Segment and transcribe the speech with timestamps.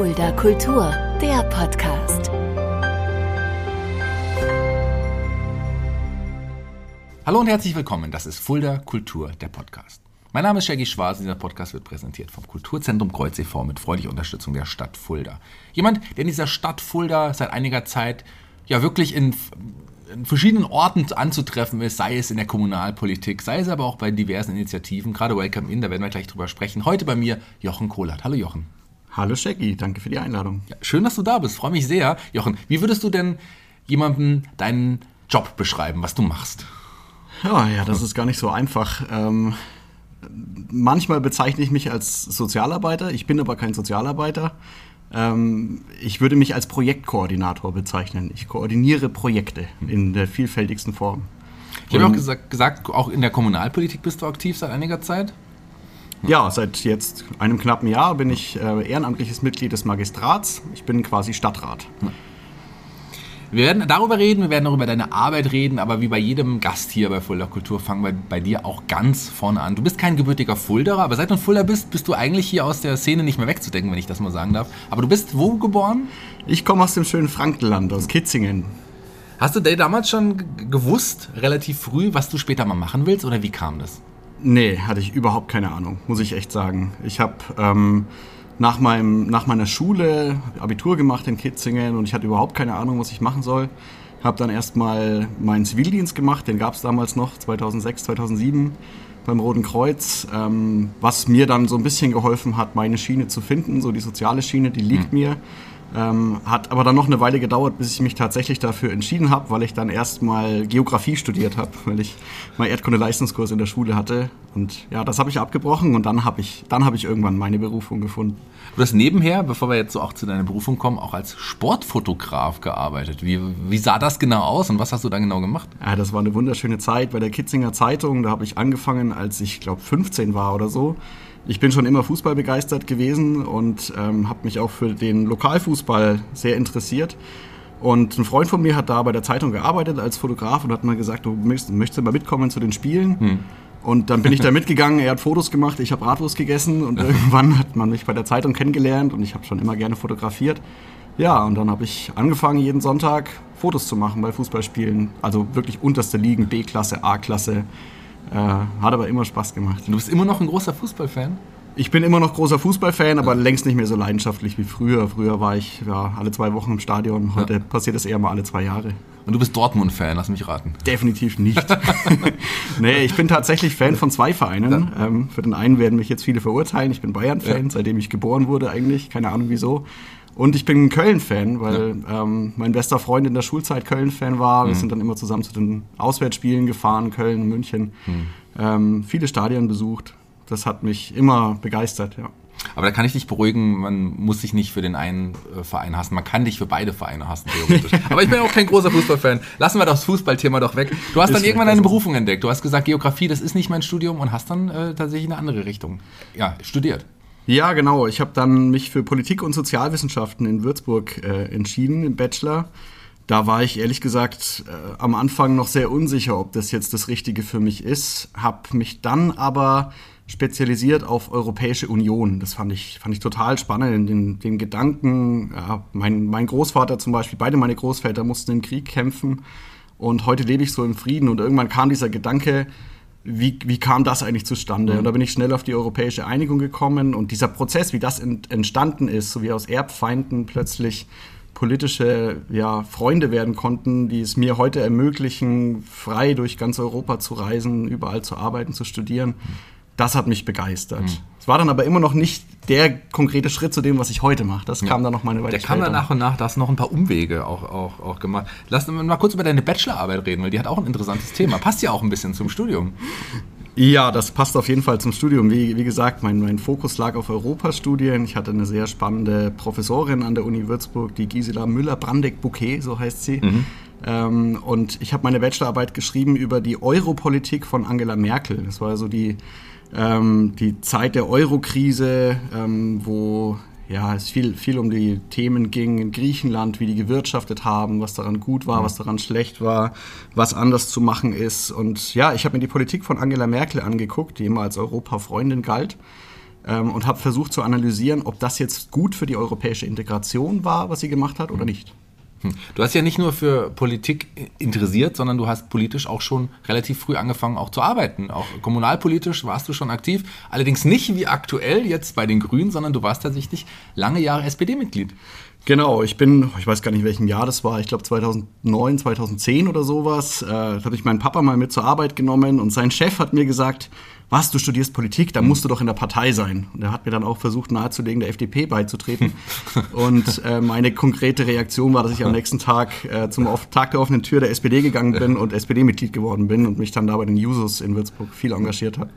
[0.00, 2.30] Fulda Kultur, der Podcast.
[7.26, 8.10] Hallo und herzlich willkommen.
[8.10, 10.00] Das ist Fulda Kultur, der Podcast.
[10.32, 13.62] Mein Name ist Shaggy Schwarz und dieser Podcast wird präsentiert vom Kulturzentrum Kreuz e.V.
[13.64, 15.38] mit freundlicher Unterstützung der Stadt Fulda.
[15.74, 18.24] Jemand, der in dieser Stadt Fulda seit einiger Zeit
[18.64, 19.36] ja wirklich in,
[20.14, 24.10] in verschiedenen Orten anzutreffen ist, sei es in der Kommunalpolitik, sei es aber auch bei
[24.10, 26.86] diversen Initiativen, gerade Welcome In, da werden wir gleich drüber sprechen.
[26.86, 28.24] Heute bei mir Jochen Kohlert.
[28.24, 28.79] Hallo Jochen.
[29.12, 30.62] Hallo Shaggy, danke für die Einladung.
[30.68, 32.16] Ja, schön, dass du da bist, freue mich sehr.
[32.32, 33.38] Jochen, wie würdest du denn
[33.86, 36.64] jemandem deinen Job beschreiben, was du machst?
[37.42, 39.02] Ja, ja, das ist gar nicht so einfach.
[39.10, 39.54] Ähm,
[40.70, 44.52] manchmal bezeichne ich mich als Sozialarbeiter, ich bin aber kein Sozialarbeiter.
[45.12, 48.30] Ähm, ich würde mich als Projektkoordinator bezeichnen.
[48.34, 51.22] Ich koordiniere Projekte in der vielfältigsten Form.
[51.88, 55.32] Ich habe auch gesagt, gesagt, auch in der Kommunalpolitik bist du aktiv seit einiger Zeit.
[56.22, 60.62] Ja, seit jetzt einem knappen Jahr bin ich äh, ehrenamtliches Mitglied des Magistrats.
[60.74, 61.86] Ich bin quasi Stadtrat.
[63.50, 66.60] Wir werden darüber reden, wir werden auch über deine Arbeit reden, aber wie bei jedem
[66.60, 69.74] Gast hier bei Fulda Kultur fangen wir bei dir auch ganz vorne an.
[69.74, 72.66] Du bist kein gebürtiger Fulderer, aber seit du in Fulda bist, bist du eigentlich hier
[72.66, 74.68] aus der Szene nicht mehr wegzudenken, wenn ich das mal sagen darf.
[74.90, 76.08] Aber du bist wo geboren?
[76.46, 78.66] Ich komme aus dem schönen Frankenland, aus Kitzingen.
[79.38, 83.50] Hast du damals schon gewusst, relativ früh, was du später mal machen willst oder wie
[83.50, 84.00] kam das?
[84.42, 86.92] Nee, hatte ich überhaupt keine Ahnung, muss ich echt sagen.
[87.04, 88.06] Ich habe ähm,
[88.58, 92.98] nach, meinem, nach meiner Schule Abitur gemacht in Kitzingen und ich hatte überhaupt keine Ahnung,
[92.98, 93.68] was ich machen soll.
[94.22, 98.72] Habe dann erstmal meinen Zivildienst gemacht, den gab es damals noch, 2006, 2007
[99.26, 103.40] beim Roten Kreuz, ähm, was mir dann so ein bisschen geholfen hat, meine Schiene zu
[103.40, 105.18] finden, so die soziale Schiene, die liegt mhm.
[105.18, 105.36] mir.
[105.94, 109.50] Ähm, hat aber dann noch eine Weile gedauert, bis ich mich tatsächlich dafür entschieden habe,
[109.50, 112.14] weil ich dann erstmal Geografie studiert habe, weil ich
[112.58, 114.30] mal Erdkunde-Leistungskurs in der Schule hatte.
[114.54, 118.00] Und ja, das habe ich abgebrochen und dann habe ich, hab ich irgendwann meine Berufung
[118.00, 118.36] gefunden.
[118.76, 122.60] Du hast nebenher, bevor wir jetzt so auch zu deiner Berufung kommen, auch als Sportfotograf
[122.60, 123.24] gearbeitet.
[123.24, 125.68] Wie, wie sah das genau aus und was hast du da genau gemacht?
[125.84, 128.22] Ja, das war eine wunderschöne Zeit bei der Kitzinger Zeitung.
[128.22, 130.96] Da habe ich angefangen, als ich glaube 15 war oder so
[131.46, 136.20] ich bin schon immer Fußball begeistert gewesen und ähm, habe mich auch für den Lokalfußball
[136.32, 137.16] sehr interessiert.
[137.80, 140.84] Und ein Freund von mir hat da bei der Zeitung gearbeitet als Fotograf und hat
[140.84, 143.18] mal gesagt, du möchtest, möchtest mal mitkommen zu den Spielen.
[143.18, 143.38] Hm.
[143.82, 146.98] Und dann bin ich da mitgegangen, er hat Fotos gemacht, ich habe Bratwurst gegessen und
[146.98, 150.60] irgendwann hat man mich bei der Zeitung kennengelernt und ich habe schon immer gerne fotografiert.
[151.16, 155.10] Ja, und dann habe ich angefangen, jeden Sonntag Fotos zu machen bei Fußballspielen.
[155.22, 157.64] Also wirklich unterste Ligen, B-Klasse, A-Klasse.
[158.32, 159.82] Äh, hat aber immer Spaß gemacht.
[159.86, 161.36] Du bist immer noch ein großer Fußballfan?
[161.76, 163.40] Ich bin immer noch großer Fußballfan, aber ja.
[163.40, 165.08] längst nicht mehr so leidenschaftlich wie früher.
[165.08, 167.34] Früher war ich ja, alle zwei Wochen im Stadion.
[167.34, 167.58] Heute ja.
[167.58, 168.92] passiert es eher mal alle zwei Jahre.
[169.26, 170.74] Und du bist Dortmund-Fan, lass mich raten.
[170.86, 171.64] Definitiv nicht.
[172.80, 174.92] nee, ich bin tatsächlich Fan von zwei Vereinen.
[174.98, 176.90] Ähm, für den einen werden mich jetzt viele verurteilen.
[176.90, 179.10] Ich bin Bayern-Fan, seitdem ich geboren wurde eigentlich.
[179.10, 179.86] Keine Ahnung wieso.
[180.34, 182.22] Und ich bin ein Köln-Fan, weil ja.
[182.22, 184.66] ähm, mein bester Freund in der Schulzeit Köln-Fan war.
[184.66, 184.78] Wir mhm.
[184.78, 187.92] sind dann immer zusammen zu den Auswärtsspielen gefahren, Köln, München.
[188.06, 188.26] Mhm.
[188.58, 190.14] Ähm, viele Stadien besucht.
[190.46, 192.30] Das hat mich immer begeistert, ja.
[192.74, 195.96] Aber da kann ich dich beruhigen, man muss sich nicht für den einen äh, Verein
[195.96, 196.14] hassen.
[196.14, 197.92] Man kann dich für beide Vereine hassen, theoretisch.
[198.10, 199.40] Aber ich bin auch kein großer Fußballfan.
[199.58, 200.92] Lassen wir das Fußballthema doch weg.
[201.14, 202.44] Du hast ist dann irgendwann deine Berufung entdeckt.
[202.44, 205.38] Du hast gesagt, Geografie, das ist nicht mein Studium und hast dann äh, tatsächlich eine
[205.38, 206.00] andere Richtung
[206.34, 207.04] ja, studiert.
[207.46, 208.06] Ja, genau.
[208.06, 212.68] Ich habe dann mich für Politik und Sozialwissenschaften in Würzburg äh, entschieden, im Bachelor.
[213.26, 217.08] Da war ich ehrlich gesagt äh, am Anfang noch sehr unsicher, ob das jetzt das
[217.08, 218.28] Richtige für mich ist.
[218.34, 219.92] Habe mich dann aber
[220.26, 222.40] spezialisiert auf Europäische Union.
[222.40, 225.52] Das fand ich, fand ich total spannend, den, den Gedanken.
[225.54, 229.42] Ja, mein, mein Großvater zum Beispiel, beide meine Großväter mussten im Krieg kämpfen
[229.98, 231.28] und heute lebe ich so im Frieden.
[231.28, 232.66] Und irgendwann kam dieser Gedanke,
[233.22, 234.94] wie, wie kam das eigentlich zustande?
[234.94, 234.98] Mhm.
[235.00, 238.18] Und da bin ich schnell auf die europäische Einigung gekommen und dieser Prozess, wie das
[238.18, 241.06] ent, entstanden ist, so wie aus Erbfeinden plötzlich
[241.54, 247.34] politische ja, Freunde werden konnten, die es mir heute ermöglichen, frei durch ganz Europa zu
[247.34, 249.34] reisen, überall zu arbeiten, zu studieren.
[250.00, 251.02] Das hat mich begeistert.
[251.02, 251.18] Mhm.
[251.38, 254.44] Es war dann aber immer noch nicht der konkrete Schritt zu dem, was ich heute
[254.44, 254.64] mache.
[254.64, 254.88] Das ja.
[254.88, 256.70] kam dann noch meine Weile Der kam dann nach und nach, da hast du noch
[256.70, 258.46] ein paar Umwege auch, auch, auch gemacht.
[258.70, 261.58] Lass uns mal kurz über deine Bachelorarbeit reden, weil die hat auch ein interessantes Thema.
[261.58, 262.94] Passt ja auch ein bisschen zum Studium.
[263.76, 265.50] Ja, das passt auf jeden Fall zum Studium.
[265.50, 268.24] Wie, wie gesagt, mein, mein Fokus lag auf Europastudien.
[268.24, 273.22] Ich hatte eine sehr spannende Professorin an der Uni Würzburg, die Gisela Müller-Brandeck-Bouquet, so heißt
[273.22, 273.42] sie.
[273.42, 273.66] Mhm.
[274.06, 278.62] Ähm, und ich habe meine Bachelorarbeit geschrieben über die Europolitik von Angela Merkel.
[278.64, 279.36] Das war so die
[279.94, 283.58] ähm, die Zeit der Euro-Krise, ähm, wo
[283.88, 288.14] ja, es viel, viel um die Themen ging in Griechenland, wie die gewirtschaftet haben, was
[288.14, 288.84] daran gut war, mhm.
[288.84, 289.94] was daran schlecht war,
[290.36, 291.72] was anders zu machen ist.
[291.72, 295.62] Und ja, ich habe mir die Politik von Angela Merkel angeguckt, die immer als Europa-Freundin
[295.62, 295.96] galt.
[296.66, 300.88] ähm, und habe versucht zu analysieren, ob das jetzt gut für die europäische Integration war,
[300.88, 301.92] was sie gemacht hat oder nicht.
[302.42, 302.54] Hm.
[302.74, 304.28] Du hast ja nicht nur für Politik
[304.58, 308.30] interessiert, sondern du hast politisch auch schon relativ früh angefangen, auch zu arbeiten.
[308.30, 310.22] Auch kommunalpolitisch warst du schon aktiv.
[310.48, 315.14] Allerdings nicht wie aktuell jetzt bei den Grünen, sondern du warst tatsächlich lange Jahre SPD-Mitglied.
[315.66, 318.98] Genau, ich bin, ich weiß gar nicht, in welchem Jahr das war, ich glaube 2009,
[318.98, 322.70] 2010 oder sowas, äh, da habe ich meinen Papa mal mit zur Arbeit genommen und
[322.70, 323.90] sein Chef hat mir gesagt,
[324.30, 326.68] was, du studierst Politik, dann musst du doch in der Partei sein.
[326.72, 329.32] Und er hat mir dann auch versucht nahezulegen, der FDP beizutreten.
[329.92, 334.00] und äh, meine konkrete Reaktion war, dass ich am nächsten Tag äh, zum Tag der
[334.00, 337.24] offenen Tür der SPD gegangen bin und SPD-Mitglied geworden bin und mich dann da bei
[337.24, 339.10] den Jusos in Würzburg viel engagiert habe.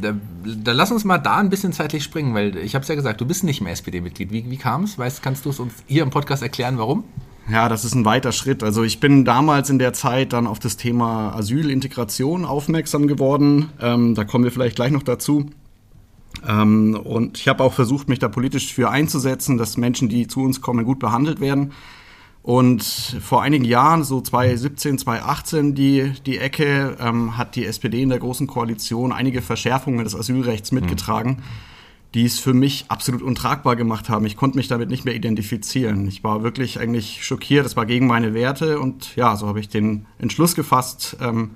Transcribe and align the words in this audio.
Da, 0.00 0.14
da, 0.44 0.72
lass 0.72 0.92
uns 0.92 1.04
mal 1.04 1.18
da 1.18 1.38
ein 1.38 1.48
bisschen 1.48 1.72
zeitlich 1.72 2.04
springen, 2.04 2.34
weil 2.34 2.56
ich 2.58 2.74
habe 2.74 2.82
es 2.82 2.88
ja 2.88 2.94
gesagt, 2.94 3.22
du 3.22 3.26
bist 3.26 3.44
nicht 3.44 3.62
mehr 3.62 3.72
SPD-Mitglied. 3.72 4.30
Wie, 4.30 4.50
wie 4.50 4.56
kam 4.58 4.84
es? 4.84 4.98
Weißt, 4.98 5.22
kannst 5.22 5.46
du 5.46 5.50
es 5.50 5.60
uns 5.60 5.72
hier 5.86 6.02
im 6.02 6.10
Podcast 6.10 6.42
erklären, 6.42 6.76
warum? 6.76 7.04
Ja, 7.50 7.70
das 7.70 7.84
ist 7.84 7.94
ein 7.94 8.04
weiter 8.04 8.32
Schritt. 8.32 8.62
Also 8.62 8.82
ich 8.82 9.00
bin 9.00 9.24
damals 9.24 9.70
in 9.70 9.78
der 9.78 9.94
Zeit 9.94 10.34
dann 10.34 10.46
auf 10.46 10.58
das 10.58 10.76
Thema 10.76 11.34
Asylintegration 11.34 12.44
aufmerksam 12.44 13.06
geworden. 13.06 13.70
Ähm, 13.80 14.14
da 14.14 14.24
kommen 14.24 14.44
wir 14.44 14.52
vielleicht 14.52 14.76
gleich 14.76 14.92
noch 14.92 15.02
dazu. 15.02 15.46
Ähm, 16.46 16.94
und 17.02 17.38
ich 17.38 17.48
habe 17.48 17.64
auch 17.64 17.72
versucht, 17.72 18.08
mich 18.08 18.18
da 18.18 18.28
politisch 18.28 18.72
für 18.74 18.90
einzusetzen, 18.90 19.56
dass 19.56 19.78
Menschen, 19.78 20.10
die 20.10 20.26
zu 20.26 20.40
uns 20.42 20.60
kommen, 20.60 20.84
gut 20.84 20.98
behandelt 20.98 21.40
werden. 21.40 21.72
Und 22.42 22.82
vor 22.82 23.42
einigen 23.42 23.64
Jahren, 23.64 24.04
so 24.04 24.20
2017, 24.20 24.98
2018, 24.98 25.74
die, 25.74 26.12
die 26.26 26.38
Ecke, 26.38 26.96
ähm, 27.00 27.38
hat 27.38 27.56
die 27.56 27.64
SPD 27.64 28.02
in 28.02 28.10
der 28.10 28.18
Großen 28.18 28.46
Koalition 28.46 29.10
einige 29.10 29.40
Verschärfungen 29.40 30.04
des 30.04 30.14
Asylrechts 30.14 30.70
mitgetragen. 30.70 31.30
Mhm 31.30 31.67
die 32.14 32.24
es 32.24 32.38
für 32.38 32.54
mich 32.54 32.86
absolut 32.88 33.22
untragbar 33.22 33.76
gemacht 33.76 34.08
haben. 34.08 34.24
Ich 34.24 34.36
konnte 34.36 34.56
mich 34.56 34.68
damit 34.68 34.88
nicht 34.88 35.04
mehr 35.04 35.14
identifizieren. 35.14 36.08
Ich 36.08 36.24
war 36.24 36.42
wirklich 36.42 36.80
eigentlich 36.80 37.24
schockiert, 37.24 37.66
es 37.66 37.76
war 37.76 37.86
gegen 37.86 38.06
meine 38.06 38.32
Werte 38.34 38.80
und 38.80 39.14
ja, 39.16 39.36
so 39.36 39.46
habe 39.46 39.60
ich 39.60 39.68
den 39.68 40.06
Entschluss 40.18 40.54
gefasst, 40.54 41.16
ähm, 41.20 41.50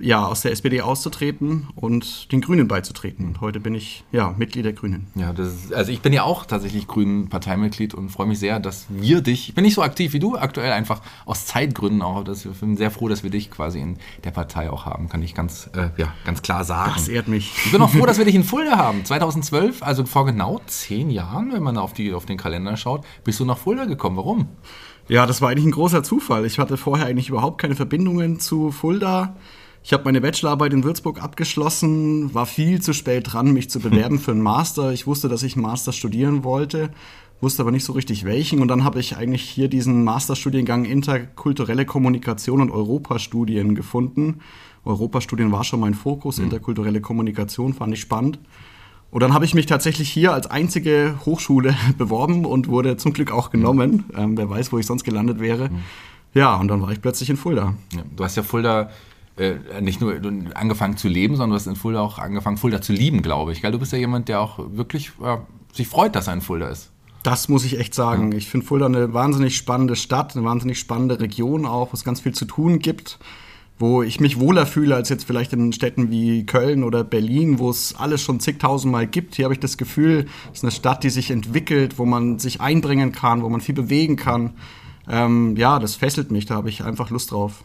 ja, 0.00 0.24
aus 0.24 0.42
der 0.42 0.52
SPD 0.52 0.80
auszutreten 0.80 1.68
und 1.74 2.30
den 2.32 2.40
Grünen 2.40 2.68
beizutreten. 2.68 3.26
Und 3.26 3.40
heute 3.40 3.60
bin 3.60 3.74
ich 3.74 4.04
ja 4.12 4.34
Mitglied 4.36 4.64
der 4.64 4.72
Grünen. 4.72 5.06
Ja, 5.14 5.30
ist, 5.30 5.72
also 5.72 5.90
ich 5.92 6.00
bin 6.00 6.12
ja 6.12 6.22
auch 6.22 6.46
tatsächlich 6.46 6.86
Grünen 6.86 7.28
Parteimitglied 7.28 7.94
und 7.94 8.10
freue 8.10 8.26
mich 8.26 8.38
sehr, 8.38 8.60
dass 8.60 8.86
wir 8.88 9.20
dich, 9.20 9.48
ich 9.48 9.54
bin 9.54 9.64
nicht 9.64 9.74
so 9.74 9.82
aktiv 9.82 10.12
wie 10.12 10.18
du, 10.18 10.36
aktuell 10.36 10.72
einfach 10.72 11.00
aus 11.26 11.46
Zeitgründen 11.46 12.02
auch, 12.02 12.24
dass 12.24 12.44
ich 12.44 12.52
bin 12.52 12.76
sehr 12.76 12.90
froh, 12.90 13.08
dass 13.08 13.22
wir 13.22 13.30
dich 13.30 13.50
quasi 13.50 13.80
in 13.80 13.98
der 14.24 14.30
Partei 14.30 14.70
auch 14.70 14.86
haben, 14.86 15.08
kann 15.08 15.22
ich 15.22 15.34
ganz, 15.34 15.70
äh, 15.74 15.90
ja, 15.96 16.12
ganz 16.24 16.42
klar 16.42 16.64
sagen. 16.64 16.92
Das 16.94 17.08
ehrt 17.08 17.28
mich. 17.28 17.52
Ich 17.64 17.72
bin 17.72 17.80
auch 17.82 17.90
froh, 17.90 18.06
dass 18.06 18.18
wir 18.18 18.24
dich 18.24 18.34
in 18.34 18.44
Fulda 18.44 18.76
haben. 18.76 19.04
2012, 19.04 19.82
also 19.82 20.04
vor 20.04 20.26
genau 20.26 20.60
zehn 20.66 21.10
Jahren, 21.10 21.52
wenn 21.52 21.62
man 21.62 21.76
auf, 21.76 21.92
die, 21.92 22.12
auf 22.12 22.26
den 22.26 22.36
Kalender 22.36 22.76
schaut, 22.76 23.04
bist 23.24 23.40
du 23.40 23.44
nach 23.44 23.58
Fulda 23.58 23.84
gekommen. 23.84 24.16
Warum? 24.16 24.48
Ja, 25.08 25.24
das 25.24 25.40
war 25.40 25.48
eigentlich 25.48 25.64
ein 25.64 25.70
großer 25.70 26.02
Zufall. 26.02 26.44
Ich 26.44 26.58
hatte 26.58 26.76
vorher 26.76 27.06
eigentlich 27.06 27.30
überhaupt 27.30 27.58
keine 27.58 27.74
Verbindungen 27.74 28.40
zu 28.40 28.70
Fulda. 28.70 29.36
Ich 29.88 29.94
habe 29.94 30.04
meine 30.04 30.20
Bachelorarbeit 30.20 30.74
in 30.74 30.84
Würzburg 30.84 31.22
abgeschlossen, 31.22 32.34
war 32.34 32.44
viel 32.44 32.82
zu 32.82 32.92
spät 32.92 33.32
dran, 33.32 33.52
mich 33.54 33.70
zu 33.70 33.80
bewerben 33.80 34.18
für 34.18 34.32
einen 34.32 34.42
Master. 34.42 34.92
Ich 34.92 35.06
wusste, 35.06 35.30
dass 35.30 35.42
ich 35.42 35.54
einen 35.54 35.62
Master 35.62 35.94
studieren 35.94 36.44
wollte, 36.44 36.90
wusste 37.40 37.62
aber 37.62 37.70
nicht 37.70 37.84
so 37.84 37.94
richtig 37.94 38.26
welchen. 38.26 38.60
Und 38.60 38.68
dann 38.68 38.84
habe 38.84 39.00
ich 39.00 39.16
eigentlich 39.16 39.40
hier 39.40 39.68
diesen 39.68 40.04
Masterstudiengang 40.04 40.84
Interkulturelle 40.84 41.86
Kommunikation 41.86 42.60
und 42.60 42.70
Europastudien 42.70 43.74
gefunden. 43.74 44.40
Europastudien 44.84 45.52
war 45.52 45.64
schon 45.64 45.80
mein 45.80 45.94
Fokus, 45.94 46.36
mhm. 46.36 46.44
interkulturelle 46.44 47.00
Kommunikation 47.00 47.72
fand 47.72 47.94
ich 47.94 48.00
spannend. 48.02 48.38
Und 49.10 49.22
dann 49.22 49.32
habe 49.32 49.46
ich 49.46 49.54
mich 49.54 49.64
tatsächlich 49.64 50.10
hier 50.10 50.34
als 50.34 50.46
einzige 50.46 51.14
Hochschule 51.24 51.74
beworben 51.96 52.44
und 52.44 52.68
wurde 52.68 52.98
zum 52.98 53.14
Glück 53.14 53.30
auch 53.30 53.48
genommen. 53.48 54.04
Ähm, 54.14 54.36
wer 54.36 54.50
weiß, 54.50 54.70
wo 54.70 54.78
ich 54.78 54.84
sonst 54.84 55.04
gelandet 55.04 55.40
wäre. 55.40 55.70
Ja, 56.34 56.56
und 56.56 56.68
dann 56.68 56.82
war 56.82 56.92
ich 56.92 57.00
plötzlich 57.00 57.30
in 57.30 57.38
Fulda. 57.38 57.74
Ja, 57.94 58.02
du 58.14 58.22
hast 58.22 58.36
ja 58.36 58.42
Fulda 58.42 58.90
äh, 59.38 59.80
nicht 59.80 60.00
nur 60.00 60.14
angefangen 60.54 60.96
zu 60.96 61.08
leben, 61.08 61.36
sondern 61.36 61.50
du 61.50 61.56
hast 61.56 61.66
in 61.66 61.76
Fulda 61.76 62.00
auch 62.00 62.18
angefangen, 62.18 62.56
Fulda 62.56 62.80
zu 62.80 62.92
lieben, 62.92 63.22
glaube 63.22 63.52
ich. 63.52 63.62
Gell? 63.62 63.72
Du 63.72 63.78
bist 63.78 63.92
ja 63.92 63.98
jemand, 63.98 64.28
der 64.28 64.40
auch 64.40 64.58
wirklich 64.72 65.12
äh, 65.22 65.36
sich 65.72 65.88
freut, 65.88 66.16
dass 66.16 66.26
er 66.26 66.34
in 66.34 66.40
Fulda 66.40 66.68
ist. 66.68 66.90
Das 67.22 67.48
muss 67.48 67.64
ich 67.64 67.78
echt 67.78 67.94
sagen. 67.94 68.32
Ja. 68.32 68.38
Ich 68.38 68.48
finde 68.48 68.66
Fulda 68.66 68.86
eine 68.86 69.12
wahnsinnig 69.12 69.56
spannende 69.56 69.96
Stadt, 69.96 70.36
eine 70.36 70.44
wahnsinnig 70.44 70.78
spannende 70.78 71.20
Region 71.20 71.66
auch, 71.66 71.92
wo 71.92 71.94
es 71.94 72.04
ganz 72.04 72.20
viel 72.20 72.32
zu 72.32 72.44
tun 72.44 72.78
gibt, 72.78 73.18
wo 73.78 74.02
ich 74.02 74.20
mich 74.20 74.40
wohler 74.40 74.66
fühle 74.66 74.94
als 74.94 75.08
jetzt 75.08 75.24
vielleicht 75.24 75.52
in 75.52 75.72
Städten 75.72 76.10
wie 76.10 76.46
Köln 76.46 76.84
oder 76.84 77.04
Berlin, 77.04 77.58
wo 77.58 77.70
es 77.70 77.94
alles 77.96 78.22
schon 78.22 78.40
zigtausendmal 78.40 79.06
gibt. 79.06 79.36
Hier 79.36 79.44
habe 79.44 79.54
ich 79.54 79.60
das 79.60 79.76
Gefühl, 79.76 80.26
es 80.52 80.58
ist 80.58 80.64
eine 80.64 80.70
Stadt, 80.72 81.04
die 81.04 81.10
sich 81.10 81.30
entwickelt, 81.30 81.98
wo 81.98 82.04
man 82.04 82.38
sich 82.38 82.60
einbringen 82.60 83.12
kann, 83.12 83.42
wo 83.42 83.48
man 83.48 83.60
viel 83.60 83.74
bewegen 83.74 84.16
kann. 84.16 84.54
Ähm, 85.08 85.56
ja, 85.56 85.78
das 85.78 85.96
fesselt 85.96 86.30
mich, 86.30 86.46
da 86.46 86.54
habe 86.54 86.68
ich 86.68 86.84
einfach 86.84 87.10
Lust 87.10 87.32
drauf. 87.32 87.64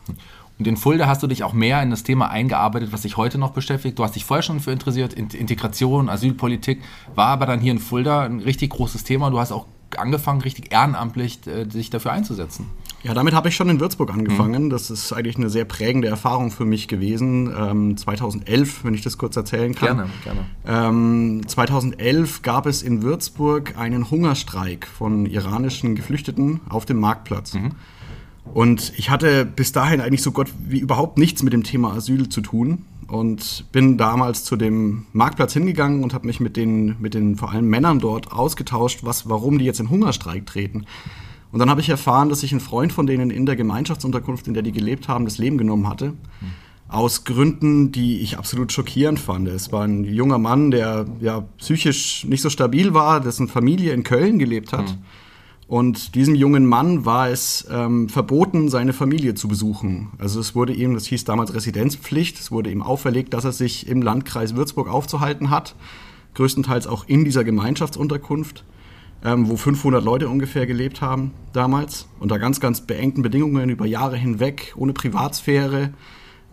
Und 0.59 0.67
in 0.67 0.77
Fulda 0.77 1.07
hast 1.07 1.23
du 1.23 1.27
dich 1.27 1.43
auch 1.43 1.53
mehr 1.53 1.81
in 1.81 1.89
das 1.89 2.03
Thema 2.03 2.29
eingearbeitet, 2.29 2.91
was 2.91 3.01
dich 3.01 3.17
heute 3.17 3.37
noch 3.37 3.51
beschäftigt. 3.51 3.97
Du 3.97 4.03
hast 4.03 4.15
dich 4.15 4.25
vorher 4.25 4.43
schon 4.43 4.59
für 4.59 4.71
interessiert, 4.71 5.13
Integration, 5.13 6.09
Asylpolitik, 6.09 6.81
war 7.15 7.27
aber 7.27 7.45
dann 7.45 7.59
hier 7.59 7.71
in 7.71 7.79
Fulda 7.79 8.21
ein 8.21 8.39
richtig 8.39 8.69
großes 8.71 9.03
Thema. 9.03 9.29
Du 9.31 9.39
hast 9.39 9.51
auch 9.51 9.65
angefangen, 9.97 10.41
richtig 10.41 10.71
ehrenamtlich 10.71 11.45
äh, 11.47 11.69
sich 11.69 11.89
dafür 11.89 12.11
einzusetzen. 12.11 12.67
Ja, 13.03 13.13
damit 13.13 13.33
habe 13.33 13.49
ich 13.49 13.55
schon 13.55 13.67
in 13.67 13.81
Würzburg 13.81 14.13
angefangen. 14.13 14.65
Mhm. 14.65 14.69
Das 14.69 14.89
ist 14.89 15.11
eigentlich 15.11 15.35
eine 15.35 15.49
sehr 15.49 15.65
prägende 15.65 16.07
Erfahrung 16.07 16.51
für 16.51 16.63
mich 16.63 16.87
gewesen. 16.87 17.53
Ähm, 17.55 17.97
2011, 17.97 18.85
wenn 18.85 18.93
ich 18.93 19.01
das 19.01 19.17
kurz 19.17 19.35
erzählen 19.35 19.75
kann. 19.75 19.97
Gerne, 19.97 20.09
gerne. 20.23 20.45
Ähm, 20.65 21.41
2011 21.45 22.43
gab 22.43 22.65
es 22.65 22.81
in 22.81 23.01
Würzburg 23.01 23.77
einen 23.77 24.09
Hungerstreik 24.09 24.87
von 24.87 25.25
iranischen 25.25 25.95
Geflüchteten 25.95 26.61
auf 26.69 26.85
dem 26.85 26.99
Marktplatz. 26.99 27.55
Mhm. 27.55 27.71
Und 28.45 28.93
ich 28.97 29.09
hatte 29.09 29.45
bis 29.45 29.71
dahin 29.71 30.01
eigentlich 30.01 30.21
so 30.21 30.31
Gott 30.31 30.51
wie 30.67 30.79
überhaupt 30.79 31.17
nichts 31.17 31.43
mit 31.43 31.53
dem 31.53 31.63
Thema 31.63 31.93
Asyl 31.93 32.29
zu 32.29 32.41
tun 32.41 32.85
und 33.07 33.65
bin 33.71 33.97
damals 33.97 34.43
zu 34.43 34.55
dem 34.55 35.05
Marktplatz 35.13 35.53
hingegangen 35.53 36.03
und 36.03 36.13
habe 36.13 36.27
mich 36.27 36.39
mit 36.39 36.57
den, 36.57 36.95
mit 36.99 37.13
den 37.13 37.35
vor 37.35 37.51
allem 37.51 37.67
Männern 37.67 37.99
dort 37.99 38.31
ausgetauscht, 38.31 38.99
was, 39.03 39.29
warum 39.29 39.59
die 39.59 39.65
jetzt 39.65 39.79
in 39.79 39.89
Hungerstreik 39.89 40.45
treten. 40.45 40.85
Und 41.51 41.59
dann 41.59 41.69
habe 41.69 41.81
ich 41.81 41.89
erfahren, 41.89 42.29
dass 42.29 42.41
sich 42.41 42.51
ein 42.51 42.59
Freund 42.59 42.91
von 42.91 43.05
denen 43.05 43.29
in 43.29 43.45
der 43.45 43.55
Gemeinschaftsunterkunft, 43.55 44.47
in 44.47 44.53
der 44.53 44.63
die 44.63 44.71
gelebt 44.71 45.07
haben, 45.07 45.25
das 45.25 45.37
Leben 45.37 45.57
genommen 45.57 45.87
hatte. 45.87 46.07
Mhm. 46.07 46.15
Aus 46.87 47.23
Gründen, 47.23 47.91
die 47.91 48.19
ich 48.21 48.37
absolut 48.37 48.71
schockierend 48.71 49.19
fand. 49.19 49.47
Es 49.47 49.71
war 49.71 49.83
ein 49.83 50.03
junger 50.03 50.37
Mann, 50.37 50.69
der 50.69 51.05
ja 51.21 51.41
psychisch 51.57 52.25
nicht 52.25 52.41
so 52.41 52.49
stabil 52.49 52.93
war, 52.93 53.19
dessen 53.19 53.47
Familie 53.47 53.93
in 53.93 54.03
Köln 54.03 54.37
gelebt 54.37 54.73
hat. 54.73 54.89
Mhm 54.89 55.03
und 55.67 56.15
diesem 56.15 56.35
jungen 56.35 56.65
Mann 56.65 57.05
war 57.05 57.29
es 57.29 57.67
ähm, 57.71 58.09
verboten, 58.09 58.69
seine 58.69 58.93
Familie 58.93 59.33
zu 59.33 59.47
besuchen. 59.47 60.11
Also 60.17 60.39
es 60.39 60.55
wurde 60.55 60.73
ihm, 60.73 60.93
das 60.93 61.05
hieß 61.05 61.23
damals 61.23 61.53
Residenzpflicht, 61.53 62.39
es 62.39 62.51
wurde 62.51 62.69
ihm 62.69 62.81
auferlegt, 62.81 63.33
dass 63.33 63.45
er 63.45 63.53
sich 63.53 63.87
im 63.87 64.01
Landkreis 64.01 64.55
Würzburg 64.55 64.89
aufzuhalten 64.89 65.49
hat, 65.49 65.75
größtenteils 66.33 66.87
auch 66.87 67.05
in 67.07 67.23
dieser 67.23 67.43
Gemeinschaftsunterkunft, 67.43 68.65
ähm, 69.23 69.47
wo 69.47 69.55
500 69.55 70.03
Leute 70.03 70.27
ungefähr 70.27 70.67
gelebt 70.67 71.01
haben 71.01 71.31
damals, 71.53 72.07
unter 72.19 72.39
ganz, 72.39 72.59
ganz 72.59 72.81
beengten 72.81 73.23
Bedingungen 73.23 73.69
über 73.69 73.85
Jahre 73.85 74.17
hinweg, 74.17 74.73
ohne 74.75 74.91
Privatsphäre, 74.93 75.93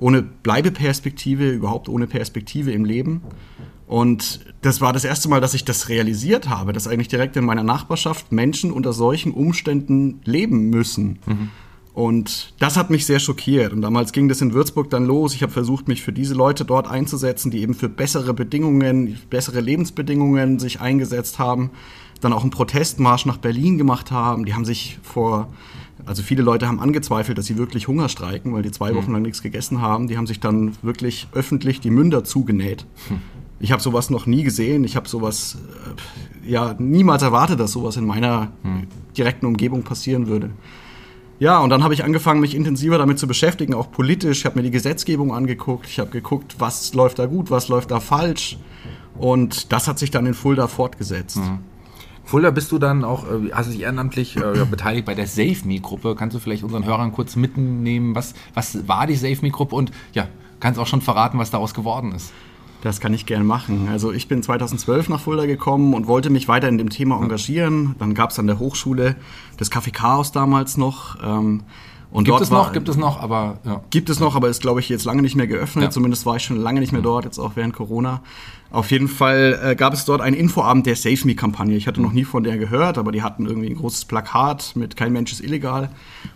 ohne 0.00 0.22
Bleibeperspektive, 0.22 1.50
überhaupt 1.50 1.88
ohne 1.88 2.06
Perspektive 2.06 2.72
im 2.72 2.84
Leben. 2.84 3.20
Und 3.86 4.40
das 4.62 4.80
war 4.80 4.92
das 4.92 5.04
erste 5.04 5.28
Mal, 5.28 5.40
dass 5.40 5.52
ich 5.54 5.64
das 5.64 5.88
realisiert 5.88 6.48
habe, 6.48 6.72
dass 6.72 6.86
eigentlich 6.86 7.08
direkt 7.08 7.36
in 7.36 7.44
meiner 7.44 7.64
Nachbarschaft 7.64 8.32
Menschen 8.32 8.72
unter 8.72 8.92
solchen 8.92 9.32
Umständen 9.32 10.20
leben 10.24 10.70
müssen. 10.70 11.18
Mhm. 11.26 11.50
Und 11.92 12.54
das 12.60 12.76
hat 12.76 12.88
mich 12.90 13.04
sehr 13.04 13.18
schockiert. 13.18 13.72
Und 13.72 13.82
damals 13.82 14.12
ging 14.12 14.28
das 14.28 14.40
in 14.40 14.54
Würzburg 14.54 14.90
dann 14.90 15.06
los. 15.06 15.34
Ich 15.34 15.42
habe 15.42 15.52
versucht, 15.52 15.88
mich 15.88 16.02
für 16.02 16.12
diese 16.12 16.34
Leute 16.34 16.64
dort 16.64 16.88
einzusetzen, 16.88 17.50
die 17.50 17.60
eben 17.60 17.74
für 17.74 17.88
bessere 17.88 18.32
Bedingungen, 18.32 19.18
bessere 19.28 19.60
Lebensbedingungen 19.60 20.60
sich 20.60 20.80
eingesetzt 20.80 21.40
haben. 21.40 21.70
Dann 22.20 22.32
auch 22.32 22.42
einen 22.42 22.50
Protestmarsch 22.50 23.26
nach 23.26 23.38
Berlin 23.38 23.76
gemacht 23.76 24.12
haben. 24.12 24.44
Die 24.44 24.54
haben 24.54 24.64
sich 24.64 24.98
vor, 25.02 25.52
also 26.06 26.22
viele 26.22 26.42
Leute 26.42 26.66
haben 26.66 26.80
angezweifelt, 26.80 27.38
dass 27.38 27.46
sie 27.46 27.56
wirklich 27.56 27.88
Hunger 27.88 28.08
streiken, 28.08 28.52
weil 28.52 28.62
die 28.62 28.70
zwei 28.70 28.92
mhm. 28.92 28.96
Wochen 28.96 29.12
lang 29.12 29.22
nichts 29.22 29.42
gegessen 29.42 29.80
haben. 29.80 30.08
Die 30.08 30.16
haben 30.16 30.26
sich 30.26 30.40
dann 30.40 30.72
wirklich 30.82 31.28
öffentlich 31.32 31.80
die 31.80 31.90
Münder 31.90 32.24
zugenäht. 32.24 32.86
Mhm 33.08 33.20
ich 33.60 33.72
habe 33.72 33.82
sowas 33.82 34.10
noch 34.10 34.26
nie 34.26 34.42
gesehen. 34.42 34.84
Ich 34.84 34.96
habe 34.96 35.08
sowas 35.08 35.58
äh, 36.44 36.50
ja 36.50 36.74
niemals 36.78 37.22
erwartet, 37.22 37.60
dass 37.60 37.72
sowas 37.72 37.96
in 37.96 38.06
meiner 38.06 38.50
hm. 38.62 38.86
direkten 39.16 39.46
Umgebung 39.46 39.82
passieren 39.82 40.26
würde. 40.26 40.50
Ja, 41.38 41.58
und 41.60 41.70
dann 41.70 41.84
habe 41.84 41.94
ich 41.94 42.04
angefangen, 42.04 42.40
mich 42.40 42.54
intensiver 42.54 42.98
damit 42.98 43.18
zu 43.18 43.26
beschäftigen, 43.26 43.72
auch 43.72 43.90
politisch. 43.90 44.40
Ich 44.40 44.44
habe 44.44 44.58
mir 44.58 44.62
die 44.62 44.70
Gesetzgebung 44.70 45.34
angeguckt, 45.34 45.86
ich 45.86 45.98
habe 45.98 46.10
geguckt, 46.10 46.56
was 46.58 46.92
läuft 46.92 47.18
da 47.18 47.26
gut, 47.26 47.50
was 47.50 47.68
läuft 47.68 47.90
da 47.90 48.00
falsch. 48.00 48.58
Und 49.16 49.72
das 49.72 49.88
hat 49.88 49.98
sich 49.98 50.10
dann 50.10 50.26
in 50.26 50.34
Fulda 50.34 50.66
fortgesetzt. 50.66 51.38
Mhm. 51.38 51.58
Fulda 52.30 52.52
bist 52.52 52.70
du 52.70 52.78
dann 52.78 53.02
auch, 53.02 53.24
äh, 53.24 53.50
hast 53.50 53.72
dich 53.72 53.80
ehrenamtlich 53.80 54.36
äh, 54.36 54.64
beteiligt 54.70 55.04
bei 55.04 55.16
der 55.16 55.26
SafeMe-Gruppe. 55.26 56.14
Kannst 56.14 56.36
du 56.36 56.38
vielleicht 56.38 56.62
unseren 56.62 56.84
Hörern 56.84 57.10
kurz 57.10 57.34
mitnehmen, 57.34 58.14
was, 58.14 58.34
was 58.54 58.86
war 58.86 59.08
die 59.08 59.16
SafeMe-Gruppe 59.16 59.74
und 59.74 59.90
ja, 60.12 60.28
kannst 60.60 60.78
auch 60.78 60.86
schon 60.86 61.00
verraten, 61.00 61.40
was 61.40 61.50
daraus 61.50 61.74
geworden 61.74 62.12
ist? 62.12 62.32
Das 62.82 63.00
kann 63.00 63.12
ich 63.14 63.26
gerne 63.26 63.42
machen. 63.42 63.88
Also 63.90 64.12
ich 64.12 64.28
bin 64.28 64.44
2012 64.44 65.08
nach 65.08 65.20
Fulda 65.20 65.46
gekommen 65.46 65.92
und 65.92 66.06
wollte 66.06 66.30
mich 66.30 66.46
weiter 66.46 66.68
in 66.68 66.78
dem 66.78 66.88
Thema 66.88 67.20
engagieren. 67.20 67.96
Dann 67.98 68.14
gab 68.14 68.30
es 68.30 68.38
an 68.38 68.46
der 68.46 68.60
Hochschule 68.60 69.16
das 69.56 69.72
Café 69.72 69.90
Chaos 69.90 70.30
damals 70.30 70.76
noch. 70.76 71.16
Ähm, 71.24 71.64
und 72.10 72.24
gibt 72.24 72.40
es 72.40 72.50
noch, 72.50 72.66
war, 72.66 72.72
gibt 72.72 72.88
es 72.88 72.96
noch, 72.96 73.20
aber 73.20 73.58
ja. 73.64 73.82
Gibt 73.90 74.10
es 74.10 74.18
noch, 74.18 74.34
aber 74.34 74.48
ist, 74.48 74.60
glaube 74.60 74.80
ich, 74.80 74.88
jetzt 74.88 75.04
lange 75.04 75.22
nicht 75.22 75.36
mehr 75.36 75.46
geöffnet. 75.46 75.84
Ja. 75.84 75.90
Zumindest 75.90 76.26
war 76.26 76.36
ich 76.36 76.42
schon 76.42 76.56
lange 76.56 76.80
nicht 76.80 76.92
mehr 76.92 77.02
dort, 77.02 77.24
jetzt 77.24 77.38
auch 77.38 77.52
während 77.54 77.72
Corona. 77.72 78.22
Auf 78.72 78.90
jeden 78.90 79.08
Fall 79.08 79.58
äh, 79.62 79.76
gab 79.76 79.92
es 79.94 80.04
dort 80.04 80.20
einen 80.20 80.36
Infoabend 80.36 80.86
der 80.86 80.96
Save 80.96 81.20
Me-Kampagne. 81.24 81.76
Ich 81.76 81.86
hatte 81.86 82.00
noch 82.00 82.12
nie 82.12 82.24
von 82.24 82.42
der 82.42 82.58
gehört, 82.58 82.98
aber 82.98 83.12
die 83.12 83.22
hatten 83.22 83.46
irgendwie 83.46 83.68
ein 83.68 83.76
großes 83.76 84.06
Plakat 84.06 84.72
mit 84.74 84.96
Kein 84.96 85.12
Mensch 85.12 85.32
ist 85.32 85.40
illegal, 85.40 85.90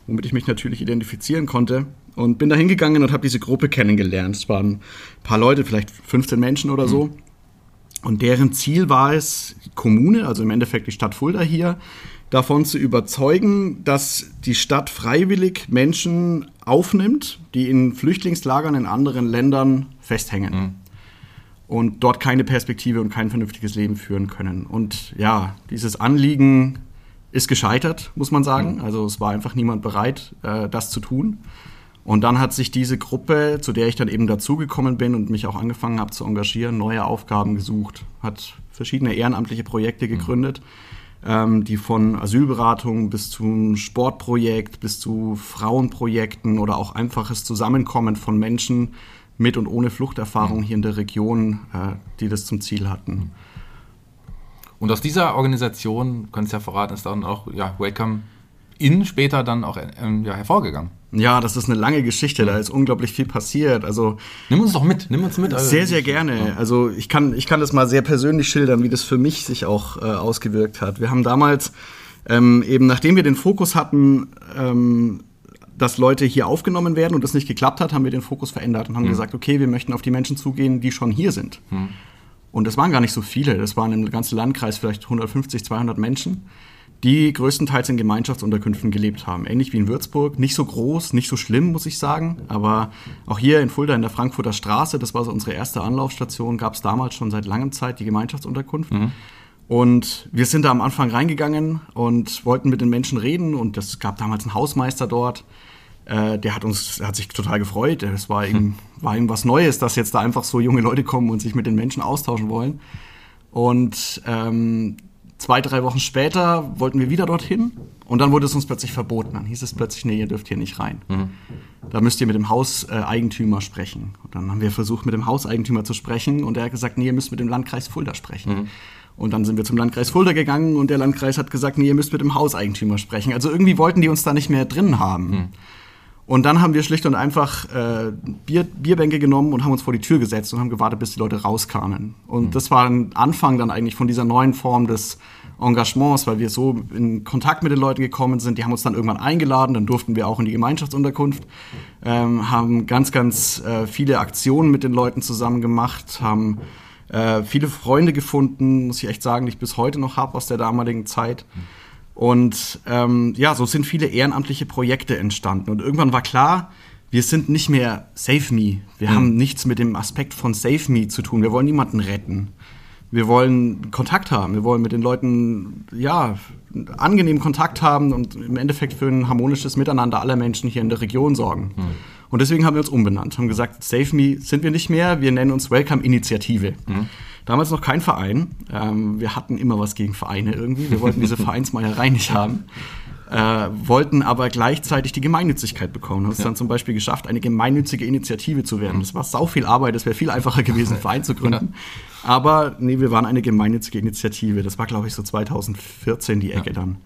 womit 0.07 0.27
ich 0.27 0.33
mich 0.33 0.47
natürlich 0.47 0.81
identifizieren 0.81 1.47
konnte. 1.47 1.87
Und 2.15 2.39
bin 2.39 2.49
da 2.49 2.57
hingegangen 2.57 3.03
und 3.03 3.11
habe 3.11 3.23
diese 3.23 3.41
Gruppe 3.41 3.69
kennengelernt. 3.69 4.37
Es 4.37 4.49
waren 4.49 4.75
ein 4.75 4.81
paar 5.25 5.39
Leute, 5.39 5.65
vielleicht 5.65 5.91
15 5.91 6.39
Menschen 6.39 6.71
oder 6.71 6.87
so. 6.87 7.07
Mhm. 7.07 7.11
Und 8.05 8.23
deren 8.23 8.53
Ziel 8.53 8.89
war 8.89 9.15
es, 9.15 9.57
die 9.65 9.71
Kommune, 9.75 10.29
also 10.29 10.43
im 10.43 10.51
Endeffekt 10.51 10.87
die 10.87 10.93
Stadt 10.93 11.15
Fulda 11.15 11.41
hier, 11.41 11.79
davon 12.35 12.65
zu 12.65 12.79
überzeugen, 12.79 13.85
dass 13.85 14.33
die 14.45 14.57
Stadt 14.57 14.91
freiwillig 14.91 15.69
Menschen 15.69 16.51
aufnimmt, 16.65 17.39
die 17.55 17.71
in 17.71 17.95
Flüchtlingslagern 17.95 18.75
in 18.75 18.87
anderen 18.87 19.27
Ländern 19.27 19.87
festhängen. 20.01 20.53
Mhm. 20.53 20.75
Und 21.69 22.01
dort 22.03 22.19
keine 22.19 22.43
Perspektive 22.43 23.01
und 23.01 23.11
kein 23.11 23.31
vernünftiges 23.31 23.77
Leben 23.77 23.95
führen 23.95 24.27
können. 24.27 24.67
Und 24.67 25.15
ja, 25.17 25.55
dieses 25.71 26.01
Anliegen 26.01 26.81
ist 27.31 27.47
gescheitert, 27.47 28.11
muss 28.17 28.33
man 28.33 28.43
sagen. 28.43 28.77
Mhm. 28.77 28.85
Also 28.85 29.07
es 29.07 29.21
war 29.21 29.31
einfach 29.31 29.55
niemand 29.55 29.83
bereit, 29.83 30.35
äh, 30.43 30.69
das 30.69 30.91
zu 30.91 30.99
tun. 30.99 31.39
Und 32.05 32.23
dann 32.23 32.41
hat 32.41 32.53
sich 32.53 32.73
diese 32.73 32.99
Gruppe, 32.99 33.59
zu 33.61 33.73
der 33.73 33.87
ich 33.87 33.95
dann 33.95 34.09
eben 34.09 34.27
dazugekommen 34.27 34.99
bin 34.99 35.15
und 35.15 35.31
mich 35.31 35.47
auch 35.47 35.55
angefangen 35.55 36.01
habe 36.01 36.11
zu 36.11 36.25
engagieren, 36.25 36.79
neue 36.79 37.05
Aufgaben 37.05 37.55
gesucht, 37.55 38.05
hat 38.21 38.55
verschiedene 38.73 39.15
ehrenamtliche 39.15 39.63
Projekte 39.63 40.09
gegründet, 40.09 40.61
mhm. 40.61 40.84
Ähm, 41.27 41.65
die 41.65 41.77
von 41.77 42.17
Asylberatung 42.17 43.11
bis 43.11 43.31
zum 43.31 43.77
Sportprojekt, 43.77 44.81
bis 44.81 45.01
zu 45.01 45.37
Frauenprojekten 45.37 46.59
oder 46.59 46.77
auch 46.77 46.95
einfaches 46.95 47.45
Zusammenkommen 47.45 48.17
von 48.17 48.39
Menschen 48.39 48.95
mit 49.39 49.57
und 49.57 49.67
ohne 49.67 49.91
Fluchterfahrung 49.91 50.59
mhm. 50.59 50.63
hier 50.63 50.77
in 50.77 50.83
der 50.83 50.97
Region, 50.97 51.61
äh, 51.73 51.95
die 52.21 52.29
das 52.29 52.47
zum 52.47 52.61
Ziel 52.61 52.89
hatten. 52.89 53.31
Und 54.79 54.93
aus 54.93 55.01
dieser 55.01 55.35
Organisation, 55.37 56.31
können 56.31 56.47
Sie 56.47 56.53
ja 56.53 56.61
verraten, 56.61 56.95
ist 56.95 57.07
dann 57.07 57.25
auch 57.25 57.53
ja, 57.53 57.75
Welcome 57.79 58.21
In 58.79 59.05
später 59.05 59.45
dann 59.45 59.65
auch 59.65 59.79
ähm, 60.03 60.25
ja, 60.25 60.35
hervorgegangen. 60.35 60.91
Ja, 61.13 61.41
das 61.41 61.57
ist 61.57 61.67
eine 61.67 61.79
lange 61.79 62.03
Geschichte, 62.03 62.45
da 62.45 62.59
ist 62.59 62.71
unglaublich 62.71 63.13
viel 63.13 63.27
passiert. 63.27 63.85
Also 63.85 64.17
nimm 64.49 64.61
uns 64.61 64.73
doch 64.73 64.83
mit, 64.83 65.07
nimm 65.11 65.23
uns 65.23 65.39
mit. 65.39 65.55
Also 65.55 65.67
sehr, 65.67 65.87
sehr 65.87 66.03
gerne. 66.03 66.57
Also 66.57 66.91
ich 66.91 67.09
kann, 67.09 67.35
ich 67.35 67.47
kann 67.47 67.61
das 67.61 67.73
mal 67.73 67.87
sehr 67.87 68.03
persönlich 68.03 68.49
schildern, 68.49 68.83
wie 68.83 68.89
das 68.89 69.03
für 69.03 69.17
mich 69.17 69.45
sich 69.45 69.65
auch 69.65 69.99
äh, 69.99 70.07
ausgewirkt 70.07 70.81
hat. 70.81 71.01
Wir 71.01 71.11
haben 71.11 71.23
damals 71.23 71.73
ähm, 72.29 72.65
eben, 72.67 72.87
nachdem 72.87 73.17
wir 73.17 73.23
den 73.23 73.37
Fokus 73.37 73.75
hatten, 73.75 74.29
ähm, 74.57 75.21
dass 75.77 75.99
Leute 75.99 76.25
hier 76.25 76.47
aufgenommen 76.47 76.97
werden 76.97 77.15
und 77.15 77.23
das 77.23 77.35
nicht 77.35 77.47
geklappt 77.47 77.81
hat, 77.81 77.93
haben 77.93 78.05
wir 78.05 78.11
den 78.11 78.23
Fokus 78.23 78.51
verändert 78.51 78.89
und 78.89 78.97
haben 78.97 79.05
mhm. 79.05 79.09
gesagt, 79.09 79.35
okay, 79.35 79.61
wir 79.61 79.67
möchten 79.67 79.93
auf 79.93 80.03
die 80.03 80.11
Menschen 80.11 80.37
zugehen, 80.37 80.81
die 80.81 80.93
schon 80.93 81.11
hier 81.11 81.33
sind. 81.33 81.61
Mhm. 81.71 81.91
Und 82.53 82.67
das 82.67 82.77
waren 82.77 82.93
gar 82.93 83.01
nicht 83.01 83.13
so 83.13 83.23
viele, 83.23 83.59
das 83.59 83.77
waren 83.77 83.93
im 83.93 84.11
ganzen 84.11 84.37
Landkreis 84.37 84.79
vielleicht 84.79 85.05
150, 85.05 85.65
200 85.65 85.99
Menschen 85.99 86.45
die 87.03 87.33
größtenteils 87.33 87.89
in 87.91 87.97
Gemeinschaftsunterkünften 87.97 88.91
gelebt 88.91 89.27
haben. 89.27 89.47
Ähnlich 89.47 89.73
wie 89.73 89.77
in 89.77 89.89
Würzburg. 89.89 90.39
Nicht 90.39 90.55
so 90.55 90.65
groß, 90.65 91.13
nicht 91.13 91.29
so 91.29 91.37
schlimm, 91.37 91.73
muss 91.73 91.85
ich 91.87 91.99
sagen. 91.99 92.39
Aber 92.49 92.93
auch 93.27 93.39
hier 93.39 93.61
in 93.61 93.69
Fulda 93.69 93.95
in 93.95 94.01
der 94.01 94.11
Frankfurter 94.11 94.55
Straße, 94.55 94.99
das 94.99 95.13
war 95.13 95.25
so 95.25 95.31
unsere 95.31 95.53
erste 95.53 95.83
Anlaufstation, 95.83 96.57
gab 96.57 96.75
es 96.75 96.81
damals 96.81 97.15
schon 97.15 97.31
seit 97.31 97.45
langem 97.45 97.73
Zeit 97.73 98.01
die 98.01 98.07
Gemeinschaftsunterkunft. 98.07 98.93
Mhm. 98.93 99.13
Und 99.69 100.29
wir 100.33 100.47
sind 100.47 100.65
da 100.65 100.71
am 100.71 100.81
Anfang 100.81 101.11
reingegangen 101.11 101.81
und 101.95 102.45
wollten 102.45 102.69
mit 102.69 102.81
den 102.81 102.89
Menschen 102.89 103.19
reden. 103.19 103.55
Und 103.55 103.77
es 103.77 103.99
gab 103.99 104.17
damals 104.17 104.45
einen 104.45 104.55
Hausmeister 104.55 105.07
dort. 105.07 105.45
Äh, 106.07 106.39
der 106.39 106.55
hat 106.55 106.65
uns, 106.65 107.01
hat 107.03 107.17
sich 107.17 107.29
total 107.29 107.59
gefreut. 107.59 108.03
Es 108.03 108.29
war 108.29 108.47
ihm, 108.47 108.57
hm. 108.57 108.75
war 109.01 109.17
ihm 109.17 109.29
was 109.29 109.45
Neues, 109.45 109.79
dass 109.79 109.97
jetzt 109.97 110.15
da 110.15 110.21
einfach 110.21 110.45
so 110.45 110.61
junge 110.61 110.81
Leute 110.81 111.03
kommen 111.03 111.31
und 111.31 111.41
sich 111.41 111.55
mit 111.55 111.67
den 111.67 111.75
Menschen 111.75 112.03
austauschen 112.03 112.49
wollen. 112.51 112.81
Und 113.51 114.23
ähm, 114.27 114.97
Zwei, 115.45 115.61
drei 115.61 115.83
Wochen 115.83 116.01
später 116.01 116.73
wollten 116.81 116.99
wir 116.99 117.11
wieder 117.11 117.27
dorthin 117.27 117.73
und 118.07 118.19
dann 118.21 118.33
wurde 118.33 118.47
es 118.47 118.55
uns 118.55 118.65
plötzlich 118.65 118.93
verboten. 118.93 119.35
Dann 119.35 119.45
hieß 119.45 119.61
es 119.61 119.75
plötzlich, 119.75 120.07
nee, 120.07 120.19
ihr 120.19 120.27
dürft 120.27 120.49
hier 120.49 120.57
nicht 120.57 120.79
rein. 120.79 121.03
Mhm. 121.07 121.33
Da 121.91 122.01
müsst 122.01 122.19
ihr 122.23 122.27
mit 122.27 122.35
dem 122.35 122.49
Hauseigentümer 122.49 123.61
sprechen. 123.61 124.15
Und 124.25 124.35
dann 124.35 124.51
haben 124.51 124.63
wir 124.63 124.71
versucht, 124.71 125.05
mit 125.05 125.13
dem 125.13 125.27
Hauseigentümer 125.27 125.85
zu 125.85 125.93
sprechen 125.93 126.45
und 126.45 126.57
er 126.57 126.65
hat 126.65 126.71
gesagt, 126.71 126.97
nee, 126.97 127.05
ihr 127.05 127.13
müsst 127.13 127.31
mit 127.31 127.41
dem 127.41 127.49
Landkreis 127.49 127.89
Fulda 127.89 128.15
sprechen. 128.15 128.55
Mhm. 128.55 128.69
Und 129.19 129.35
dann 129.35 129.45
sind 129.45 129.59
wir 129.59 129.65
zum 129.65 129.77
Landkreis 129.77 130.09
Fulda 130.09 130.33
gegangen 130.33 130.77
und 130.77 130.89
der 130.89 130.97
Landkreis 130.97 131.37
hat 131.37 131.51
gesagt, 131.51 131.77
nee, 131.77 131.89
ihr 131.89 131.95
müsst 131.95 132.13
mit 132.13 132.23
dem 132.23 132.35
Hauseigentümer 132.35 132.97
sprechen. 132.97 133.35
Also 133.35 133.51
irgendwie 133.51 133.77
wollten 133.77 134.01
die 134.01 134.09
uns 134.09 134.23
da 134.23 134.33
nicht 134.33 134.49
mehr 134.49 134.65
drin 134.65 134.99
haben. 134.99 135.29
Mhm. 135.29 135.49
Und 136.27 136.45
dann 136.45 136.63
haben 136.63 136.73
wir 136.73 136.83
schlicht 136.83 137.05
und 137.05 137.15
einfach 137.15 137.67
äh, 137.75 138.13
Bier, 138.47 138.65
Bierbänke 138.65 139.19
genommen 139.19 139.53
und 139.53 139.63
haben 139.63 139.73
uns 139.73 139.83
vor 139.83 139.93
die 139.93 140.01
Tür 140.01 140.19
gesetzt 140.19 140.55
und 140.55 140.61
haben 140.61 140.71
gewartet, 140.71 140.99
bis 140.99 141.13
die 141.13 141.19
Leute 141.19 141.43
rauskamen. 141.43 142.15
Und 142.27 142.47
mhm. 142.47 142.51
das 142.51 142.71
war 142.71 142.89
ein 142.89 143.11
Anfang 143.15 143.59
dann 143.59 143.71
eigentlich 143.71 143.95
von 143.95 144.07
dieser 144.07 144.25
neuen 144.25 144.55
Form 144.55 144.87
des 144.87 145.19
Engagements, 145.61 146.27
weil 146.27 146.39
wir 146.39 146.49
so 146.49 146.77
in 146.95 147.25
Kontakt 147.25 147.63
mit 147.63 147.73
den 147.73 147.79
Leuten 147.79 148.01
gekommen 148.01 148.41
sind. 148.41 148.57
Die 148.57 148.65
haben 148.65 148.73
uns 148.73 148.83
dann 148.83 148.95
irgendwann 148.95 149.19
eingeladen, 149.19 149.75
dann 149.75 149.87
durften 149.87 150.17
wir 150.17 150.27
auch 150.27 150.41
in 150.41 150.47
die 150.47 150.53
Gemeinschaftsunterkunft, 150.53 151.47
ähm, 152.05 152.51
haben 152.51 152.87
ganz, 152.87 153.13
ganz 153.13 153.63
äh, 153.65 153.87
viele 153.87 154.19
Aktionen 154.19 154.71
mit 154.71 154.83
den 154.83 154.93
Leuten 154.93 155.21
zusammen 155.21 155.61
gemacht, 155.61 156.21
haben 156.23 156.59
äh, 157.09 157.43
viele 157.43 157.69
Freunde 157.69 158.13
gefunden, 158.13 158.89
muss 158.89 159.03
ich 159.03 159.09
echt 159.09 159.23
sagen, 159.23 159.47
die 159.47 159.51
ich 159.51 159.59
bis 159.59 159.77
heute 159.77 160.01
noch 160.01 160.17
habe 160.17 160.35
aus 160.35 160.47
der 160.47 160.57
damaligen 160.57 161.07
Zeit. 161.07 161.45
Und 162.15 162.81
ähm, 162.87 163.35
ja, 163.37 163.55
so 163.55 163.67
sind 163.67 163.87
viele 163.87 164.07
ehrenamtliche 164.07 164.67
Projekte 164.67 165.19
entstanden. 165.19 165.71
Und 165.71 165.81
irgendwann 165.81 166.13
war 166.13 166.23
klar, 166.23 166.73
wir 167.11 167.23
sind 167.23 167.49
nicht 167.49 167.69
mehr 167.69 168.09
Save 168.15 168.55
Me. 168.55 168.81
Wir 168.99 169.11
mhm. 169.11 169.15
haben 169.15 169.37
nichts 169.37 169.67
mit 169.67 169.79
dem 169.79 169.97
Aspekt 169.97 170.35
von 170.35 170.55
Save 170.55 170.91
Me 170.93 171.09
zu 171.09 171.23
tun. 171.23 171.43
Wir 171.43 171.53
wollen 171.53 171.67
niemanden 171.67 172.01
retten 172.01 172.53
wir 173.15 173.29
wollen 173.29 173.93
Kontakt 173.93 174.33
haben, 174.33 174.55
wir 174.55 174.65
wollen 174.65 174.83
mit 174.83 174.91
den 174.91 175.01
Leuten, 175.01 175.87
ja, 175.93 176.37
angenehmen 176.97 177.41
Kontakt 177.41 177.81
haben 177.81 178.13
und 178.13 178.35
im 178.35 178.57
Endeffekt 178.57 178.93
für 178.93 179.07
ein 179.07 179.29
harmonisches 179.29 179.77
Miteinander 179.77 180.21
aller 180.21 180.35
Menschen 180.35 180.69
hier 180.69 180.83
in 180.83 180.89
der 180.89 181.01
Region 181.01 181.37
sorgen. 181.37 181.75
Mhm. 181.77 181.83
Und 182.31 182.43
deswegen 182.43 182.67
haben 182.67 182.75
wir 182.75 182.81
uns 182.81 182.89
umbenannt, 182.89 183.39
haben 183.39 183.47
gesagt, 183.47 183.85
Save 183.85 184.17
Me 184.17 184.41
sind 184.41 184.65
wir 184.65 184.73
nicht 184.73 184.91
mehr, 184.91 185.21
wir 185.21 185.31
nennen 185.31 185.53
uns 185.53 185.71
Welcome 185.71 186.03
Initiative. 186.03 186.75
Mhm. 186.89 187.09
Damals 187.45 187.71
noch 187.71 187.81
kein 187.81 188.01
Verein. 188.01 188.53
Ähm, 188.73 189.21
wir 189.21 189.37
hatten 189.37 189.59
immer 189.59 189.79
was 189.79 189.95
gegen 189.95 190.15
Vereine 190.15 190.53
irgendwie. 190.55 190.91
Wir 190.91 191.01
wollten 191.01 191.21
diese 191.21 191.37
Vereinsmeierei 191.39 192.09
nicht 192.09 192.33
haben 192.33 192.65
äh, 193.31 193.69
wollten 193.89 194.23
aber 194.23 194.49
gleichzeitig 194.49 195.13
die 195.13 195.21
Gemeinnützigkeit 195.21 195.93
bekommen. 195.93 196.25
Haben 196.27 196.33
es 196.33 196.39
ja. 196.39 196.45
dann 196.45 196.57
zum 196.57 196.69
Beispiel 196.69 196.95
geschafft, 196.95 197.27
eine 197.27 197.41
gemeinnützige 197.41 198.05
Initiative 198.05 198.63
zu 198.63 198.81
werden. 198.81 199.01
Das 199.01 199.15
war 199.15 199.25
sau 199.25 199.47
viel 199.47 199.67
Arbeit, 199.67 199.95
das 199.95 200.07
wäre 200.07 200.15
viel 200.15 200.31
einfacher 200.31 200.63
gewesen, 200.63 200.95
einen 200.95 201.03
Verein 201.03 201.25
zu 201.25 201.35
gründen. 201.35 201.73
Ja. 201.73 202.29
Aber 202.29 202.77
nee, 202.79 203.01
wir 203.01 203.11
waren 203.11 203.27
eine 203.27 203.43
gemeinnützige 203.43 203.99
Initiative. 203.99 204.63
Das 204.63 204.79
war, 204.79 204.87
glaube 204.87 205.09
ich, 205.09 205.15
so 205.15 205.23
2014 205.23 206.41
die 206.41 206.53
Ecke 206.53 206.71
ja. 206.71 206.75
dann. 206.75 206.99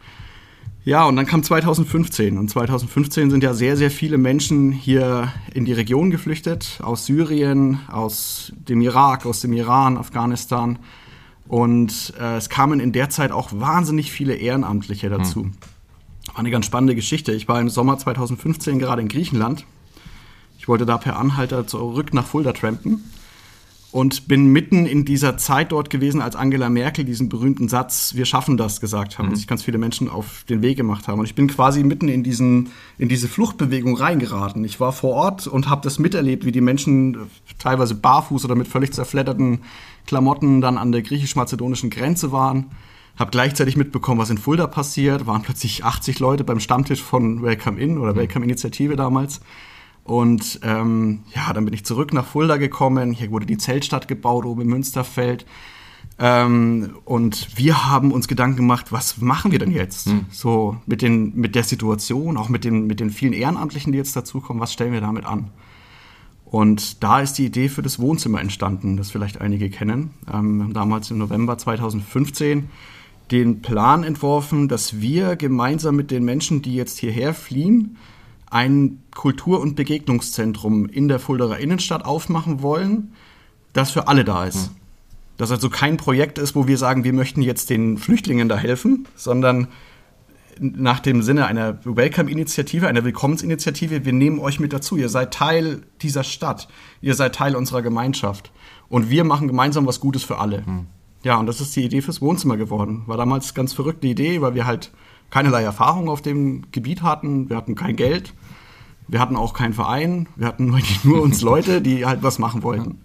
Ja, 0.85 1.05
und 1.05 1.17
dann 1.17 1.27
kam 1.27 1.43
2015. 1.43 2.39
Und 2.39 2.49
2015 2.49 3.31
sind 3.31 3.43
ja 3.43 3.53
sehr, 3.53 3.77
sehr 3.77 3.91
viele 3.91 4.17
Menschen 4.17 4.73
hier 4.73 5.33
in 5.53 5.65
die 5.65 5.75
Region 5.75 6.11
geflüchtet. 6.11 6.81
Aus 6.83 7.05
Syrien, 7.05 7.81
aus 7.89 8.53
dem 8.57 8.81
Irak, 8.81 9.27
aus 9.27 9.41
dem 9.41 9.53
Iran, 9.53 9.99
Afghanistan. 9.99 10.79
Und 11.47 12.15
äh, 12.19 12.37
es 12.37 12.49
kamen 12.49 12.81
in 12.81 12.93
der 12.93 13.11
Zeit 13.11 13.33
auch 13.33 13.51
wahnsinnig 13.53 14.11
viele 14.11 14.35
Ehrenamtliche 14.35 15.11
dazu. 15.11 15.45
Hm. 15.45 15.53
War 16.29 16.39
eine 16.39 16.51
ganz 16.51 16.67
spannende 16.67 16.95
Geschichte. 16.95 17.33
Ich 17.33 17.49
war 17.49 17.61
im 17.61 17.69
Sommer 17.69 17.99
2015 17.99 18.79
gerade 18.79 19.03
in 19.03 19.09
Griechenland. 19.09 19.67
Ich 20.59 20.69
wollte 20.69 20.87
da 20.87 20.97
per 20.97 21.19
Anhalter 21.19 21.67
zurück 21.67 22.15
nach 22.15 22.27
Fulda 22.27 22.53
trampen 22.53 23.05
und 23.91 24.29
bin 24.29 24.47
mitten 24.47 24.85
in 24.87 25.05
dieser 25.05 25.39
Zeit 25.39 25.73
dort 25.73 25.89
gewesen, 25.89 26.21
als 26.21 26.37
Angela 26.37 26.69
Merkel 26.69 27.05
diesen 27.05 27.29
berühmten 27.29 27.69
Satz 27.69 28.15
"Wir 28.15 28.27
schaffen 28.27 28.57
das" 28.57 28.81
gesagt 28.81 29.19
haben, 29.19 29.27
mhm. 29.27 29.33
und 29.33 29.37
sich 29.37 29.47
ganz 29.47 29.63
viele 29.63 29.79
Menschen 29.79 30.09
auf 30.09 30.45
den 30.49 30.63
Weg 30.63 30.77
gemacht 30.77 31.09
haben. 31.09 31.21
Und 31.21 31.27
ich 31.27 31.35
bin 31.35 31.49
quasi 31.49 31.83
mitten 31.83 32.09
in 32.09 32.23
diesen 32.23 32.71
in 32.99 33.09
diese 33.09 33.29
Fluchtbewegung 33.29 33.97
reingeraten. 33.97 34.65
Ich 34.65 34.81
war 34.81 34.93
vor 34.93 35.15
Ort 35.15 35.47
und 35.47 35.69
habe 35.69 35.81
das 35.83 35.99
miterlebt, 35.99 36.45
wie 36.45 36.53
die 36.53 36.61
Menschen 36.61 37.17
teilweise 37.59 37.95
barfuß 37.95 38.45
oder 38.45 38.55
mit 38.55 38.69
völlig 38.69 38.93
zerfledderten 38.93 39.61
Klamotten 40.07 40.61
dann 40.61 40.79
an 40.79 40.93
der 40.93 41.03
griechisch-mazedonischen 41.03 41.91
Grenze 41.91 42.33
waren 42.33 42.67
habe 43.19 43.33
gleichzeitig 43.33 43.77
mitbekommen, 43.77 44.21
was 44.21 44.31
in 44.31 44.39
Fulda 44.39 44.67
passiert. 44.67 45.27
Waren 45.27 45.43
plötzlich 45.43 45.85
80 45.85 46.21
Leute 46.21 46.45
beim 46.45 46.61
Stammtisch 46.61 47.03
von 47.03 47.43
Welcome 47.43 47.81
In 47.81 47.99
oder 47.99 48.15
Welcome 48.15 48.45
Initiative 48.45 48.95
damals. 48.95 49.41
Und 50.09 50.61
ähm, 50.63 51.21
ja, 51.35 51.53
dann 51.53 51.67
bin 51.67 51.75
ich 51.75 51.85
zurück 51.85 52.15
nach 52.15 52.25
Fulda 52.25 52.57
gekommen. 52.57 53.13
Hier 53.13 53.31
wurde 53.31 53.45
die 53.45 53.59
Zeltstadt 53.59 54.09
gebaut 54.09 54.47
oben 54.47 54.63
im 54.63 54.69
Münsterfeld. 54.69 55.45
Ähm, 56.19 56.97
und 57.05 57.59
wir 57.59 57.91
haben 57.91 58.11
uns 58.11 58.27
Gedanken 58.27 58.57
gemacht, 58.57 58.91
was 58.91 59.19
machen 59.19 59.53
wir 59.53 59.59
denn 59.59 59.71
jetzt? 59.71 60.07
Hm. 60.07 60.25
So 60.31 60.79
mit, 60.87 61.03
den, 61.03 61.37
mit 61.37 61.55
der 61.55 61.63
Situation, 61.63 62.39
auch 62.39 62.49
mit 62.49 62.65
den, 62.65 62.87
mit 62.87 63.01
den 63.01 63.11
vielen 63.11 63.35
Ehrenamtlichen, 63.35 63.93
die 63.93 63.99
jetzt 63.99 64.17
dazukommen, 64.17 64.63
was 64.63 64.73
stellen 64.73 64.95
wir 64.95 65.03
damit 65.03 65.27
an? 65.27 65.51
Und 66.47 67.03
da 67.05 67.21
ist 67.21 67.35
die 67.35 67.45
Idee 67.45 67.69
für 67.69 67.83
das 67.83 67.99
Wohnzimmer 67.99 68.41
entstanden, 68.41 68.97
das 68.97 69.11
vielleicht 69.11 69.43
einige 69.43 69.69
kennen. 69.69 70.15
Ähm, 70.33 70.71
damals 70.73 71.11
im 71.11 71.19
November 71.19 71.59
2015 71.59 72.71
den 73.31 73.61
Plan 73.61 74.05
entworfen, 74.05 74.69
dass 74.69 75.03
wir 75.03 75.37
gemeinsam 75.37 75.97
mit 75.97 76.11
den 76.11 76.25
Menschen, 76.25 76.63
die 76.63 76.75
jetzt 76.75 76.99
hierher 76.99 77.35
fliehen, 77.35 77.99
ein 78.51 79.03
Kultur- 79.15 79.61
und 79.61 79.77
Begegnungszentrum 79.77 80.87
in 80.87 81.09
der 81.09 81.19
Fulderer 81.19 81.59
Innenstadt 81.59 82.05
aufmachen 82.05 82.63
wollen, 82.63 83.13
das 83.73 83.91
für 83.91 84.09
alle 84.09 84.25
da 84.25 84.45
ist. 84.45 84.71
Mhm. 84.71 84.77
Das 85.37 85.53
also 85.53 85.71
kein 85.71 85.97
Projekt 85.97 86.39
ist, 86.39 86.57
wo 86.57 86.67
wir 86.67 86.79
sagen, 86.79 87.05
wir 87.05 87.13
möchten 87.13 87.43
jetzt 87.43 87.71
den 87.71 87.97
Flüchtlingen 87.97 88.49
da 88.49 88.57
helfen, 88.57 89.07
sondern 89.15 89.69
nach 90.61 90.99
dem 90.99 91.23
Sinne 91.23 91.47
einer 91.47 91.79
Welcome-Initiative, 91.85 92.89
einer 92.89 93.05
Willkommensinitiative, 93.05 94.05
wir 94.05 94.13
nehmen 94.13 94.41
euch 94.41 94.59
mit 94.59 94.73
dazu. 94.73 94.97
Ihr 94.97 95.09
seid 95.09 95.33
Teil 95.33 95.83
dieser 96.03 96.25
Stadt. 96.25 96.69
Ihr 97.01 97.15
seid 97.15 97.37
Teil 97.37 97.55
unserer 97.55 97.83
Gemeinschaft. 97.83 98.51
Und 98.89 99.11
wir 99.11 99.23
machen 99.23 99.47
gemeinsam 99.47 99.87
was 99.87 100.01
Gutes 100.01 100.25
für 100.25 100.39
alle. 100.39 100.67
Hm. 100.67 100.87
Ja, 101.23 101.37
und 101.37 101.47
das 101.47 101.61
ist 101.61 101.75
die 101.77 101.85
Idee 101.85 102.01
fürs 102.01 102.21
Wohnzimmer 102.21 102.57
geworden. 102.57 103.03
War 103.07 103.17
damals 103.17 103.55
ganz 103.55 103.73
verrückte 103.73 104.07
Idee, 104.07 104.41
weil 104.41 104.55
wir 104.55 104.67
halt 104.67 104.91
keinerlei 105.31 105.63
Erfahrung 105.63 106.09
auf 106.09 106.23
dem 106.23 106.71
Gebiet 106.73 107.03
hatten. 107.03 107.49
Wir 107.49 107.57
hatten 107.57 107.75
kein 107.75 107.97
Geld. 107.97 108.35
Wir 109.09 109.21
hatten 109.21 109.37
auch 109.37 109.55
keinen 109.55 109.75
Verein. 109.75 110.29
Wir 110.37 110.47
hatten 110.47 110.67
nur, 110.67 110.81
nur 111.05 111.23
uns 111.23 111.41
Leute, 111.43 111.81
die 111.81 112.07
halt 112.07 112.23
was 112.23 112.39
machen 112.39 112.63
wollten. 112.63 113.01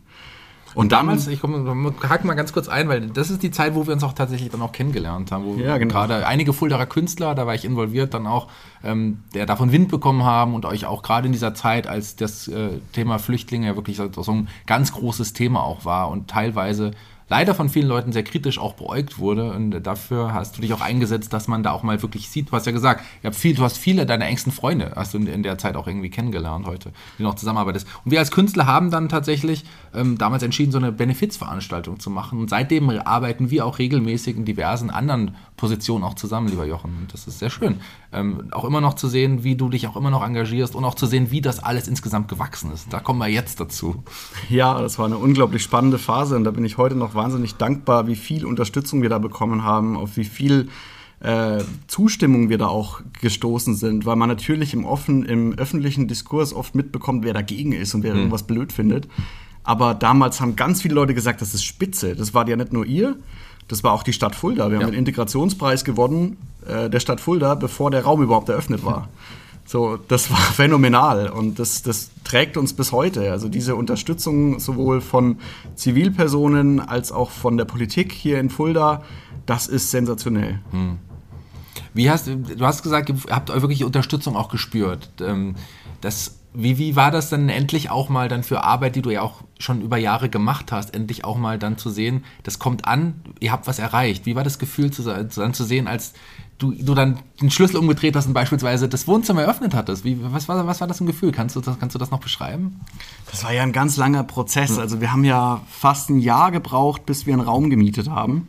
Und 0.75 0.91
damals, 0.91 1.27
ich 1.27 1.39
komme, 1.39 1.93
hack 2.07 2.25
mal 2.25 2.33
ganz 2.33 2.51
kurz 2.51 2.67
ein, 2.67 2.89
weil 2.89 3.07
das 3.07 3.29
ist 3.29 3.43
die 3.43 3.51
Zeit, 3.51 3.75
wo 3.75 3.85
wir 3.85 3.93
uns 3.93 4.03
auch 4.03 4.13
tatsächlich 4.13 4.49
dann 4.49 4.61
auch 4.61 4.71
kennengelernt 4.71 5.31
haben, 5.31 5.45
wo 5.45 5.55
ja, 5.55 5.77
genau. 5.77 5.93
gerade 5.93 6.25
einige 6.25 6.53
Fuldaer 6.53 6.85
Künstler, 6.85 7.35
da 7.35 7.45
war 7.45 7.53
ich 7.53 7.65
involviert, 7.65 8.13
dann 8.13 8.25
auch, 8.25 8.47
ähm, 8.83 9.19
der 9.33 9.45
davon 9.45 9.71
Wind 9.71 9.89
bekommen 9.89 10.23
haben 10.23 10.55
und 10.55 10.65
euch 10.65 10.85
auch 10.85 11.03
gerade 11.03 11.27
in 11.27 11.31
dieser 11.31 11.53
Zeit, 11.53 11.87
als 11.87 12.15
das 12.15 12.47
äh, 12.47 12.79
Thema 12.91 13.19
Flüchtlinge 13.19 13.67
ja 13.67 13.75
wirklich 13.75 13.97
so 13.97 14.31
ein 14.31 14.47
ganz 14.65 14.93
großes 14.93 15.33
Thema 15.33 15.63
auch 15.63 15.85
war 15.85 16.09
und 16.09 16.27
teilweise 16.27 16.91
leider 17.29 17.55
von 17.55 17.69
vielen 17.69 17.87
Leuten 17.87 18.11
sehr 18.11 18.23
kritisch 18.23 18.59
auch 18.59 18.73
beäugt 18.73 19.19
wurde. 19.19 19.51
Und 19.51 19.71
dafür 19.81 20.33
hast 20.33 20.57
du 20.57 20.61
dich 20.61 20.73
auch 20.73 20.81
eingesetzt, 20.81 21.33
dass 21.33 21.47
man 21.47 21.63
da 21.63 21.71
auch 21.71 21.83
mal 21.83 22.01
wirklich 22.01 22.29
sieht. 22.29 22.49
Du 22.49 22.53
hast 22.53 22.65
ja 22.65 22.71
gesagt, 22.71 23.03
viel, 23.31 23.55
du 23.55 23.63
hast 23.63 23.77
viele 23.77 24.05
deiner 24.05 24.25
engsten 24.25 24.51
Freunde, 24.51 24.93
hast 24.95 25.13
du 25.13 25.17
in, 25.17 25.27
in, 25.27 25.43
der 25.43 25.57
Zeit 25.57 25.75
auch 25.75 25.87
irgendwie 25.87 26.09
kennengelernt 26.09 26.65
heute, 26.65 26.91
die 27.17 27.23
noch 27.23 27.35
zusammenarbeitest. 27.35 27.87
Und 28.05 28.11
wir 28.11 28.19
als 28.19 28.31
Künstler 28.31 28.65
haben 28.65 28.91
dann 28.91 29.09
tatsächlich 29.09 29.65
ähm, 29.93 30.17
damals 30.17 30.43
entschieden, 30.43 30.71
so 30.71 30.77
eine 30.77 30.91
Benefizveranstaltung 30.91 31.99
zu 31.99 32.09
machen. 32.09 32.39
Und 32.39 32.49
seitdem 32.49 32.89
arbeiten 32.89 33.49
wir 33.49 33.65
auch 33.65 33.79
regelmäßig 33.79 34.37
in 34.37 34.45
diversen 34.45 34.89
anderen 34.89 35.35
Positionen 35.57 36.03
auch 36.03 36.15
zusammen, 36.15 36.47
lieber 36.47 36.65
Jochen. 36.65 36.91
Und 36.99 37.13
das 37.13 37.27
ist 37.27 37.39
sehr 37.39 37.49
schön. 37.49 37.79
Ähm, 38.11 38.49
auch 38.51 38.65
immer 38.65 38.81
noch 38.81 38.95
zu 38.95 39.07
sehen, 39.07 39.43
wie 39.43 39.55
du 39.55 39.69
dich 39.69 39.87
auch 39.87 39.95
immer 39.95 40.09
noch 40.09 40.25
engagierst 40.25 40.75
und 40.75 40.83
auch 40.83 40.95
zu 40.95 41.05
sehen, 41.05 41.31
wie 41.31 41.41
das 41.41 41.63
alles 41.63 41.87
insgesamt 41.87 42.27
gewachsen 42.27 42.71
ist. 42.71 42.91
Da 42.91 42.99
kommen 42.99 43.19
wir 43.19 43.27
jetzt 43.27 43.59
dazu. 43.59 44.03
Ja, 44.49 44.81
das 44.81 44.99
war 44.99 45.05
eine 45.05 45.17
unglaublich 45.17 45.63
spannende 45.63 45.97
Phase 45.97 46.35
und 46.35 46.43
da 46.43 46.51
bin 46.51 46.65
ich 46.65 46.77
heute 46.77 46.95
noch 46.95 47.12
wahnsinnig 47.15 47.55
dankbar, 47.55 48.07
wie 48.07 48.15
viel 48.15 48.45
Unterstützung 48.45 49.01
wir 49.01 49.09
da 49.09 49.19
bekommen 49.19 49.63
haben, 49.63 49.97
auf 49.97 50.17
wie 50.17 50.25
viel 50.25 50.69
äh, 51.19 51.63
Zustimmung 51.87 52.49
wir 52.49 52.57
da 52.57 52.67
auch 52.67 53.01
gestoßen 53.21 53.75
sind, 53.75 54.05
weil 54.05 54.15
man 54.15 54.29
natürlich 54.29 54.73
im 54.73 54.85
offen, 54.85 55.23
im 55.23 55.53
öffentlichen 55.53 56.07
Diskurs 56.07 56.53
oft 56.53 56.75
mitbekommt, 56.75 57.23
wer 57.23 57.33
dagegen 57.33 57.71
ist 57.71 57.93
und 57.95 58.03
wer 58.03 58.11
mhm. 58.13 58.19
irgendwas 58.19 58.43
blöd 58.43 58.73
findet. 58.73 59.07
Aber 59.63 59.93
damals 59.93 60.41
haben 60.41 60.55
ganz 60.55 60.81
viele 60.81 60.95
Leute 60.95 61.13
gesagt, 61.13 61.41
das 61.41 61.53
ist 61.53 61.63
spitze. 61.63 62.15
Das 62.15 62.33
war 62.33 62.47
ja 62.47 62.57
nicht 62.57 62.73
nur 62.73 62.85
ihr, 62.85 63.15
das 63.69 63.83
war 63.83 63.93
auch 63.93 64.03
die 64.03 64.13
Stadt 64.13 64.35
Fulda. 64.35 64.69
Wir 64.69 64.79
ja. 64.79 64.83
haben 64.83 64.91
den 64.91 64.99
Integrationspreis 64.99 65.85
gewonnen 65.85 66.37
äh, 66.67 66.89
der 66.89 66.99
Stadt 66.99 67.21
Fulda, 67.21 67.55
bevor 67.55 67.91
der 67.91 68.03
Raum 68.03 68.21
überhaupt 68.21 68.49
eröffnet 68.49 68.83
war. 68.83 69.07
So, 69.65 69.97
das 69.97 70.29
war 70.29 70.37
phänomenal 70.55 71.29
und 71.29 71.59
das, 71.59 71.81
das 71.81 72.11
trägt 72.23 72.57
uns 72.57 72.73
bis 72.73 72.91
heute. 72.91 73.31
Also 73.31 73.49
diese 73.49 73.75
Unterstützung 73.75 74.59
sowohl 74.59 75.01
von 75.01 75.39
Zivilpersonen 75.75 76.79
als 76.79 77.11
auch 77.11 77.29
von 77.29 77.57
der 77.57 77.65
Politik 77.65 78.11
hier 78.11 78.39
in 78.39 78.49
Fulda, 78.49 79.03
das 79.45 79.67
ist 79.67 79.91
sensationell. 79.91 80.59
Hm. 80.71 80.97
Wie 81.93 82.09
hast 82.09 82.27
du 82.27 82.65
hast 82.65 82.83
gesagt, 82.83 83.09
ihr 83.09 83.17
habt 83.29 83.49
wirklich 83.49 83.83
Unterstützung 83.83 84.35
auch 84.35 84.49
gespürt. 84.49 85.09
Ähm, 85.21 85.55
das, 86.01 86.39
wie, 86.53 86.77
wie 86.77 86.95
war 86.95 87.11
das 87.11 87.29
dann 87.29 87.49
endlich 87.49 87.89
auch 87.89 88.09
mal 88.09 88.27
dann 88.27 88.43
für 88.43 88.63
Arbeit, 88.63 88.95
die 88.95 89.01
du 89.01 89.11
ja 89.11 89.21
auch 89.21 89.41
schon 89.59 89.81
über 89.81 89.97
Jahre 89.97 90.29
gemacht 90.29 90.71
hast, 90.71 90.93
endlich 90.93 91.23
auch 91.23 91.37
mal 91.37 91.57
dann 91.59 91.77
zu 91.77 91.89
sehen, 91.89 92.23
das 92.43 92.59
kommt 92.59 92.85
an, 92.85 93.21
ihr 93.39 93.51
habt 93.51 93.67
was 93.67 93.79
erreicht. 93.79 94.25
Wie 94.25 94.35
war 94.35 94.43
das 94.43 94.59
Gefühl 94.59 94.91
zu, 94.91 95.03
dann 95.03 95.53
zu 95.53 95.63
sehen, 95.63 95.87
als 95.87 96.13
du, 96.57 96.71
du 96.71 96.93
dann 96.93 97.19
den 97.41 97.51
Schlüssel 97.51 97.77
umgedreht 97.77 98.15
hast 98.15 98.27
und 98.27 98.33
beispielsweise 98.33 98.87
das 98.87 99.07
Wohnzimmer 99.07 99.43
eröffnet 99.43 99.73
hattest. 99.73 100.03
Wie, 100.05 100.17
was, 100.21 100.47
war, 100.47 100.65
was 100.67 100.81
war 100.81 100.87
das 100.87 101.01
ein 101.01 101.07
Gefühl? 101.07 101.31
Kannst 101.31 101.55
du 101.55 101.61
das, 101.61 101.79
kannst 101.79 101.95
du 101.95 101.99
das 101.99 102.11
noch 102.11 102.19
beschreiben? 102.19 102.79
Das 103.31 103.43
war 103.43 103.53
ja 103.53 103.63
ein 103.63 103.73
ganz 103.73 103.97
langer 103.97 104.23
Prozess. 104.23 104.77
Also 104.77 105.01
wir 105.01 105.11
haben 105.11 105.23
ja 105.23 105.61
fast 105.69 106.09
ein 106.09 106.19
Jahr 106.19 106.51
gebraucht, 106.51 107.05
bis 107.05 107.25
wir 107.25 107.33
einen 107.33 107.43
Raum 107.43 107.69
gemietet 107.69 108.09
haben. 108.09 108.47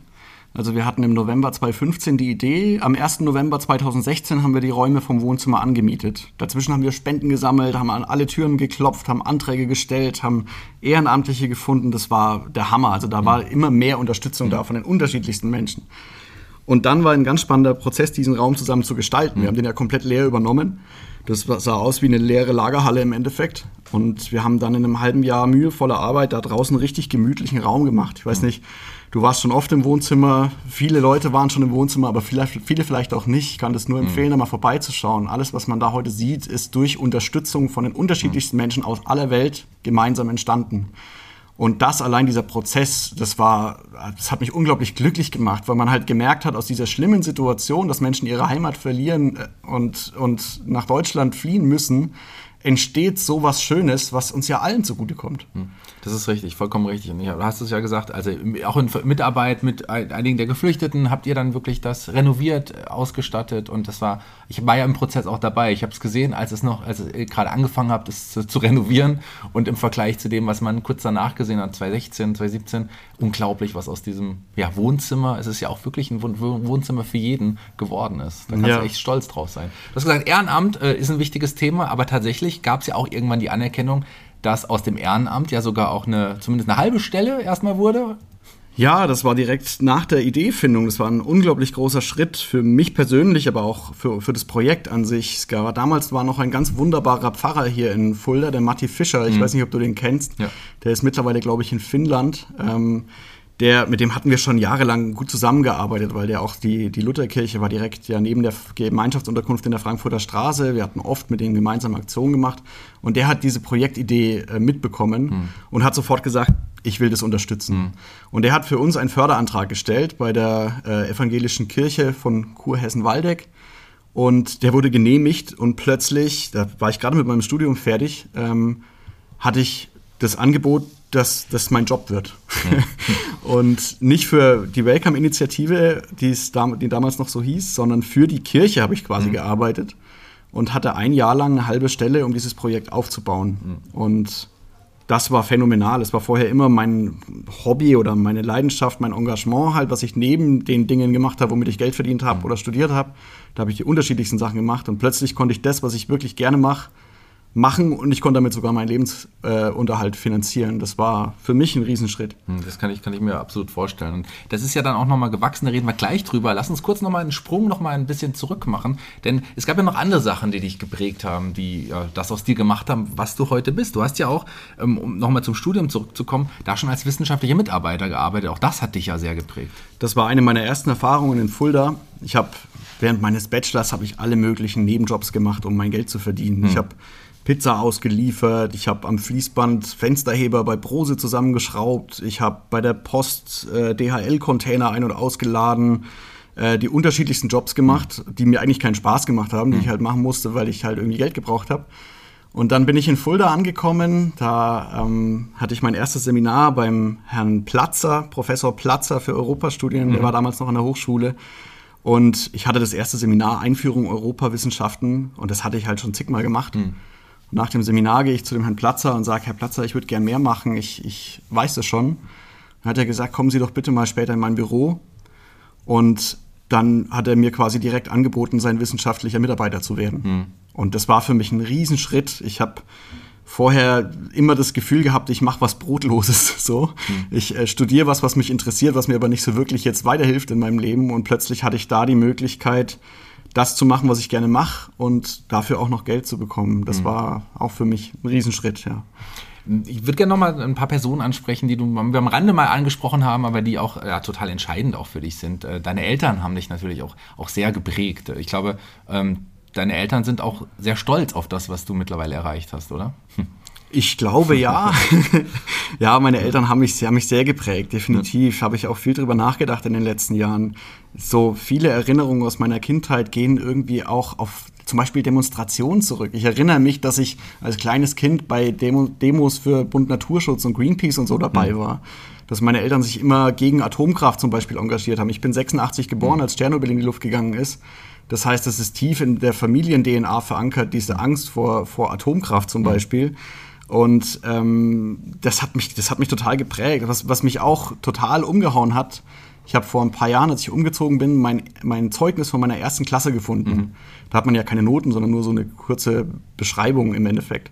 Also 0.55 0.73
wir 0.73 0.85
hatten 0.85 1.03
im 1.03 1.13
November 1.13 1.51
2015 1.51 2.17
die 2.17 2.31
Idee. 2.31 2.79
Am 2.79 2.95
1. 2.95 3.19
November 3.19 3.59
2016 3.59 4.41
haben 4.41 4.53
wir 4.53 4.61
die 4.61 4.69
Räume 4.69 5.01
vom 5.01 5.19
Wohnzimmer 5.19 5.61
angemietet. 5.61 6.31
Dazwischen 6.37 6.71
haben 6.71 6.81
wir 6.81 6.93
Spenden 6.93 7.27
gesammelt, 7.27 7.75
haben 7.75 7.89
an 7.89 8.05
alle 8.05 8.25
Türen 8.25 8.55
geklopft, 8.55 9.09
haben 9.09 9.21
Anträge 9.21 9.67
gestellt, 9.67 10.23
haben 10.23 10.45
Ehrenamtliche 10.79 11.49
gefunden. 11.49 11.91
Das 11.91 12.09
war 12.09 12.47
der 12.47 12.71
Hammer. 12.71 12.93
Also 12.93 13.07
da 13.07 13.25
war 13.25 13.45
immer 13.45 13.69
mehr 13.69 13.99
Unterstützung 13.99 14.49
da 14.49 14.63
von 14.63 14.75
den 14.75 14.85
unterschiedlichsten 14.85 15.49
Menschen. 15.49 15.83
Und 16.65 16.85
dann 16.85 17.03
war 17.03 17.13
ein 17.13 17.23
ganz 17.23 17.41
spannender 17.41 17.73
Prozess, 17.73 18.11
diesen 18.11 18.35
Raum 18.35 18.55
zusammen 18.55 18.83
zu 18.83 18.95
gestalten. 18.95 19.41
Wir 19.41 19.47
haben 19.47 19.55
den 19.55 19.65
ja 19.65 19.73
komplett 19.73 20.03
leer 20.03 20.25
übernommen. 20.25 20.79
Das 21.25 21.41
sah 21.41 21.73
aus 21.73 22.01
wie 22.01 22.07
eine 22.07 22.17
leere 22.17 22.51
Lagerhalle 22.51 23.01
im 23.01 23.11
Endeffekt. 23.11 23.65
Und 23.91 24.31
wir 24.31 24.43
haben 24.43 24.59
dann 24.59 24.75
in 24.75 24.83
einem 24.83 24.99
halben 24.99 25.23
Jahr 25.23 25.47
mühevoller 25.47 25.99
Arbeit 25.99 26.33
da 26.33 26.41
draußen 26.41 26.75
einen 26.75 26.81
richtig 26.81 27.09
gemütlichen 27.09 27.59
Raum 27.59 27.85
gemacht. 27.85 28.17
Ich 28.19 28.25
weiß 28.25 28.41
nicht, 28.41 28.63
du 29.11 29.21
warst 29.21 29.41
schon 29.41 29.51
oft 29.51 29.71
im 29.71 29.83
Wohnzimmer, 29.83 30.51
viele 30.67 30.99
Leute 30.99 31.33
waren 31.33 31.49
schon 31.49 31.63
im 31.63 31.71
Wohnzimmer, 31.71 32.09
aber 32.09 32.21
vielleicht, 32.21 32.59
viele 32.65 32.83
vielleicht 32.83 33.13
auch 33.13 33.25
nicht. 33.25 33.51
Ich 33.51 33.57
kann 33.57 33.73
das 33.73 33.87
nur 33.87 33.99
empfehlen, 33.99 34.31
da 34.31 34.37
mal 34.37 34.45
vorbeizuschauen. 34.45 35.27
Alles, 35.27 35.53
was 35.53 35.67
man 35.67 35.79
da 35.79 35.91
heute 35.91 36.09
sieht, 36.09 36.45
ist 36.45 36.75
durch 36.75 36.99
Unterstützung 36.99 37.69
von 37.69 37.85
den 37.85 37.93
unterschiedlichsten 37.93 38.57
Menschen 38.57 38.83
aus 38.83 39.05
aller 39.05 39.29
Welt 39.29 39.65
gemeinsam 39.83 40.29
entstanden. 40.29 40.89
Und 41.57 41.81
das 41.81 42.01
allein 42.01 42.25
dieser 42.25 42.41
Prozess, 42.41 43.13
das 43.17 43.39
war, 43.39 43.79
das 44.17 44.29
hat 44.29 44.41
mich 44.41 44.53
unglaublich 44.53 44.93
glücklich 44.93 45.31
gemacht, 45.31 45.67
weil 45.67 45.75
man 45.75 45.89
halt 45.89 46.05
gemerkt 46.05 46.43
hat, 46.43 46.53
aus 46.53 46.65
dieser 46.65 46.85
schlimmen 46.85 47.23
Situation, 47.23 47.87
dass 47.87 48.01
Menschen 48.01 48.27
ihre 48.27 48.49
Heimat 48.49 48.75
verlieren 48.75 49.37
äh, 49.37 49.47
und, 49.65 50.13
und 50.17 50.67
nach 50.67 50.85
Deutschland 50.85 51.33
fliehen 51.33 51.65
müssen, 51.65 52.13
entsteht 52.65 53.19
so 53.19 53.43
was 53.43 53.61
Schönes, 53.61 54.11
was 54.11 54.31
uns 54.31 54.47
ja 54.47 54.59
allen 54.59 54.83
zugutekommt. 54.83 55.45
Hm. 55.53 55.69
Das 56.01 56.13
ist 56.13 56.27
richtig, 56.27 56.55
vollkommen 56.55 56.85
richtig. 56.85 57.11
Und 57.11 57.19
du 57.19 57.43
hast 57.43 57.61
es 57.61 57.69
ja 57.69 57.79
gesagt, 57.79 58.11
also 58.11 58.31
auch 58.65 58.77
in 58.77 58.89
Mitarbeit 59.03 59.63
mit 59.63 59.89
einigen 59.89 60.37
der 60.37 60.45
Geflüchteten 60.45 61.09
habt 61.09 61.25
ihr 61.25 61.35
dann 61.35 61.53
wirklich 61.53 61.81
das 61.81 62.09
renoviert, 62.09 62.87
ausgestattet 62.89 63.69
und 63.69 63.87
das 63.87 64.01
war, 64.01 64.21
ich 64.47 64.65
war 64.65 64.77
ja 64.77 64.85
im 64.85 64.93
Prozess 64.93 65.25
auch 65.25 65.39
dabei. 65.39 65.71
Ich 65.71 65.83
habe 65.83 65.93
es 65.93 65.99
gesehen, 65.99 66.33
als 66.33 66.51
es 66.51 66.63
noch, 66.63 66.85
als 66.85 66.99
ihr 66.99 67.25
gerade 67.25 67.51
angefangen 67.51 67.91
habt, 67.91 68.09
es 68.09 68.31
zu, 68.31 68.45
zu, 68.45 68.59
renovieren 68.59 69.19
und 69.53 69.67
im 69.67 69.75
Vergleich 69.75 70.17
zu 70.19 70.29
dem, 70.29 70.47
was 70.47 70.61
man 70.61 70.83
kurz 70.83 71.03
danach 71.03 71.35
gesehen 71.35 71.59
hat, 71.59 71.75
2016, 71.75 72.35
2017, 72.35 72.89
unglaublich, 73.19 73.75
was 73.75 73.89
aus 73.89 74.01
diesem 74.01 74.39
ja, 74.55 74.75
Wohnzimmer, 74.75 75.39
es 75.39 75.47
ist 75.47 75.59
ja 75.59 75.69
auch 75.69 75.85
wirklich 75.85 76.11
ein 76.11 76.21
Wohnzimmer 76.21 77.03
für 77.03 77.17
jeden 77.17 77.57
geworden 77.77 78.19
ist. 78.19 78.45
Da 78.49 78.55
kannst 78.55 78.67
ja. 78.69 78.79
du 78.79 78.85
echt 78.85 78.99
stolz 78.99 79.27
drauf 79.27 79.49
sein. 79.49 79.71
Du 79.89 79.95
hast 79.95 80.03
gesagt, 80.03 80.27
Ehrenamt 80.27 80.81
äh, 80.81 80.95
ist 80.95 81.09
ein 81.09 81.19
wichtiges 81.19 81.55
Thema, 81.55 81.89
aber 81.89 82.05
tatsächlich 82.05 82.54
gab 82.61 82.81
es 82.81 82.87
ja 82.87 82.95
auch 82.95 83.07
irgendwann 83.09 83.39
die 83.39 83.49
Anerkennung, 83.49 84.05
dass 84.41 84.69
aus 84.69 84.83
dem 84.83 84.97
Ehrenamt 84.97 85.51
ja 85.51 85.61
sogar 85.61 85.91
auch 85.91 86.07
eine, 86.07 86.37
zumindest 86.39 86.69
eine 86.69 86.77
halbe 86.77 86.99
Stelle 86.99 87.41
erstmal 87.41 87.77
wurde. 87.77 88.17
Ja, 88.77 89.07
das 89.07 89.23
war 89.23 89.35
direkt 89.35 89.81
nach 89.81 90.05
der 90.05 90.21
Ideefindung. 90.23 90.85
Das 90.85 90.99
war 90.99 91.07
ein 91.07 91.21
unglaublich 91.21 91.71
großer 91.71 92.01
Schritt 92.01 92.35
für 92.35 92.61
mich 92.61 92.93
persönlich, 92.93 93.47
aber 93.47 93.63
auch 93.63 93.95
für, 93.95 94.19
für 94.19 94.33
das 94.33 94.43
Projekt 94.43 94.89
an 94.89 95.05
sich. 95.05 95.37
Es 95.37 95.47
gab, 95.47 95.73
damals 95.75 96.11
war 96.11 96.25
noch 96.25 96.39
ein 96.39 96.51
ganz 96.51 96.75
wunderbarer 96.75 97.31
Pfarrer 97.31 97.65
hier 97.65 97.93
in 97.93 98.15
Fulda, 98.15 98.51
der 98.51 98.59
Matti 98.59 98.89
Fischer. 98.89 99.27
Ich 99.27 99.37
mhm. 99.37 99.41
weiß 99.41 99.53
nicht, 99.53 99.63
ob 99.63 99.71
du 99.71 99.79
den 99.79 99.95
kennst. 99.95 100.37
Ja. 100.39 100.49
Der 100.83 100.91
ist 100.91 101.03
mittlerweile, 101.03 101.39
glaube 101.39 101.63
ich, 101.63 101.71
in 101.71 101.79
Finnland. 101.79 102.47
Ähm, 102.59 103.05
der, 103.59 103.87
mit 103.87 104.01
dem 104.01 104.13
hatten 104.13 104.29
wir 104.29 104.37
schon 104.37 104.57
jahrelang 104.57 105.13
gut 105.13 105.31
zusammengearbeitet, 105.31 106.13
weil 106.13 106.27
der 106.27 106.41
auch 106.41 106.57
die, 106.57 106.89
die 106.89 107.01
Lutherkirche 107.01 107.61
war 107.61 107.69
direkt 107.69 108.07
ja 108.09 108.19
neben 108.19 108.43
der 108.43 108.53
Gemeinschaftsunterkunft 108.75 109.65
in 109.65 109.71
der 109.71 109.79
Frankfurter 109.79 110.19
Straße. 110.19 110.75
Wir 110.75 110.83
hatten 110.83 110.99
oft 110.99 111.31
mit 111.31 111.39
denen 111.39 111.55
gemeinsam 111.55 111.95
Aktionen 111.95 112.33
gemacht. 112.33 112.61
Und 113.01 113.15
der 113.15 113.27
hat 113.27 113.43
diese 113.43 113.61
Projektidee 113.61 114.39
äh, 114.39 114.59
mitbekommen 114.59 115.29
hm. 115.29 115.49
und 115.71 115.83
hat 115.85 115.95
sofort 115.95 116.21
gesagt, 116.21 116.51
ich 116.83 116.99
will 116.99 117.09
das 117.09 117.23
unterstützen. 117.23 117.75
Hm. 117.75 117.91
Und 118.29 118.41
der 118.41 118.51
hat 118.51 118.65
für 118.65 118.77
uns 118.77 118.97
einen 118.97 119.09
Förderantrag 119.09 119.69
gestellt 119.69 120.17
bei 120.17 120.33
der 120.33 120.81
äh, 120.85 121.09
evangelischen 121.09 121.69
Kirche 121.69 122.11
von 122.11 122.55
Kurhessen-Waldeck. 122.55 123.47
Und 124.13 124.63
der 124.63 124.73
wurde 124.73 124.91
genehmigt 124.91 125.53
und 125.53 125.75
plötzlich, 125.75 126.51
da 126.51 126.67
war 126.79 126.89
ich 126.89 126.99
gerade 126.99 127.15
mit 127.17 127.27
meinem 127.27 127.41
Studium 127.41 127.75
fertig, 127.75 128.27
ähm, 128.35 128.83
hatte 129.39 129.59
ich 129.59 129.89
das 130.19 130.37
Angebot, 130.37 130.87
dass 131.11 131.47
das 131.49 131.71
mein 131.71 131.85
Job 131.85 132.09
wird. 132.09 132.35
Ja. 132.69 132.83
und 133.43 134.01
nicht 134.01 134.27
für 134.27 134.67
die 134.67 134.85
Welcome-Initiative, 134.85 136.03
die, 136.19 136.35
die 136.81 136.89
damals 136.89 137.19
noch 137.19 137.29
so 137.29 137.41
hieß, 137.41 137.75
sondern 137.75 138.01
für 138.01 138.27
die 138.27 138.39
Kirche 138.39 138.81
habe 138.81 138.93
ich 138.93 139.03
quasi 139.03 139.27
mhm. 139.27 139.33
gearbeitet 139.33 139.95
und 140.51 140.73
hatte 140.73 140.95
ein 140.95 141.13
Jahr 141.13 141.35
lang 141.35 141.53
eine 141.53 141.67
halbe 141.67 141.89
Stelle, 141.89 142.25
um 142.25 142.33
dieses 142.33 142.53
Projekt 142.53 142.91
aufzubauen. 142.91 143.57
Mhm. 143.61 143.99
Und 143.99 144.49
das 145.07 145.29
war 145.29 145.43
phänomenal. 145.43 146.01
Es 146.01 146.13
war 146.13 146.21
vorher 146.21 146.49
immer 146.49 146.67
mein 146.67 147.17
Hobby 147.63 147.95
oder 147.95 148.15
meine 148.15 148.41
Leidenschaft, 148.41 149.01
mein 149.01 149.13
Engagement 149.13 149.75
halt, 149.75 149.91
was 149.91 150.01
ich 150.01 150.15
neben 150.15 150.65
den 150.65 150.87
Dingen 150.87 151.13
gemacht 151.13 151.41
habe, 151.41 151.51
womit 151.51 151.67
ich 151.67 151.77
Geld 151.77 151.93
verdient 151.93 152.23
habe 152.23 152.39
mhm. 152.39 152.45
oder 152.45 152.57
studiert 152.57 152.91
habe. 152.91 153.11
Da 153.53 153.61
habe 153.61 153.71
ich 153.71 153.77
die 153.77 153.83
unterschiedlichsten 153.83 154.37
Sachen 154.37 154.55
gemacht 154.55 154.89
und 154.89 154.97
plötzlich 154.97 155.35
konnte 155.35 155.51
ich 155.51 155.61
das, 155.61 155.83
was 155.83 155.93
ich 155.93 156.09
wirklich 156.09 156.35
gerne 156.35 156.57
mache, 156.57 156.89
machen 157.55 157.93
und 157.93 158.11
ich 158.11 158.19
konnte 158.19 158.37
damit 158.37 158.51
sogar 158.51 158.73
meinen 158.73 158.89
Lebensunterhalt 158.89 160.15
äh, 160.15 160.17
finanzieren. 160.17 160.77
Das 160.77 160.97
war 160.97 161.33
für 161.41 161.53
mich 161.53 161.77
ein 161.77 161.83
Riesenschritt. 161.83 162.35
Hm, 162.47 162.63
das 162.65 162.77
kann 162.79 162.91
ich, 162.91 163.01
kann 163.01 163.13
ich 163.13 163.21
mir 163.21 163.39
absolut 163.39 163.71
vorstellen. 163.71 164.13
Und 164.13 164.27
das 164.49 164.61
ist 164.61 164.73
ja 164.73 164.81
dann 164.81 164.97
auch 164.97 165.05
nochmal 165.05 165.29
gewachsen, 165.29 165.65
da 165.65 165.71
reden 165.71 165.87
wir 165.87 165.93
gleich 165.93 166.25
drüber. 166.25 166.53
Lass 166.53 166.69
uns 166.69 166.83
kurz 166.83 167.01
nochmal 167.01 167.21
einen 167.21 167.31
Sprung 167.31 167.69
nochmal 167.69 167.95
ein 167.95 168.07
bisschen 168.07 168.35
zurück 168.35 168.67
machen, 168.67 168.99
denn 169.23 169.41
es 169.55 169.65
gab 169.65 169.77
ja 169.77 169.83
noch 169.83 169.95
andere 169.95 170.19
Sachen, 170.19 170.51
die 170.51 170.59
dich 170.59 170.79
geprägt 170.79 171.23
haben, 171.23 171.53
die 171.53 171.87
ja, 171.87 172.07
das 172.13 172.29
aus 172.29 172.43
dir 172.43 172.55
gemacht 172.55 172.89
haben, 172.89 173.07
was 173.15 173.37
du 173.37 173.49
heute 173.49 173.71
bist. 173.71 173.95
Du 173.95 174.03
hast 174.03 174.19
ja 174.19 174.27
auch, 174.27 174.45
ähm, 174.77 174.97
um 174.97 175.17
nochmal 175.17 175.43
zum 175.43 175.55
Studium 175.55 175.87
zurückzukommen, 175.87 176.49
da 176.65 176.75
schon 176.75 176.89
als 176.89 177.05
wissenschaftlicher 177.05 177.55
Mitarbeiter 177.55 178.09
gearbeitet. 178.09 178.49
Auch 178.49 178.59
das 178.59 178.81
hat 178.81 178.95
dich 178.95 179.05
ja 179.05 179.17
sehr 179.17 179.33
geprägt. 179.33 179.71
Das 179.99 180.17
war 180.17 180.27
eine 180.27 180.41
meiner 180.41 180.61
ersten 180.61 180.89
Erfahrungen 180.89 181.39
in 181.39 181.47
Fulda. 181.47 181.95
Ich 182.21 182.35
habe 182.35 182.49
während 182.99 183.21
meines 183.21 183.47
Bachelors 183.47 183.93
habe 183.93 184.03
ich 184.03 184.19
alle 184.19 184.35
möglichen 184.35 184.83
Nebenjobs 184.83 185.31
gemacht, 185.31 185.65
um 185.65 185.75
mein 185.75 185.91
Geld 185.91 186.09
zu 186.09 186.19
verdienen. 186.19 186.63
Hm. 186.63 186.69
Ich 186.69 186.77
habe 186.77 186.89
Pizza 187.45 187.79
ausgeliefert, 187.79 188.73
ich 188.73 188.87
habe 188.87 189.07
am 189.07 189.19
Fließband 189.19 189.85
Fensterheber 189.85 190.63
bei 190.63 190.75
Brose 190.75 191.15
zusammengeschraubt, 191.15 192.21
ich 192.25 192.41
habe 192.41 192.63
bei 192.71 192.81
der 192.81 192.93
Post 192.93 193.67
äh, 193.71 193.95
DHL-Container 193.95 194.89
ein- 194.89 195.03
und 195.03 195.11
ausgeladen, 195.11 196.05
äh, 196.55 196.79
die 196.79 196.89
unterschiedlichsten 196.89 197.47
Jobs 197.47 197.75
gemacht, 197.75 198.25
die 198.27 198.47
mir 198.47 198.61
eigentlich 198.61 198.79
keinen 198.79 198.95
Spaß 198.95 199.27
gemacht 199.27 199.53
haben, 199.53 199.71
die 199.71 199.77
ich 199.77 199.87
halt 199.87 200.01
machen 200.01 200.23
musste, 200.23 200.55
weil 200.55 200.67
ich 200.67 200.83
halt 200.83 200.97
irgendwie 200.97 201.19
Geld 201.19 201.35
gebraucht 201.35 201.69
habe. 201.69 201.85
Und 202.51 202.71
dann 202.71 202.87
bin 202.87 202.97
ich 202.97 203.07
in 203.07 203.17
Fulda 203.17 203.47
angekommen. 203.47 204.33
Da 204.37 205.03
ähm, 205.03 205.49
hatte 205.55 205.73
ich 205.73 205.83
mein 205.83 205.93
erstes 205.93 206.23
Seminar 206.23 206.73
beim 206.73 207.19
Herrn 207.25 207.65
Platzer, 207.65 208.23
Professor 208.31 208.75
Platzer 208.75 209.19
für 209.19 209.35
Europastudien. 209.35 210.07
Mhm. 210.07 210.13
Der 210.13 210.23
war 210.23 210.31
damals 210.31 210.59
noch 210.59 210.67
an 210.67 210.75
der 210.75 210.83
Hochschule. 210.83 211.35
Und 212.01 212.49
ich 212.53 212.65
hatte 212.65 212.79
das 212.79 212.93
erste 212.93 213.17
Seminar 213.17 213.59
Einführung 213.59 214.07
Europawissenschaften 214.07 215.31
und 215.35 215.51
das 215.51 215.63
hatte 215.63 215.77
ich 215.77 215.85
halt 215.85 215.99
schon 215.99 216.13
zigmal 216.13 216.43
gemacht. 216.43 216.75
Mhm. 216.75 216.95
Nach 217.55 217.69
dem 217.69 217.83
Seminar 217.83 218.25
gehe 218.25 218.33
ich 218.33 218.43
zu 218.43 218.53
dem 218.53 218.63
Herrn 218.63 218.75
Platzer 218.75 219.15
und 219.15 219.23
sage, 219.23 219.45
Herr 219.45 219.53
Platzer, 219.53 219.85
ich 219.85 219.93
würde 219.93 220.07
gern 220.07 220.25
mehr 220.25 220.39
machen, 220.39 220.75
ich, 220.75 221.05
ich 221.05 221.41
weiß 221.51 221.75
das 221.75 221.85
schon. 221.85 222.17
Dann 222.83 222.89
hat 222.89 222.97
er 222.97 223.05
gesagt, 223.05 223.31
kommen 223.31 223.49
Sie 223.49 223.59
doch 223.59 223.71
bitte 223.71 223.91
mal 223.91 224.05
später 224.05 224.33
in 224.33 224.39
mein 224.39 224.55
Büro. 224.55 224.99
Und 225.85 226.37
dann 226.67 227.07
hat 227.11 227.29
er 227.29 227.37
mir 227.37 227.51
quasi 227.51 227.79
direkt 227.79 228.09
angeboten, 228.09 228.59
sein 228.59 228.81
wissenschaftlicher 228.81 229.39
Mitarbeiter 229.39 229.81
zu 229.81 229.95
werden. 229.95 230.21
Mhm. 230.23 230.45
Und 230.73 230.95
das 230.95 231.07
war 231.07 231.21
für 231.21 231.33
mich 231.33 231.53
ein 231.53 231.61
Riesenschritt. 231.61 232.41
Ich 232.41 232.59
habe 232.59 232.81
vorher 233.45 234.11
immer 234.33 234.55
das 234.55 234.73
Gefühl 234.73 235.03
gehabt, 235.03 235.29
ich 235.29 235.41
mache 235.41 235.61
was 235.61 235.79
Brotloses. 235.79 236.55
So, 236.65 236.87
mhm. 237.07 237.37
ich 237.37 237.55
äh, 237.55 237.67
studiere 237.67 238.05
was, 238.05 238.21
was 238.21 238.35
mich 238.35 238.51
interessiert, 238.51 238.95
was 238.95 239.07
mir 239.07 239.15
aber 239.15 239.29
nicht 239.29 239.43
so 239.43 239.55
wirklich 239.55 239.85
jetzt 239.85 240.03
weiterhilft 240.03 240.51
in 240.51 240.59
meinem 240.59 240.79
Leben. 240.79 241.09
Und 241.09 241.23
plötzlich 241.23 241.63
hatte 241.63 241.77
ich 241.77 241.87
da 241.87 242.05
die 242.05 242.15
Möglichkeit, 242.15 242.99
das 243.55 243.77
zu 243.77 243.85
machen, 243.85 244.09
was 244.09 244.19
ich 244.19 244.27
gerne 244.27 244.49
mache 244.49 244.91
und 244.97 245.51
dafür 245.51 245.79
auch 245.79 245.87
noch 245.87 246.03
Geld 246.03 246.27
zu 246.27 246.37
bekommen. 246.37 246.83
Das 246.83 246.99
mhm. 246.99 247.05
war 247.05 247.45
auch 247.55 247.71
für 247.71 247.85
mich 247.85 248.13
ein 248.13 248.27
Riesenschritt, 248.27 248.85
ja. 248.85 249.03
Ich 249.85 250.05
würde 250.05 250.17
gerne 250.17 250.29
noch 250.29 250.37
mal 250.37 250.61
ein 250.61 250.75
paar 250.75 250.89
Personen 250.89 251.21
ansprechen, 251.21 251.67
die 251.67 251.77
du 251.77 251.87
wir 251.87 252.19
am 252.19 252.27
Rande 252.27 252.53
mal 252.53 252.67
angesprochen 252.67 253.23
haben, 253.23 253.45
aber 253.45 253.63
die 253.63 253.79
auch 253.79 254.03
ja, 254.03 254.19
total 254.19 254.49
entscheidend 254.49 254.95
auch 254.95 255.07
für 255.07 255.21
dich 255.21 255.37
sind. 255.37 255.63
Äh, 255.63 255.81
deine 255.81 256.03
Eltern 256.03 256.43
haben 256.43 256.53
dich 256.53 256.69
natürlich 256.69 257.01
auch, 257.01 257.15
auch 257.37 257.49
sehr 257.49 257.71
geprägt. 257.71 258.29
Ich 258.29 258.45
glaube, 258.45 258.77
ähm, 259.09 259.47
deine 259.73 259.93
Eltern 259.93 260.23
sind 260.23 260.41
auch 260.41 260.67
sehr 260.77 260.97
stolz 260.97 261.33
auf 261.33 261.47
das, 261.47 261.69
was 261.69 261.85
du 261.85 261.95
mittlerweile 261.95 262.35
erreicht 262.35 262.73
hast, 262.73 262.91
oder? 262.91 263.13
Ich 263.91 264.17
glaube 264.17 264.55
ja. 264.55 264.93
ja, 265.99 266.19
meine 266.19 266.41
Eltern 266.41 266.67
haben 266.69 266.79
mich, 266.79 267.03
haben 267.03 267.13
mich 267.13 267.27
sehr 267.27 267.45
geprägt, 267.45 267.93
definitiv. 267.93 268.61
Habe 268.61 268.75
ich 268.75 268.87
auch 268.87 268.97
viel 268.97 269.13
drüber 269.13 269.35
nachgedacht 269.35 269.85
in 269.85 269.93
den 269.93 270.03
letzten 270.03 270.35
Jahren. 270.35 270.75
So 271.17 271.53
viele 271.53 271.89
Erinnerungen 271.89 272.43
aus 272.43 272.59
meiner 272.59 272.79
Kindheit 272.79 273.31
gehen 273.31 273.57
irgendwie 273.57 274.05
auch 274.05 274.39
auf 274.39 274.65
zum 274.85 274.97
Beispiel 274.97 275.23
Demonstrationen 275.23 276.01
zurück. 276.01 276.31
Ich 276.33 276.45
erinnere 276.45 276.79
mich, 276.79 277.01
dass 277.01 277.17
ich 277.17 277.37
als 277.61 277.77
kleines 277.77 278.15
Kind 278.15 278.47
bei 278.47 278.71
Demo 278.71 279.07
Demos 279.07 279.57
für 279.57 279.83
Bund 279.83 280.09
Naturschutz 280.09 280.63
und 280.65 280.73
Greenpeace 280.73 281.17
und 281.17 281.27
so 281.27 281.37
dabei 281.37 281.73
mhm. 281.73 281.79
war. 281.79 282.01
Dass 282.47 282.61
meine 282.61 282.81
Eltern 282.81 283.01
sich 283.01 283.19
immer 283.19 283.51
gegen 283.51 283.81
Atomkraft 283.81 284.39
zum 284.39 284.51
Beispiel 284.51 284.77
engagiert 284.77 285.17
haben. 285.17 285.29
Ich 285.29 285.41
bin 285.41 285.53
86 285.53 286.07
geboren, 286.07 286.35
mhm. 286.35 286.41
als 286.41 286.55
Tschernobyl 286.55 286.91
in 286.91 286.97
die 286.97 287.03
Luft 287.03 287.21
gegangen 287.21 287.53
ist. 287.53 287.81
Das 288.27 288.45
heißt, 288.45 288.65
es 288.67 288.79
ist 288.79 288.93
tief 288.93 289.21
in 289.21 289.39
der 289.39 289.53
Familien-DNA 289.53 290.41
verankert, 290.41 290.93
diese 290.93 291.19
Angst 291.19 291.49
vor, 291.49 291.85
vor 291.85 292.11
Atomkraft 292.11 292.69
zum 292.69 292.81
mhm. 292.81 292.85
Beispiel. 292.85 293.35
Und 293.87 294.39
ähm, 294.43 295.19
das, 295.41 295.61
hat 295.61 295.75
mich, 295.75 295.93
das 295.93 296.09
hat 296.09 296.19
mich 296.19 296.27
total 296.27 296.57
geprägt. 296.57 297.07
Was, 297.07 297.29
was 297.29 297.43
mich 297.43 297.59
auch 297.59 297.93
total 298.01 298.43
umgehauen 298.43 298.95
hat, 298.95 299.21
ich 299.67 299.75
habe 299.75 299.85
vor 299.85 300.03
ein 300.03 300.11
paar 300.11 300.27
Jahren, 300.27 300.51
als 300.51 300.61
ich 300.61 300.71
umgezogen 300.71 301.17
bin, 301.17 301.37
mein, 301.37 301.63
mein 301.81 302.11
Zeugnis 302.11 302.49
von 302.49 302.59
meiner 302.59 302.77
ersten 302.77 303.05
Klasse 303.05 303.31
gefunden. 303.31 303.69
Mhm. 303.69 303.91
Da 304.29 304.37
hat 304.37 304.45
man 304.45 304.55
ja 304.55 304.63
keine 304.63 304.83
Noten, 304.83 305.11
sondern 305.11 305.31
nur 305.31 305.43
so 305.43 305.49
eine 305.49 305.65
kurze 305.65 306.27
Beschreibung 306.57 307.13
im 307.13 307.25
Endeffekt. 307.25 307.71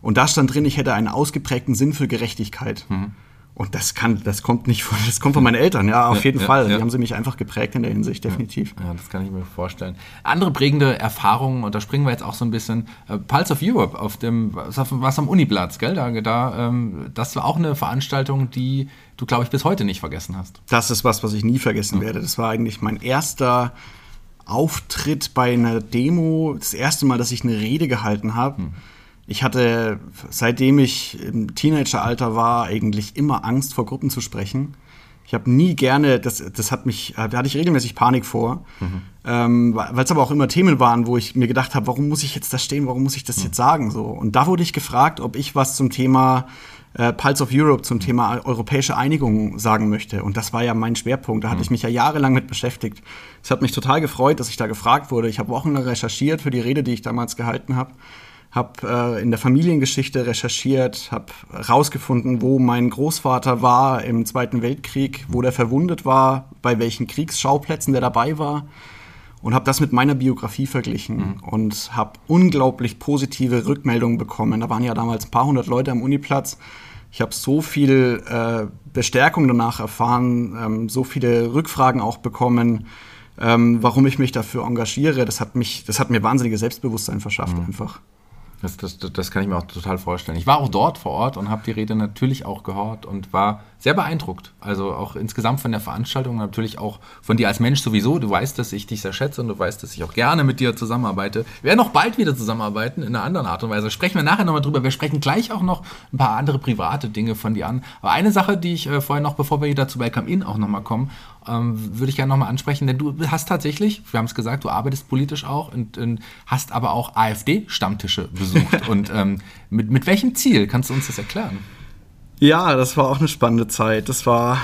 Und 0.00 0.16
da 0.16 0.26
stand 0.26 0.54
drin, 0.54 0.64
ich 0.64 0.76
hätte 0.76 0.94
einen 0.94 1.08
ausgeprägten 1.08 1.74
Sinn 1.74 1.92
für 1.92 2.08
Gerechtigkeit. 2.08 2.86
Mhm. 2.88 3.12
Und 3.56 3.76
das 3.76 3.94
kann, 3.94 4.20
das 4.24 4.42
kommt 4.42 4.66
nicht 4.66 4.82
von, 4.82 4.98
das 5.06 5.20
kommt 5.20 5.34
von 5.34 5.44
meinen 5.44 5.54
Eltern, 5.54 5.88
ja, 5.88 6.08
auf 6.08 6.18
ja, 6.18 6.24
jeden 6.24 6.40
ja, 6.40 6.46
Fall. 6.46 6.68
Ja. 6.68 6.76
Die 6.76 6.82
haben 6.82 6.90
sie 6.90 6.98
mich 6.98 7.14
einfach 7.14 7.36
geprägt 7.36 7.76
in 7.76 7.82
der 7.82 7.92
Hinsicht, 7.92 8.24
definitiv. 8.24 8.74
Ja, 8.80 8.92
das 8.92 9.08
kann 9.08 9.24
ich 9.24 9.30
mir 9.30 9.44
vorstellen. 9.44 9.94
Andere 10.24 10.50
prägende 10.50 10.98
Erfahrungen, 10.98 11.62
und 11.62 11.72
da 11.72 11.80
springen 11.80 12.04
wir 12.04 12.10
jetzt 12.10 12.24
auch 12.24 12.34
so 12.34 12.44
ein 12.44 12.50
bisschen, 12.50 12.88
äh, 13.08 13.16
Pulse 13.16 13.52
of 13.52 13.60
Europe 13.62 13.96
auf 13.96 14.16
dem, 14.16 14.50
was 14.54 15.18
am 15.20 15.28
Uniplatz, 15.28 15.78
gell? 15.78 15.94
Da, 15.94 16.10
da 16.20 16.66
ähm, 16.66 17.12
das 17.14 17.36
war 17.36 17.44
auch 17.44 17.56
eine 17.56 17.76
Veranstaltung, 17.76 18.50
die 18.50 18.88
du, 19.16 19.24
glaube 19.24 19.44
ich, 19.44 19.50
bis 19.50 19.64
heute 19.64 19.84
nicht 19.84 20.00
vergessen 20.00 20.36
hast. 20.36 20.60
Das 20.68 20.90
ist 20.90 21.04
was, 21.04 21.22
was 21.22 21.32
ich 21.32 21.44
nie 21.44 21.60
vergessen 21.60 22.00
werde. 22.00 22.20
Das 22.20 22.38
war 22.38 22.50
eigentlich 22.50 22.82
mein 22.82 22.96
erster 22.96 23.72
Auftritt 24.46 25.32
bei 25.32 25.52
einer 25.52 25.80
Demo, 25.80 26.56
das 26.58 26.74
erste 26.74 27.06
Mal, 27.06 27.18
dass 27.18 27.30
ich 27.30 27.44
eine 27.44 27.56
Rede 27.56 27.86
gehalten 27.86 28.34
habe. 28.34 28.62
Hm 28.62 28.72
ich 29.26 29.42
hatte, 29.42 30.00
seitdem 30.30 30.78
ich 30.78 31.22
im 31.22 31.54
Teenageralter 31.54 32.36
war, 32.36 32.64
eigentlich 32.64 33.16
immer 33.16 33.44
Angst 33.44 33.74
vor 33.74 33.86
Gruppen 33.86 34.10
zu 34.10 34.20
sprechen. 34.20 34.74
Ich 35.26 35.32
habe 35.32 35.50
nie 35.50 35.74
gerne, 35.74 36.20
das, 36.20 36.44
das 36.54 36.70
hat 36.70 36.84
mich, 36.84 37.14
da 37.16 37.32
hatte 37.32 37.46
ich 37.46 37.56
regelmäßig 37.56 37.94
Panik 37.94 38.26
vor, 38.26 38.64
mhm. 38.80 39.02
ähm, 39.24 39.74
weil 39.74 40.04
es 40.04 40.10
aber 40.10 40.22
auch 40.22 40.30
immer 40.30 40.48
Themen 40.48 40.78
waren, 40.78 41.06
wo 41.06 41.16
ich 41.16 41.34
mir 41.34 41.48
gedacht 41.48 41.74
habe, 41.74 41.86
warum 41.86 42.08
muss 42.08 42.22
ich 42.22 42.34
jetzt 42.34 42.52
da 42.52 42.58
stehen, 42.58 42.86
warum 42.86 43.02
muss 43.02 43.16
ich 43.16 43.24
das 43.24 43.38
mhm. 43.38 43.44
jetzt 43.44 43.56
sagen 43.56 43.90
so. 43.90 44.04
Und 44.04 44.36
da 44.36 44.46
wurde 44.46 44.62
ich 44.62 44.74
gefragt, 44.74 45.20
ob 45.20 45.36
ich 45.36 45.54
was 45.54 45.76
zum 45.76 45.88
Thema 45.88 46.46
äh, 46.92 47.14
Pulse 47.14 47.42
of 47.42 47.48
Europe, 47.50 47.82
zum 47.82 48.00
Thema 48.00 48.44
europäische 48.44 48.98
Einigung 48.98 49.58
sagen 49.58 49.88
möchte. 49.88 50.22
Und 50.22 50.36
das 50.36 50.52
war 50.52 50.62
ja 50.62 50.74
mein 50.74 50.94
Schwerpunkt. 50.94 51.44
Da 51.44 51.48
hatte 51.48 51.56
mhm. 51.56 51.62
ich 51.62 51.70
mich 51.70 51.82
ja 51.82 51.88
jahrelang 51.88 52.34
mit 52.34 52.46
beschäftigt. 52.46 53.02
Es 53.42 53.50
hat 53.50 53.62
mich 53.62 53.72
total 53.72 54.02
gefreut, 54.02 54.40
dass 54.40 54.50
ich 54.50 54.58
da 54.58 54.66
gefragt 54.66 55.10
wurde. 55.10 55.30
Ich 55.30 55.38
habe 55.38 55.48
wochenlang 55.48 55.84
recherchiert 55.84 56.42
für 56.42 56.50
die 56.50 56.60
Rede, 56.60 56.82
die 56.82 56.92
ich 56.92 57.00
damals 57.00 57.36
gehalten 57.36 57.76
habe 57.76 57.92
habe 58.54 59.16
äh, 59.18 59.22
in 59.22 59.30
der 59.30 59.38
Familiengeschichte 59.38 60.26
recherchiert, 60.26 61.08
habe 61.10 61.26
herausgefunden, 61.52 62.40
wo 62.40 62.58
mein 62.58 62.88
Großvater 62.88 63.62
war 63.62 64.04
im 64.04 64.24
Zweiten 64.24 64.62
Weltkrieg, 64.62 65.26
wo 65.28 65.42
der 65.42 65.52
verwundet 65.52 66.04
war, 66.04 66.50
bei 66.62 66.78
welchen 66.78 67.08
Kriegsschauplätzen 67.08 67.92
der 67.92 68.00
dabei 68.00 68.38
war 68.38 68.66
und 69.44 69.54
habe 69.54 69.64
das 69.66 69.80
mit 69.80 69.92
meiner 69.92 70.14
Biografie 70.14 70.66
verglichen 70.66 71.16
mhm. 71.16 71.48
und 71.48 71.90
habe 71.96 72.12
unglaublich 72.28 72.98
positive 72.98 73.66
Rückmeldungen 73.66 74.18
bekommen. 74.18 74.60
Da 74.60 74.70
waren 74.70 74.84
ja 74.84 74.94
damals 74.94 75.26
ein 75.26 75.30
paar 75.30 75.44
hundert 75.44 75.66
Leute 75.66 75.90
am 75.90 76.00
Uniplatz. 76.00 76.56
Ich 77.10 77.20
habe 77.20 77.34
so 77.34 77.60
viel 77.60 78.22
äh, 78.26 78.66
Bestärkung 78.92 79.46
danach 79.48 79.80
erfahren, 79.80 80.56
ähm, 80.58 80.88
so 80.88 81.04
viele 81.04 81.52
Rückfragen 81.52 82.00
auch 82.00 82.16
bekommen, 82.18 82.86
ähm, 83.38 83.82
warum 83.82 84.06
ich 84.06 84.18
mich 84.18 84.32
dafür 84.32 84.64
engagiere. 84.64 85.24
Das 85.24 85.40
hat 85.40 85.56
mich, 85.56 85.84
das 85.84 86.00
hat 86.00 86.08
mir 86.08 86.22
wahnsinniges 86.22 86.60
Selbstbewusstsein 86.60 87.20
verschafft 87.20 87.58
mhm. 87.58 87.66
einfach. 87.66 88.00
Das, 88.62 88.76
das, 88.76 88.98
das 88.98 89.30
kann 89.30 89.42
ich 89.42 89.48
mir 89.48 89.56
auch 89.56 89.66
total 89.66 89.98
vorstellen. 89.98 90.38
Ich 90.38 90.46
war 90.46 90.58
auch 90.58 90.68
dort 90.68 90.98
vor 90.98 91.12
Ort 91.12 91.36
und 91.36 91.50
habe 91.50 91.62
die 91.64 91.70
Rede 91.70 91.94
natürlich 91.94 92.44
auch 92.44 92.62
gehört 92.62 93.04
und 93.04 93.32
war 93.32 93.62
sehr 93.84 93.92
beeindruckt. 93.92 94.50
Also 94.62 94.94
auch 94.94 95.14
insgesamt 95.14 95.60
von 95.60 95.70
der 95.70 95.78
Veranstaltung, 95.78 96.38
natürlich 96.38 96.78
auch 96.78 97.00
von 97.20 97.36
dir 97.36 97.48
als 97.48 97.60
Mensch 97.60 97.82
sowieso. 97.82 98.18
Du 98.18 98.30
weißt, 98.30 98.58
dass 98.58 98.72
ich 98.72 98.86
dich 98.86 99.02
sehr 99.02 99.12
schätze 99.12 99.42
und 99.42 99.48
du 99.48 99.58
weißt, 99.58 99.82
dass 99.82 99.92
ich 99.92 100.02
auch 100.02 100.14
gerne 100.14 100.42
mit 100.42 100.58
dir 100.58 100.74
zusammenarbeite. 100.74 101.44
Wir 101.60 101.68
werden 101.68 101.80
auch 101.80 101.90
bald 101.90 102.16
wieder 102.16 102.34
zusammenarbeiten 102.34 103.02
in 103.02 103.08
einer 103.08 103.22
anderen 103.22 103.46
Art 103.46 103.62
und 103.62 103.68
Weise. 103.68 103.90
Sprechen 103.90 104.14
wir 104.14 104.22
nachher 104.22 104.46
nochmal 104.46 104.62
drüber. 104.62 104.82
Wir 104.82 104.90
sprechen 104.90 105.20
gleich 105.20 105.52
auch 105.52 105.60
noch 105.60 105.82
ein 106.14 106.16
paar 106.16 106.38
andere 106.38 106.58
private 106.58 107.10
Dinge 107.10 107.34
von 107.34 107.52
dir 107.52 107.68
an. 107.68 107.84
Aber 108.00 108.12
eine 108.12 108.32
Sache, 108.32 108.56
die 108.56 108.72
ich 108.72 108.86
äh, 108.86 109.02
vorher 109.02 109.22
noch, 109.22 109.34
bevor 109.34 109.60
wir 109.60 109.68
wieder 109.68 109.86
zu 109.86 109.98
Welcome 109.98 110.30
In 110.30 110.42
auch 110.42 110.56
nochmal 110.56 110.82
kommen, 110.82 111.10
ähm, 111.46 111.98
würde 111.98 112.08
ich 112.08 112.16
gerne 112.16 112.30
nochmal 112.30 112.48
ansprechen, 112.48 112.86
denn 112.86 112.96
du 112.96 113.14
hast 113.30 113.48
tatsächlich, 113.48 114.00
wir 114.10 114.16
haben 114.16 114.24
es 114.24 114.34
gesagt, 114.34 114.64
du 114.64 114.70
arbeitest 114.70 115.10
politisch 115.10 115.44
auch 115.44 115.74
und, 115.74 115.98
und 115.98 116.20
hast 116.46 116.72
aber 116.72 116.92
auch 116.92 117.16
AfD-Stammtische 117.16 118.28
besucht. 118.28 118.88
und 118.88 119.12
ähm, 119.14 119.42
mit, 119.68 119.90
mit 119.90 120.06
welchem 120.06 120.34
Ziel? 120.34 120.68
Kannst 120.68 120.88
du 120.88 120.94
uns 120.94 121.08
das 121.08 121.18
erklären? 121.18 121.58
Ja, 122.40 122.76
das 122.76 122.96
war 122.96 123.08
auch 123.08 123.18
eine 123.18 123.28
spannende 123.28 123.68
Zeit. 123.68 124.08
Das 124.08 124.26
war, 124.26 124.58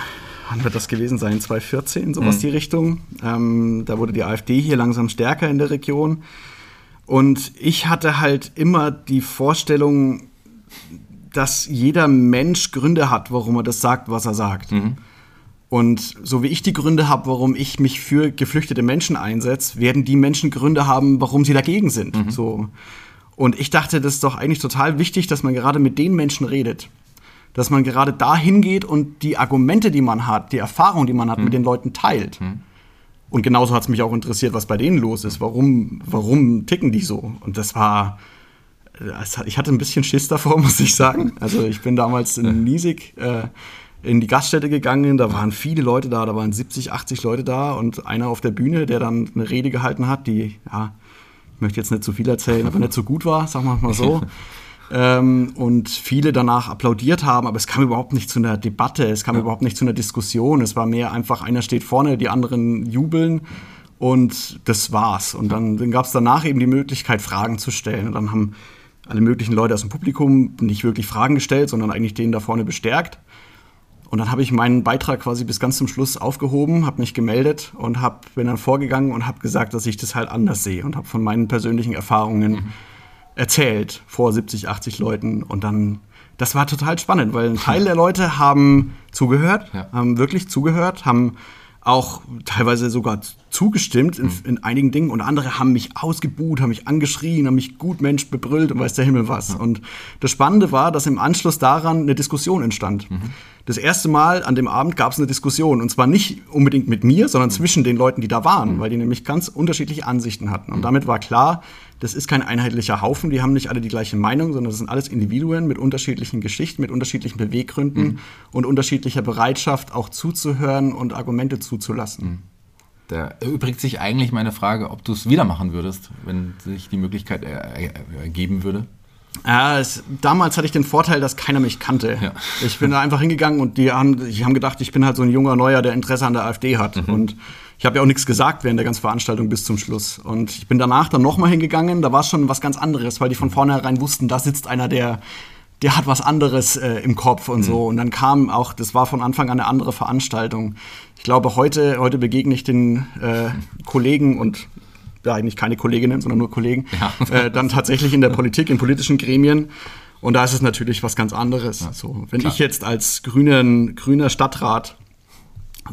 wann 0.48 0.64
wird 0.64 0.74
das 0.74 0.88
gewesen 0.88 1.18
sein? 1.18 1.40
2014, 1.40 2.14
sowas 2.14 2.36
mhm. 2.36 2.40
die 2.40 2.48
Richtung. 2.48 3.00
Ähm, 3.22 3.84
da 3.86 3.98
wurde 3.98 4.12
die 4.12 4.24
AfD 4.24 4.60
hier 4.60 4.76
langsam 4.76 5.08
stärker 5.08 5.48
in 5.48 5.58
der 5.58 5.70
Region. 5.70 6.22
Und 7.06 7.52
ich 7.58 7.86
hatte 7.86 8.20
halt 8.20 8.52
immer 8.54 8.90
die 8.90 9.20
Vorstellung, 9.20 10.28
dass 11.32 11.66
jeder 11.66 12.08
Mensch 12.08 12.70
Gründe 12.72 13.10
hat, 13.10 13.32
warum 13.32 13.56
er 13.56 13.62
das 13.62 13.80
sagt, 13.80 14.08
was 14.08 14.26
er 14.26 14.34
sagt. 14.34 14.72
Mhm. 14.72 14.96
Und 15.68 16.16
so 16.24 16.42
wie 16.42 16.48
ich 16.48 16.62
die 16.62 16.72
Gründe 16.72 17.08
habe, 17.08 17.26
warum 17.26 17.54
ich 17.54 17.78
mich 17.78 18.00
für 18.00 18.32
geflüchtete 18.32 18.82
Menschen 18.82 19.16
einsetze, 19.16 19.78
werden 19.78 20.04
die 20.04 20.16
Menschen 20.16 20.50
Gründe 20.50 20.88
haben, 20.88 21.20
warum 21.20 21.44
sie 21.44 21.52
dagegen 21.52 21.90
sind. 21.90 22.16
Mhm. 22.16 22.30
So. 22.30 22.68
Und 23.36 23.58
ich 23.58 23.70
dachte, 23.70 24.00
das 24.00 24.14
ist 24.14 24.24
doch 24.24 24.34
eigentlich 24.34 24.58
total 24.58 24.98
wichtig, 24.98 25.28
dass 25.28 25.44
man 25.44 25.54
gerade 25.54 25.78
mit 25.78 25.96
den 25.96 26.14
Menschen 26.14 26.44
redet. 26.46 26.88
Dass 27.52 27.70
man 27.70 27.82
gerade 27.82 28.12
dahin 28.12 28.60
geht 28.60 28.84
und 28.84 29.22
die 29.22 29.36
Argumente, 29.36 29.90
die 29.90 30.02
man 30.02 30.26
hat, 30.26 30.52
die 30.52 30.58
Erfahrung, 30.58 31.06
die 31.06 31.12
man 31.12 31.30
hat, 31.30 31.38
mhm. 31.38 31.44
mit 31.44 31.52
den 31.52 31.64
Leuten 31.64 31.92
teilt. 31.92 32.40
Mhm. 32.40 32.60
Und 33.30 33.42
genauso 33.42 33.74
hat 33.74 33.82
es 33.82 33.88
mich 33.88 34.02
auch 34.02 34.12
interessiert, 34.12 34.52
was 34.52 34.66
bei 34.66 34.76
denen 34.76 34.98
los 34.98 35.24
ist. 35.24 35.40
Warum, 35.40 36.00
warum 36.04 36.66
ticken 36.66 36.90
die 36.92 37.00
so? 37.00 37.32
Und 37.40 37.56
das 37.56 37.74
war, 37.74 38.18
ich 39.46 39.56
hatte 39.56 39.70
ein 39.72 39.78
bisschen 39.78 40.04
Schiss 40.04 40.28
davor, 40.28 40.58
muss 40.60 40.80
ich 40.80 40.94
sagen. 40.94 41.32
Also 41.40 41.64
ich 41.64 41.80
bin 41.80 41.96
damals 41.96 42.38
in 42.38 42.64
Niesig 42.64 43.16
äh, 43.16 43.44
in 44.02 44.20
die 44.20 44.26
Gaststätte 44.26 44.68
gegangen, 44.68 45.18
da 45.18 45.32
waren 45.32 45.52
viele 45.52 45.82
Leute 45.82 46.08
da, 46.08 46.24
da 46.24 46.34
waren 46.34 46.52
70, 46.52 46.92
80 46.92 47.22
Leute 47.22 47.44
da 47.44 47.72
und 47.72 48.06
einer 48.06 48.28
auf 48.28 48.40
der 48.40 48.50
Bühne, 48.50 48.86
der 48.86 48.98
dann 48.98 49.30
eine 49.34 49.50
Rede 49.50 49.70
gehalten 49.70 50.08
hat, 50.08 50.26
die, 50.26 50.56
ja, 50.72 50.94
ich 51.54 51.60
möchte 51.60 51.80
jetzt 51.80 51.90
nicht 51.90 52.02
zu 52.02 52.12
viel 52.12 52.28
erzählen, 52.28 52.66
aber 52.66 52.78
nicht 52.78 52.94
so 52.94 53.02
gut 53.02 53.26
war, 53.26 53.46
sagen 53.46 53.66
wir 53.66 53.76
mal 53.76 53.92
so. 53.92 54.22
ähm, 54.92 55.52
und 55.54 55.88
viele 55.88 56.32
danach 56.32 56.68
applaudiert 56.68 57.24
haben, 57.24 57.46
aber 57.46 57.56
es 57.56 57.66
kam 57.66 57.82
überhaupt 57.82 58.12
nicht 58.12 58.28
zu 58.28 58.38
einer 58.38 58.56
Debatte, 58.56 59.04
es 59.04 59.24
kam 59.24 59.36
ja. 59.36 59.42
überhaupt 59.42 59.62
nicht 59.62 59.76
zu 59.76 59.84
einer 59.84 59.92
Diskussion, 59.92 60.60
es 60.60 60.76
war 60.76 60.86
mehr 60.86 61.12
einfach, 61.12 61.42
einer 61.42 61.62
steht 61.62 61.84
vorne, 61.84 62.18
die 62.18 62.28
anderen 62.28 62.86
jubeln 62.86 63.42
und 63.98 64.60
das 64.64 64.92
war's. 64.92 65.34
Und 65.34 65.50
dann, 65.50 65.76
dann 65.76 65.90
gab 65.90 66.06
es 66.06 66.12
danach 66.12 66.44
eben 66.44 66.58
die 66.58 66.66
Möglichkeit, 66.66 67.22
Fragen 67.22 67.58
zu 67.58 67.70
stellen 67.70 68.08
und 68.08 68.14
dann 68.14 68.30
haben 68.32 68.52
alle 69.06 69.20
möglichen 69.20 69.52
Leute 69.52 69.74
aus 69.74 69.80
dem 69.80 69.90
Publikum 69.90 70.56
nicht 70.60 70.84
wirklich 70.84 71.06
Fragen 71.06 71.34
gestellt, 71.34 71.68
sondern 71.68 71.90
eigentlich 71.90 72.14
den 72.14 72.32
da 72.32 72.40
vorne 72.40 72.64
bestärkt. 72.64 73.18
Und 74.08 74.18
dann 74.18 74.30
habe 74.30 74.42
ich 74.42 74.50
meinen 74.50 74.82
Beitrag 74.82 75.20
quasi 75.20 75.44
bis 75.44 75.60
ganz 75.60 75.76
zum 75.76 75.86
Schluss 75.86 76.16
aufgehoben, 76.16 76.84
habe 76.84 77.00
mich 77.00 77.14
gemeldet 77.14 77.72
und 77.76 78.00
hab, 78.00 78.34
bin 78.34 78.48
dann 78.48 78.56
vorgegangen 78.56 79.12
und 79.12 79.26
habe 79.26 79.38
gesagt, 79.38 79.72
dass 79.72 79.86
ich 79.86 79.96
das 79.96 80.16
halt 80.16 80.28
anders 80.28 80.64
sehe 80.64 80.84
und 80.84 80.96
habe 80.96 81.06
von 81.06 81.22
meinen 81.22 81.46
persönlichen 81.46 81.92
Erfahrungen 81.92 82.52
mhm. 82.52 82.72
Erzählt 83.34 84.02
vor 84.06 84.32
70, 84.32 84.68
80 84.68 84.98
Leuten. 84.98 85.42
Und 85.42 85.64
dann, 85.64 86.00
das 86.36 86.54
war 86.54 86.66
total 86.66 86.98
spannend, 86.98 87.34
weil 87.34 87.50
ein 87.50 87.56
Teil 87.56 87.84
der 87.84 87.94
Leute 87.94 88.38
haben 88.38 88.96
zugehört, 89.12 89.70
ja. 89.72 89.88
haben 89.92 90.18
wirklich 90.18 90.48
zugehört, 90.48 91.04
haben 91.04 91.36
auch 91.80 92.22
teilweise 92.44 92.90
sogar 92.90 93.20
zugestimmt 93.50 94.18
in, 94.18 94.26
mhm. 94.26 94.32
in, 94.44 94.64
einigen 94.64 94.90
Dingen 94.90 95.10
und 95.10 95.20
andere 95.20 95.58
haben 95.58 95.72
mich 95.72 95.90
ausgebuht, 95.96 96.60
haben 96.60 96.70
mich 96.70 96.88
angeschrien, 96.88 97.46
haben 97.46 97.56
mich 97.56 97.78
gut 97.78 98.00
Mensch 98.00 98.28
bebrüllt 98.30 98.72
und 98.72 98.78
weiß 98.78 98.94
der 98.94 99.04
Himmel 99.04 99.28
was. 99.28 99.54
Und 99.54 99.82
das 100.20 100.30
Spannende 100.30 100.72
war, 100.72 100.92
dass 100.92 101.06
im 101.06 101.18
Anschluss 101.18 101.58
daran 101.58 102.02
eine 102.02 102.14
Diskussion 102.14 102.62
entstand. 102.62 103.10
Mhm. 103.10 103.20
Das 103.66 103.76
erste 103.76 104.08
Mal 104.08 104.42
an 104.42 104.54
dem 104.54 104.68
Abend 104.68 104.96
gab 104.96 105.12
es 105.12 105.18
eine 105.18 105.26
Diskussion 105.26 105.80
und 105.80 105.90
zwar 105.90 106.06
nicht 106.06 106.42
unbedingt 106.50 106.88
mit 106.88 107.04
mir, 107.04 107.28
sondern 107.28 107.50
mhm. 107.50 107.54
zwischen 107.54 107.84
den 107.84 107.96
Leuten, 107.96 108.20
die 108.20 108.28
da 108.28 108.44
waren, 108.44 108.76
mhm. 108.76 108.80
weil 108.80 108.90
die 108.90 108.96
nämlich 108.96 109.24
ganz 109.24 109.48
unterschiedliche 109.48 110.06
Ansichten 110.06 110.50
hatten. 110.50 110.72
Und 110.72 110.82
damit 110.82 111.06
war 111.06 111.18
klar, 111.18 111.62
das 111.98 112.14
ist 112.14 112.28
kein 112.28 112.42
einheitlicher 112.42 113.02
Haufen, 113.02 113.28
die 113.30 113.42
haben 113.42 113.52
nicht 113.52 113.68
alle 113.68 113.80
die 113.80 113.88
gleiche 113.88 114.16
Meinung, 114.16 114.54
sondern 114.54 114.70
das 114.70 114.78
sind 114.78 114.88
alles 114.88 115.08
Individuen 115.08 115.66
mit 115.66 115.78
unterschiedlichen 115.78 116.40
Geschichten, 116.40 116.80
mit 116.80 116.90
unterschiedlichen 116.90 117.36
Beweggründen 117.36 118.04
mhm. 118.04 118.18
und 118.52 118.64
unterschiedlicher 118.64 119.22
Bereitschaft, 119.22 119.94
auch 119.94 120.08
zuzuhören 120.08 120.92
und 120.92 121.12
Argumente 121.12 121.58
zuzulassen. 121.58 122.42
Da 123.10 123.34
erübrigt 123.40 123.80
sich 123.80 123.98
eigentlich 123.98 124.30
meine 124.30 124.52
Frage, 124.52 124.90
ob 124.90 125.04
du 125.04 125.12
es 125.12 125.28
wieder 125.28 125.42
machen 125.42 125.72
würdest, 125.72 126.10
wenn 126.24 126.54
sich 126.64 126.88
die 126.88 126.96
Möglichkeit 126.96 127.42
ergeben 127.42 128.62
würde. 128.62 128.86
Ja, 129.44 129.80
es, 129.80 130.04
damals 130.20 130.56
hatte 130.56 130.66
ich 130.66 130.72
den 130.72 130.84
Vorteil, 130.84 131.20
dass 131.20 131.36
keiner 131.36 131.58
mich 131.58 131.80
kannte. 131.80 132.16
Ja. 132.20 132.32
Ich 132.64 132.78
bin 132.78 132.92
da 132.92 133.00
einfach 133.00 133.20
hingegangen 133.20 133.58
und 133.58 133.78
die 133.78 133.90
haben, 133.90 134.30
die 134.30 134.44
haben 134.44 134.54
gedacht, 134.54 134.80
ich 134.80 134.92
bin 134.92 135.04
halt 135.04 135.16
so 135.16 135.22
ein 135.22 135.30
junger 135.30 135.56
Neuer, 135.56 135.82
der 135.82 135.92
Interesse 135.92 136.24
an 136.24 136.34
der 136.34 136.44
AfD 136.44 136.76
hat. 136.76 137.08
Mhm. 137.08 137.12
Und 137.12 137.36
ich 137.78 137.84
habe 137.84 137.96
ja 137.96 138.02
auch 138.02 138.06
nichts 138.06 138.26
gesagt 138.26 138.62
während 138.62 138.78
der 138.78 138.84
ganzen 138.84 139.00
Veranstaltung 139.00 139.48
bis 139.48 139.64
zum 139.64 139.76
Schluss. 139.76 140.20
Und 140.20 140.52
ich 140.52 140.68
bin 140.68 140.78
danach 140.78 141.08
dann 141.08 141.22
nochmal 141.22 141.50
hingegangen, 141.50 142.02
da 142.02 142.12
war 142.12 142.20
es 142.20 142.28
schon 142.28 142.48
was 142.48 142.60
ganz 142.60 142.76
anderes, 142.76 143.20
weil 143.20 143.28
die 143.28 143.34
von 143.34 143.50
vornherein 143.50 144.00
wussten, 144.00 144.28
da 144.28 144.38
sitzt 144.38 144.68
einer, 144.68 144.86
der, 144.86 145.18
der 145.82 145.96
hat 145.96 146.06
was 146.06 146.20
anderes 146.20 146.76
äh, 146.76 147.00
im 147.00 147.16
Kopf 147.16 147.48
und 147.48 147.60
mhm. 147.60 147.64
so. 147.64 147.86
Und 147.86 147.96
dann 147.96 148.10
kam 148.10 148.50
auch, 148.50 148.72
das 148.72 148.94
war 148.94 149.06
von 149.06 149.22
Anfang 149.22 149.48
an 149.50 149.58
eine 149.58 149.68
andere 149.68 149.92
Veranstaltung. 149.92 150.74
Ich 151.16 151.22
glaube, 151.22 151.56
heute, 151.56 151.98
heute 151.98 152.18
begegne 152.18 152.54
ich 152.54 152.64
den 152.64 153.06
äh, 153.20 153.50
Kollegen 153.86 154.38
und 154.38 154.68
ja, 155.24 155.34
eigentlich 155.34 155.56
keine 155.56 155.76
Kolleginnen, 155.76 156.20
sondern 156.20 156.38
nur 156.38 156.50
Kollegen, 156.50 156.86
ja. 156.98 157.36
äh, 157.36 157.50
dann 157.50 157.68
tatsächlich 157.68 158.14
in 158.14 158.20
der 158.20 158.30
Politik, 158.30 158.70
in 158.70 158.78
politischen 158.78 159.18
Gremien. 159.18 159.70
Und 160.20 160.34
da 160.34 160.44
ist 160.44 160.52
es 160.52 160.62
natürlich 160.62 161.02
was 161.02 161.16
ganz 161.16 161.32
anderes. 161.32 161.80
Ja, 161.80 161.92
so, 161.92 162.26
wenn 162.30 162.40
klar. 162.40 162.52
ich 162.52 162.58
jetzt 162.58 162.84
als 162.84 163.22
grünen, 163.22 163.94
grüner 163.94 164.28
Stadtrat 164.28 164.96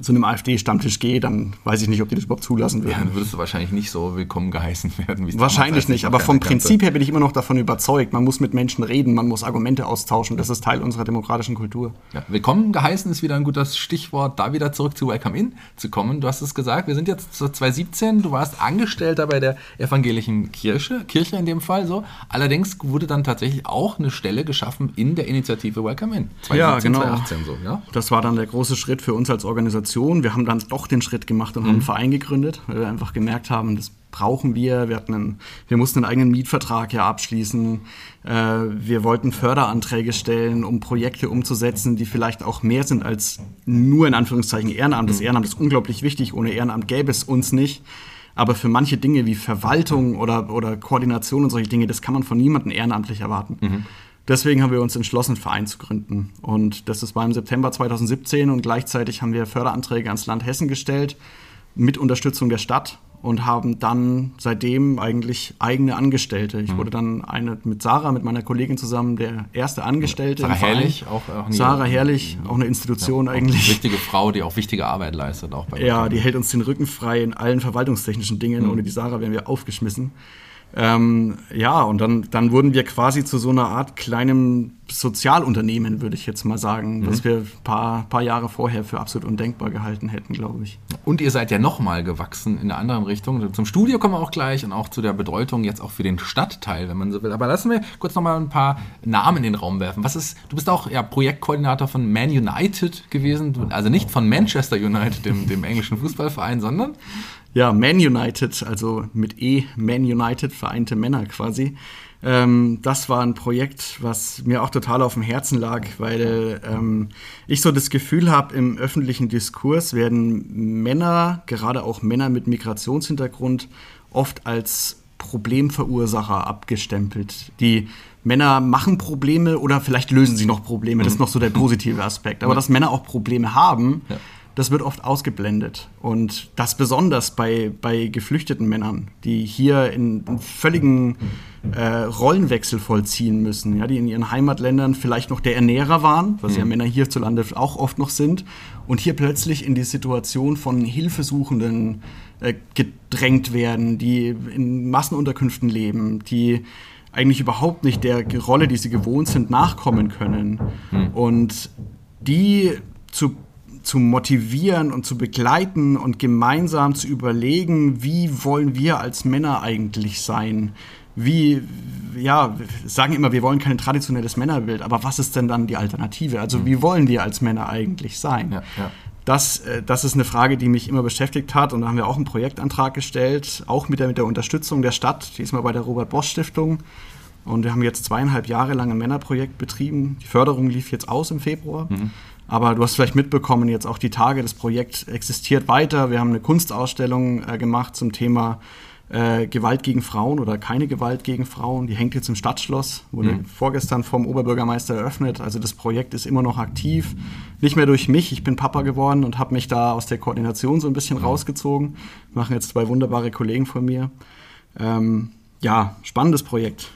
zu 0.02 0.12
einem 0.12 0.24
AfD-Stammtisch 0.24 1.00
gehe, 1.00 1.20
dann 1.20 1.54
weiß 1.64 1.82
ich 1.82 1.88
nicht, 1.88 2.02
ob 2.02 2.10
die 2.10 2.16
das 2.16 2.26
überhaupt 2.26 2.44
zulassen 2.44 2.84
würden. 2.84 2.92
Ja, 2.92 3.00
dann 3.00 3.14
würdest 3.14 3.34
du 3.34 3.38
wahrscheinlich 3.38 3.72
nicht 3.72 3.90
so 3.90 4.16
willkommen 4.16 4.52
geheißen 4.52 4.92
werden. 5.08 5.28
Wie 5.28 5.40
Wahrscheinlich 5.40 5.88
nicht, 5.88 6.06
aber 6.06 6.20
vom 6.20 6.40
Prinzip 6.40 6.82
her 6.84 6.92
bin 6.92 7.02
ich 7.02 7.10
immer 7.10 7.20
noch 7.20 7.32
davon 7.32 7.58
überzeugt, 7.58 8.14
man 8.14 8.24
muss 8.24 8.40
mit 8.40 8.54
Menschen 8.54 8.84
reden, 8.84 9.14
man 9.14 9.28
muss 9.28 9.44
Argumente 9.44 9.86
austauschen, 9.86 10.38
das 10.38 10.50
ist 10.50 10.64
Teil 10.64 10.82
unserer 10.82 11.04
demokratischen 11.04 11.56
Kultur. 11.56 11.94
Ja, 12.14 12.24
willkommen 12.28 12.72
geheißen 12.72 13.12
ist 13.12 13.24
wieder 13.24 13.36
ein 13.36 13.44
gutes 13.44 13.78
Stichwort, 13.78 14.40
da 14.40 14.54
wieder 14.54 14.72
zurück 14.72 14.98
zu 14.98 15.08
Welcome 15.08 15.38
In 15.38 15.54
zu 15.76 15.90
kommen. 15.90 16.22
Du 16.22 16.28
hast 16.28 16.42
es 16.42 16.54
gesagt, 16.54 16.88
wir 16.88 16.96
sind 16.96 17.08
jetzt 17.08 17.34
2017, 17.34 18.22
du 18.22 18.32
warst 18.32 18.62
Angestellter 18.62 19.28
bei 19.28 19.40
der 19.40 19.58
evangelischen 19.78 20.52
Kirche, 20.52 21.06
Kirche 21.08 21.38
in 21.38 21.46
dem 21.46 21.62
Fall 21.62 21.88
so. 21.88 22.04
Allerdings 22.30 22.78
wurde 22.84 23.08
dann 23.08 23.24
tatsächlich 23.24 23.66
auch 23.66 24.00
eine 24.00 24.12
Stelle 24.12 24.44
geschaffen 24.44 24.92
in 24.96 25.16
der 25.16 25.28
Initiative 25.28 25.84
Welcome 25.84 26.16
In. 26.16 26.30
2017, 26.42 26.58
ja, 26.58 26.80
genau. 26.80 27.00
2018 27.00 27.46
so, 27.46 27.58
ja? 27.64 27.82
Das 27.94 28.12
war 28.12 28.22
dann 28.22 28.36
der 28.36 28.46
große 28.46 28.76
Schritt 28.76 29.02
für 29.02 29.14
uns 29.14 29.30
als 29.30 29.46
Organisation 29.46 29.77
Organisation. 29.78 30.24
Wir 30.24 30.34
haben 30.34 30.46
dann 30.46 30.60
doch 30.70 30.88
den 30.88 31.02
Schritt 31.02 31.28
gemacht 31.28 31.56
und 31.58 31.64
mhm. 31.64 31.68
haben 31.68 31.76
einen 31.76 31.82
Verein 31.82 32.12
gegründet, 32.12 32.62
weil 32.68 32.80
wir 32.80 32.88
einfach 32.88 33.14
gemerkt 33.14 33.50
haben, 33.50 33.76
das 33.76 33.92
brauchen 34.12 34.56
wir. 34.56 34.90
Wir, 34.90 34.96
hatten 34.96 35.14
einen, 35.14 35.40
wir 35.68 35.78
mussten 35.78 36.00
einen 36.00 36.12
eigenen 36.12 36.32
Mietvertrag 36.32 36.94
ja 36.94 37.08
abschließen. 37.08 37.82
Äh, 38.24 38.32
wir 38.32 39.04
wollten 39.04 39.32
Förderanträge 39.32 40.14
stellen, 40.14 40.64
um 40.64 40.80
Projekte 40.80 41.30
umzusetzen, 41.30 41.96
die 41.96 42.06
vielleicht 42.06 42.44
auch 42.44 42.64
mehr 42.64 42.84
sind 42.84 43.04
als 43.04 43.40
nur 43.66 44.08
in 44.08 44.14
Anführungszeichen 44.14 44.70
Ehrenamt. 44.70 45.10
Das 45.10 45.20
mhm. 45.20 45.26
Ehrenamt 45.26 45.46
ist 45.46 45.60
unglaublich 45.60 46.02
wichtig. 46.02 46.34
Ohne 46.34 46.52
Ehrenamt 46.52 46.88
gäbe 46.88 47.12
es 47.12 47.24
uns 47.24 47.52
nicht. 47.52 47.84
Aber 48.36 48.54
für 48.54 48.70
manche 48.70 48.98
Dinge 48.98 49.26
wie 49.26 49.34
Verwaltung 49.34 50.16
oder, 50.16 50.52
oder 50.52 50.78
Koordination 50.78 51.44
und 51.44 51.50
solche 51.50 51.70
Dinge, 51.70 51.88
das 51.88 52.04
kann 52.04 52.14
man 52.14 52.22
von 52.22 52.38
niemandem 52.38 52.72
ehrenamtlich 52.72 53.22
erwarten. 53.22 53.58
Mhm. 53.60 53.86
Deswegen 54.28 54.62
haben 54.62 54.72
wir 54.72 54.82
uns 54.82 54.96
entschlossen, 54.96 55.32
einen 55.32 55.42
Verein 55.42 55.68
zu 55.68 55.78
gründen. 55.78 56.34
Und 56.42 56.90
das 56.90 57.02
ist 57.04 57.16
war 57.16 57.26
im 57.26 57.34
September 57.34 57.72
2017 57.72 58.50
und 58.50 58.62
gleichzeitig 58.62 59.22
haben 59.22 59.34
wir 59.34 59.46
Förderanträge 59.46 60.10
ans 60.10 60.26
Land 60.26 60.46
Hessen 60.46 60.68
gestellt 60.68 61.16
mit 61.76 61.98
Unterstützung 61.98 62.50
der 62.50 62.58
Stadt 62.58 63.00
und 63.22 63.46
haben 63.46 63.80
dann 63.80 64.32
seitdem 64.38 65.00
eigentlich 65.00 65.54
eigene 65.60 65.96
Angestellte. 65.96 66.62
Ich 66.62 66.74
mhm. 66.74 66.78
wurde 66.78 66.90
dann 66.92 67.26
eine 67.26 67.58
mit 67.64 67.82
Sarah, 67.82 68.12
mit 68.12 68.24
meiner 68.24 68.42
Kollegin 68.44 68.78
zusammen, 68.78 69.16
der 69.16 69.46
erste 69.54 69.84
Angestellte. 69.84 70.44
Sarah 70.44 70.54
Herrlich, 70.54 71.06
auch, 71.08 71.24
auch 71.30 71.52
Sarah 71.52 71.86
Herrlich, 71.86 72.38
auch 72.48 72.56
eine 72.56 72.66
Institution 72.66 73.26
ja, 73.26 73.32
eigentlich. 73.32 73.64
Eine 73.64 73.70
wichtige 73.70 73.98
Frau, 73.98 74.32
die 74.32 74.44
auch 74.44 74.56
wichtige 74.56 74.86
Arbeit 74.86 75.16
leistet. 75.16 75.54
Auch 75.54 75.66
bei 75.66 75.80
ja, 75.80 76.10
die 76.10 76.20
hält 76.20 76.36
uns 76.36 76.50
den 76.50 76.62
Rücken 76.62 76.86
frei 76.86 77.24
in 77.24 77.34
allen 77.34 77.60
verwaltungstechnischen 77.60 78.40
Dingen. 78.40 78.66
Mhm. 78.66 78.72
Ohne 78.72 78.84
die 78.84 78.92
Sarah 78.92 79.20
wären 79.20 79.32
wir 79.32 79.48
aufgeschmissen. 79.50 80.12
Ähm, 80.76 81.38
ja, 81.54 81.82
und 81.82 82.00
dann, 82.00 82.28
dann 82.30 82.52
wurden 82.52 82.74
wir 82.74 82.84
quasi 82.84 83.24
zu 83.26 83.38
so 83.38 83.50
einer 83.50 83.68
Art 83.68 83.96
kleinem 83.96 84.74
Sozialunternehmen, 84.90 86.02
würde 86.02 86.16
ich 86.16 86.26
jetzt 86.26 86.46
mal 86.46 86.58
sagen, 86.58 87.00
mhm. 87.00 87.08
was 87.08 87.24
wir 87.24 87.38
ein 87.38 87.52
paar, 87.64 88.06
paar 88.10 88.22
Jahre 88.22 88.48
vorher 88.48 88.84
für 88.84 89.00
absolut 89.00 89.28
undenkbar 89.28 89.70
gehalten 89.70 90.08
hätten, 90.08 90.34
glaube 90.34 90.64
ich. 90.64 90.80
Und 91.04 91.20
ihr 91.20 91.32
seid 91.32 91.52
ja 91.52 91.60
nochmal 91.60 92.04
gewachsen 92.04 92.60
in 92.62 92.72
einer 92.72 92.78
anderen 92.78 93.04
Richtung. 93.04 93.54
Zum 93.54 93.66
Studio 93.66 94.00
kommen 94.00 94.14
wir 94.14 94.20
auch 94.20 94.32
gleich 94.32 94.64
und 94.64 94.72
auch 94.72 94.90
zu 94.90 95.02
der 95.02 95.14
Bedeutung 95.14 95.64
jetzt 95.64 95.82
auch 95.82 95.92
für 95.92 96.04
den 96.04 96.20
Stadtteil, 96.20 96.90
wenn 96.90 96.98
man 96.98 97.12
so 97.12 97.24
will. 97.24 97.32
Aber 97.32 97.48
lassen 97.48 97.72
wir 97.72 97.82
kurz 98.00 98.16
nochmal 98.16 98.38
ein 98.38 98.50
paar 98.50 98.80
Namen 99.04 99.38
in 99.38 99.44
den 99.44 99.56
Raum 99.56 99.80
werfen. 99.80 100.04
Was 100.04 100.16
ist, 100.16 100.38
du 100.50 100.56
bist 100.56 100.70
auch 100.70 100.90
ja, 100.90 101.02
Projektkoordinator 101.02 101.88
von 101.88 102.12
Man 102.12 102.30
United 102.30 103.10
gewesen, 103.10 103.72
also 103.72 103.90
nicht 103.90 104.12
von 104.12 104.30
Manchester 104.30 104.78
United, 104.78 105.26
dem, 105.26 105.48
dem 105.48 105.64
englischen 105.64 105.98
Fußballverein, 105.98 106.62
sondern 106.62 106.94
ja, 107.54 107.74
Man 107.74 107.98
United, 107.98 108.64
also 108.64 109.06
mit 109.14 109.42
E, 109.42 109.66
Man 109.76 110.04
United, 110.04 110.54
vereinte 110.54 110.96
Männer 110.96 111.26
quasi. 111.26 111.76
Ähm, 112.24 112.80
das 112.82 113.10
war 113.10 113.22
ein 113.22 113.36
Projekt, 113.36 113.98
was 114.02 114.44
mir 114.46 114.64
auch 114.64 114.70
total 114.70 115.02
auf 115.02 115.14
dem 115.14 115.22
Herzen 115.22 115.60
lag, 115.60 115.86
weil 116.00 116.60
ähm, 116.68 117.10
ich 117.46 117.62
so 117.62 117.72
das 117.72 117.90
Gefühl 117.90 118.32
habe, 118.32 118.56
im 118.56 118.78
öffentlichen 118.78 119.30
Diskurs 119.30 119.94
werden 119.94 120.82
Männer, 120.82 121.44
gerade 121.46 121.84
auch 121.84 122.02
Männer 122.02 122.30
mit 122.30 122.48
Migrationshintergrund, 122.48 123.68
oft 124.12 124.48
als 124.48 125.04
Problemverursacher 125.20 126.48
abgestempelt. 126.48 127.52
Die 127.60 127.88
Männer 128.24 128.62
machen 128.62 128.98
Probleme 128.98 129.60
oder 129.60 129.80
vielleicht 129.80 130.12
lösen 130.12 130.38
sie 130.38 130.46
noch 130.46 130.64
Probleme. 130.64 131.04
Das 131.04 131.14
ist 131.14 131.20
noch 131.20 131.28
so 131.28 131.40
der 131.40 131.50
positive 131.50 132.04
Aspekt. 132.04 132.44
Aber 132.44 132.56
dass 132.56 132.68
Männer 132.68 132.92
auch 132.92 133.04
Probleme 133.04 133.54
haben, 133.54 134.02
ja 134.10 134.18
das 134.58 134.72
wird 134.72 134.82
oft 134.82 135.04
ausgeblendet. 135.04 135.88
Und 136.02 136.50
das 136.56 136.76
besonders 136.76 137.36
bei, 137.36 137.72
bei 137.80 138.08
geflüchteten 138.08 138.68
Männern, 138.68 139.10
die 139.24 139.46
hier 139.46 139.92
in, 139.92 140.24
in 140.26 140.40
völligen 140.40 141.16
äh, 141.74 141.86
Rollenwechsel 141.86 142.80
vollziehen 142.80 143.44
müssen, 143.44 143.78
ja, 143.78 143.86
die 143.86 143.98
in 143.98 144.08
ihren 144.08 144.32
Heimatländern 144.32 144.96
vielleicht 144.96 145.30
noch 145.30 145.42
der 145.42 145.56
Ernährer 145.56 146.02
waren, 146.02 146.40
was 146.42 146.54
mhm. 146.54 146.58
ja 146.58 146.66
Männer 146.66 146.86
hierzulande 146.86 147.46
auch 147.54 147.76
oft 147.76 148.00
noch 148.00 148.10
sind, 148.10 148.46
und 148.88 149.00
hier 149.00 149.16
plötzlich 149.16 149.64
in 149.64 149.76
die 149.76 149.84
Situation 149.84 150.58
von 150.58 150.82
Hilfesuchenden 150.82 152.02
äh, 152.40 152.56
gedrängt 152.74 153.54
werden, 153.54 154.00
die 154.00 154.30
in 154.56 154.90
Massenunterkünften 154.90 155.70
leben, 155.70 156.24
die 156.24 156.66
eigentlich 157.12 157.40
überhaupt 157.40 157.84
nicht 157.84 158.04
der 158.04 158.26
Rolle, 158.40 158.68
die 158.68 158.78
sie 158.78 158.90
gewohnt 158.90 159.28
sind, 159.28 159.52
nachkommen 159.52 160.10
können. 160.10 160.60
Mhm. 160.90 161.08
Und 161.10 161.70
die 162.22 162.72
zu 163.12 163.36
zu 163.88 164.00
motivieren 164.00 164.92
und 164.92 165.06
zu 165.06 165.18
begleiten 165.18 165.96
und 165.96 166.20
gemeinsam 166.20 166.94
zu 166.94 167.08
überlegen, 167.08 168.04
wie 168.04 168.44
wollen 168.44 168.76
wir 168.76 169.00
als 169.00 169.24
Männer 169.24 169.62
eigentlich 169.62 170.22
sein? 170.22 170.74
Wie, 171.16 171.62
ja, 172.18 172.58
sagen 172.86 173.14
immer, 173.14 173.32
wir 173.32 173.42
wollen 173.44 173.60
kein 173.60 173.78
traditionelles 173.78 174.36
Männerbild, 174.36 174.82
aber 174.82 175.06
was 175.06 175.20
ist 175.20 175.38
denn 175.38 175.48
dann 175.48 175.68
die 175.68 175.78
Alternative? 175.78 176.42
Also, 176.42 176.66
wie 176.66 176.82
wollen 176.82 177.08
wir 177.08 177.24
als 177.24 177.40
Männer 177.40 177.70
eigentlich 177.70 178.20
sein? 178.20 178.52
Ja, 178.52 178.64
ja. 178.78 178.92
Das, 179.24 179.60
äh, 179.60 179.82
das 179.82 180.04
ist 180.04 180.16
eine 180.16 180.26
Frage, 180.26 180.58
die 180.58 180.68
mich 180.68 180.90
immer 180.90 181.02
beschäftigt 181.02 181.56
hat. 181.56 181.72
Und 181.72 181.80
da 181.80 181.88
haben 181.88 181.96
wir 181.96 182.08
auch 182.08 182.18
einen 182.18 182.26
Projektantrag 182.26 182.94
gestellt, 182.94 183.64
auch 183.68 183.88
mit 183.88 184.02
der, 184.02 184.08
mit 184.08 184.18
der 184.18 184.26
Unterstützung 184.26 184.82
der 184.82 184.92
Stadt, 184.92 185.38
diesmal 185.38 185.62
bei 185.62 185.72
der 185.72 185.84
Robert-Bosch-Stiftung. 185.84 186.80
Und 187.46 187.64
wir 187.64 187.72
haben 187.72 187.84
jetzt 187.84 188.04
zweieinhalb 188.04 188.48
Jahre 188.48 188.74
lang 188.74 188.92
ein 188.92 188.98
Männerprojekt 188.98 189.58
betrieben. 189.58 190.18
Die 190.22 190.28
Förderung 190.28 190.70
lief 190.70 190.92
jetzt 190.92 191.08
aus 191.08 191.32
im 191.32 191.40
Februar. 191.40 191.88
Mhm. 191.90 192.12
Aber 192.48 192.76
du 192.76 192.84
hast 192.84 192.96
vielleicht 192.96 193.16
mitbekommen, 193.16 193.68
jetzt 193.68 193.86
auch 193.86 193.98
die 193.98 194.10
Tage, 194.10 194.42
das 194.42 194.54
Projekt 194.54 195.08
existiert 195.08 195.68
weiter. 195.68 196.10
Wir 196.10 196.20
haben 196.20 196.30
eine 196.30 196.40
Kunstausstellung 196.40 197.44
äh, 197.48 197.58
gemacht 197.58 197.96
zum 197.96 198.14
Thema 198.14 198.60
äh, 199.10 199.48
Gewalt 199.48 199.84
gegen 199.84 200.02
Frauen 200.02 200.40
oder 200.40 200.58
keine 200.58 200.88
Gewalt 200.88 201.24
gegen 201.24 201.46
Frauen. 201.46 201.88
Die 201.88 201.96
hängt 201.96 202.16
jetzt 202.16 202.30
im 202.30 202.36
Stadtschloss, 202.36 203.04
wurde 203.12 203.34
mhm. 203.34 203.46
vorgestern 203.46 204.04
vom 204.04 204.26
Oberbürgermeister 204.26 204.96
eröffnet. 204.96 205.42
Also 205.42 205.60
das 205.60 205.74
Projekt 205.74 206.14
ist 206.14 206.26
immer 206.26 206.42
noch 206.42 206.58
aktiv. 206.58 207.16
Nicht 207.62 207.76
mehr 207.76 207.86
durch 207.86 208.08
mich, 208.08 208.32
ich 208.32 208.44
bin 208.44 208.56
Papa 208.56 208.82
geworden 208.82 209.24
und 209.24 209.40
habe 209.40 209.54
mich 209.54 209.68
da 209.68 209.94
aus 209.94 210.06
der 210.06 210.18
Koordination 210.18 210.80
so 210.80 210.88
ein 210.88 210.94
bisschen 210.94 211.20
mhm. 211.20 211.26
rausgezogen. 211.26 211.96
Machen 212.34 212.54
jetzt 212.54 212.70
zwei 212.70 212.88
wunderbare 212.88 213.32
Kollegen 213.32 213.66
von 213.66 213.86
mir. 213.86 214.10
Ähm, 214.80 215.32
ja, 215.62 215.96
spannendes 216.04 216.44
Projekt. 216.44 216.92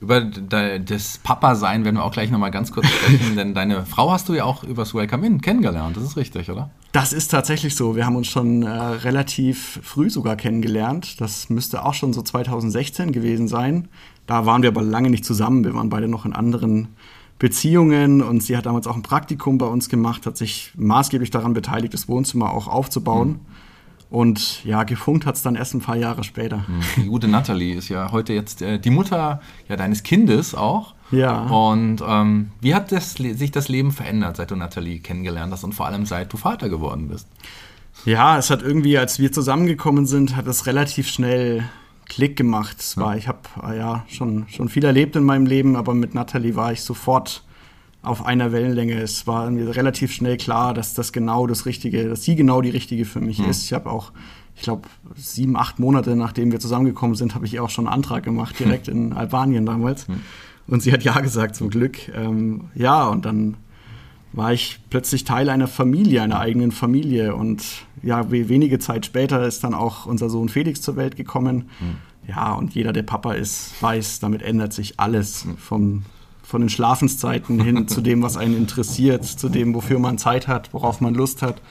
Über 0.00 0.20
das 0.20 1.18
Papa-Sein 1.22 1.84
werden 1.84 1.96
wir 1.96 2.04
auch 2.04 2.12
gleich 2.12 2.30
nochmal 2.30 2.50
ganz 2.50 2.72
kurz 2.72 2.86
sprechen, 2.86 3.36
denn 3.36 3.54
deine 3.54 3.86
Frau 3.86 4.10
hast 4.10 4.28
du 4.28 4.34
ja 4.34 4.44
auch 4.44 4.64
übers 4.64 4.94
Welcome 4.94 5.26
In 5.26 5.40
kennengelernt, 5.40 5.96
das 5.96 6.04
ist 6.04 6.16
richtig, 6.16 6.50
oder? 6.50 6.70
Das 6.92 7.12
ist 7.12 7.28
tatsächlich 7.28 7.76
so. 7.76 7.94
Wir 7.94 8.06
haben 8.06 8.16
uns 8.16 8.26
schon 8.26 8.62
äh, 8.62 8.68
relativ 8.68 9.78
früh 9.82 10.10
sogar 10.10 10.34
kennengelernt. 10.34 11.20
Das 11.20 11.48
müsste 11.48 11.84
auch 11.84 11.94
schon 11.94 12.12
so 12.12 12.22
2016 12.22 13.12
gewesen 13.12 13.46
sein. 13.46 13.88
Da 14.26 14.44
waren 14.44 14.62
wir 14.62 14.70
aber 14.70 14.82
lange 14.82 15.10
nicht 15.10 15.24
zusammen. 15.24 15.64
Wir 15.64 15.74
waren 15.74 15.88
beide 15.88 16.08
noch 16.08 16.24
in 16.24 16.32
anderen 16.32 16.88
Beziehungen 17.38 18.22
und 18.22 18.42
sie 18.42 18.56
hat 18.56 18.66
damals 18.66 18.86
auch 18.86 18.96
ein 18.96 19.02
Praktikum 19.02 19.56
bei 19.56 19.66
uns 19.66 19.88
gemacht, 19.88 20.26
hat 20.26 20.36
sich 20.36 20.72
maßgeblich 20.76 21.30
daran 21.30 21.54
beteiligt, 21.54 21.94
das 21.94 22.06
Wohnzimmer 22.06 22.52
auch 22.52 22.68
aufzubauen. 22.68 23.28
Mhm. 23.28 23.40
Und 24.10 24.64
ja, 24.64 24.82
gefunkt 24.82 25.24
hat 25.24 25.36
es 25.36 25.42
dann 25.42 25.54
erst 25.54 25.72
ein 25.74 25.80
paar 25.80 25.96
Jahre 25.96 26.24
später. 26.24 26.66
Hm, 26.66 27.04
die 27.04 27.08
gute 27.08 27.28
Natalie 27.28 27.76
ist 27.76 27.88
ja 27.88 28.10
heute 28.10 28.32
jetzt 28.32 28.60
äh, 28.60 28.80
die 28.80 28.90
Mutter 28.90 29.40
ja, 29.68 29.76
deines 29.76 30.02
Kindes 30.02 30.54
auch. 30.54 30.94
Ja. 31.12 31.42
Und 31.46 32.02
ähm, 32.06 32.50
wie 32.60 32.74
hat 32.74 32.90
das, 32.90 33.14
sich 33.14 33.52
das 33.52 33.68
Leben 33.68 33.92
verändert, 33.92 34.36
seit 34.36 34.50
du 34.50 34.56
Natalie 34.56 34.98
kennengelernt 34.98 35.52
hast 35.52 35.62
und 35.62 35.74
vor 35.74 35.86
allem 35.86 36.06
seit 36.06 36.32
du 36.32 36.36
Vater 36.36 36.68
geworden 36.68 37.08
bist? 37.08 37.28
Ja, 38.04 38.36
es 38.36 38.50
hat 38.50 38.62
irgendwie, 38.62 38.98
als 38.98 39.20
wir 39.20 39.30
zusammengekommen 39.30 40.06
sind, 40.06 40.34
hat 40.34 40.46
es 40.46 40.66
relativ 40.66 41.08
schnell 41.08 41.64
Klick 42.06 42.36
gemacht. 42.36 42.76
Es 42.80 42.96
war, 42.96 43.16
ich 43.16 43.28
habe 43.28 43.38
ah 43.60 43.72
ja 43.72 44.04
schon, 44.08 44.46
schon 44.48 44.68
viel 44.68 44.84
erlebt 44.84 45.14
in 45.14 45.22
meinem 45.22 45.46
Leben, 45.46 45.76
aber 45.76 45.94
mit 45.94 46.14
Natalie 46.14 46.56
war 46.56 46.72
ich 46.72 46.82
sofort 46.82 47.44
auf 48.02 48.24
einer 48.24 48.52
Wellenlänge. 48.52 49.00
Es 49.00 49.26
war 49.26 49.50
mir 49.50 49.76
relativ 49.76 50.12
schnell 50.12 50.36
klar, 50.36 50.74
dass 50.74 50.94
das 50.94 51.12
genau 51.12 51.46
das 51.46 51.66
Richtige, 51.66 52.08
dass 52.08 52.24
sie 52.24 52.34
genau 52.34 52.60
die 52.62 52.70
richtige 52.70 53.04
für 53.04 53.20
mich 53.20 53.38
mhm. 53.38 53.50
ist. 53.50 53.64
Ich 53.64 53.72
habe 53.72 53.90
auch, 53.90 54.12
ich 54.56 54.62
glaube, 54.62 54.88
sieben, 55.16 55.56
acht 55.56 55.78
Monate 55.78 56.16
nachdem 56.16 56.52
wir 56.52 56.60
zusammengekommen 56.60 57.16
sind, 57.16 57.34
habe 57.34 57.46
ich 57.46 57.60
auch 57.60 57.70
schon 57.70 57.86
einen 57.86 57.94
Antrag 57.94 58.24
gemacht, 58.24 58.58
direkt 58.58 58.88
mhm. 58.88 58.94
in 58.94 59.12
Albanien 59.12 59.66
damals. 59.66 60.08
Mhm. 60.08 60.20
Und 60.66 60.82
sie 60.82 60.92
hat 60.92 61.02
ja 61.02 61.18
gesagt, 61.20 61.56
zum 61.56 61.68
Glück. 61.68 62.08
Ähm, 62.14 62.70
ja, 62.74 63.06
und 63.08 63.24
dann 63.24 63.56
war 64.32 64.52
ich 64.52 64.78
plötzlich 64.88 65.24
Teil 65.24 65.48
einer 65.50 65.66
Familie, 65.66 66.22
einer 66.22 66.38
eigenen 66.38 66.70
Familie. 66.70 67.34
Und 67.34 67.64
ja, 68.02 68.30
wenige 68.30 68.78
Zeit 68.78 69.04
später 69.04 69.44
ist 69.44 69.64
dann 69.64 69.74
auch 69.74 70.06
unser 70.06 70.30
Sohn 70.30 70.48
Felix 70.48 70.80
zur 70.80 70.96
Welt 70.96 71.16
gekommen. 71.16 71.68
Mhm. 71.80 71.96
Ja, 72.28 72.52
und 72.52 72.74
jeder, 72.74 72.92
der 72.92 73.02
Papa 73.02 73.32
ist, 73.32 73.74
weiß, 73.82 74.20
damit 74.20 74.42
ändert 74.42 74.72
sich 74.72 75.00
alles. 75.00 75.44
Mhm. 75.44 75.56
Vom 75.56 76.02
von 76.50 76.60
den 76.60 76.68
Schlafenszeiten 76.68 77.60
hin 77.60 77.88
zu 77.88 78.00
dem, 78.00 78.22
was 78.22 78.36
einen 78.36 78.56
interessiert, 78.56 79.24
zu 79.24 79.48
dem, 79.48 79.74
wofür 79.74 79.98
man 79.98 80.18
Zeit 80.18 80.48
hat, 80.48 80.74
worauf 80.74 81.00
man 81.00 81.14
Lust 81.14 81.42
hat. 81.42 81.62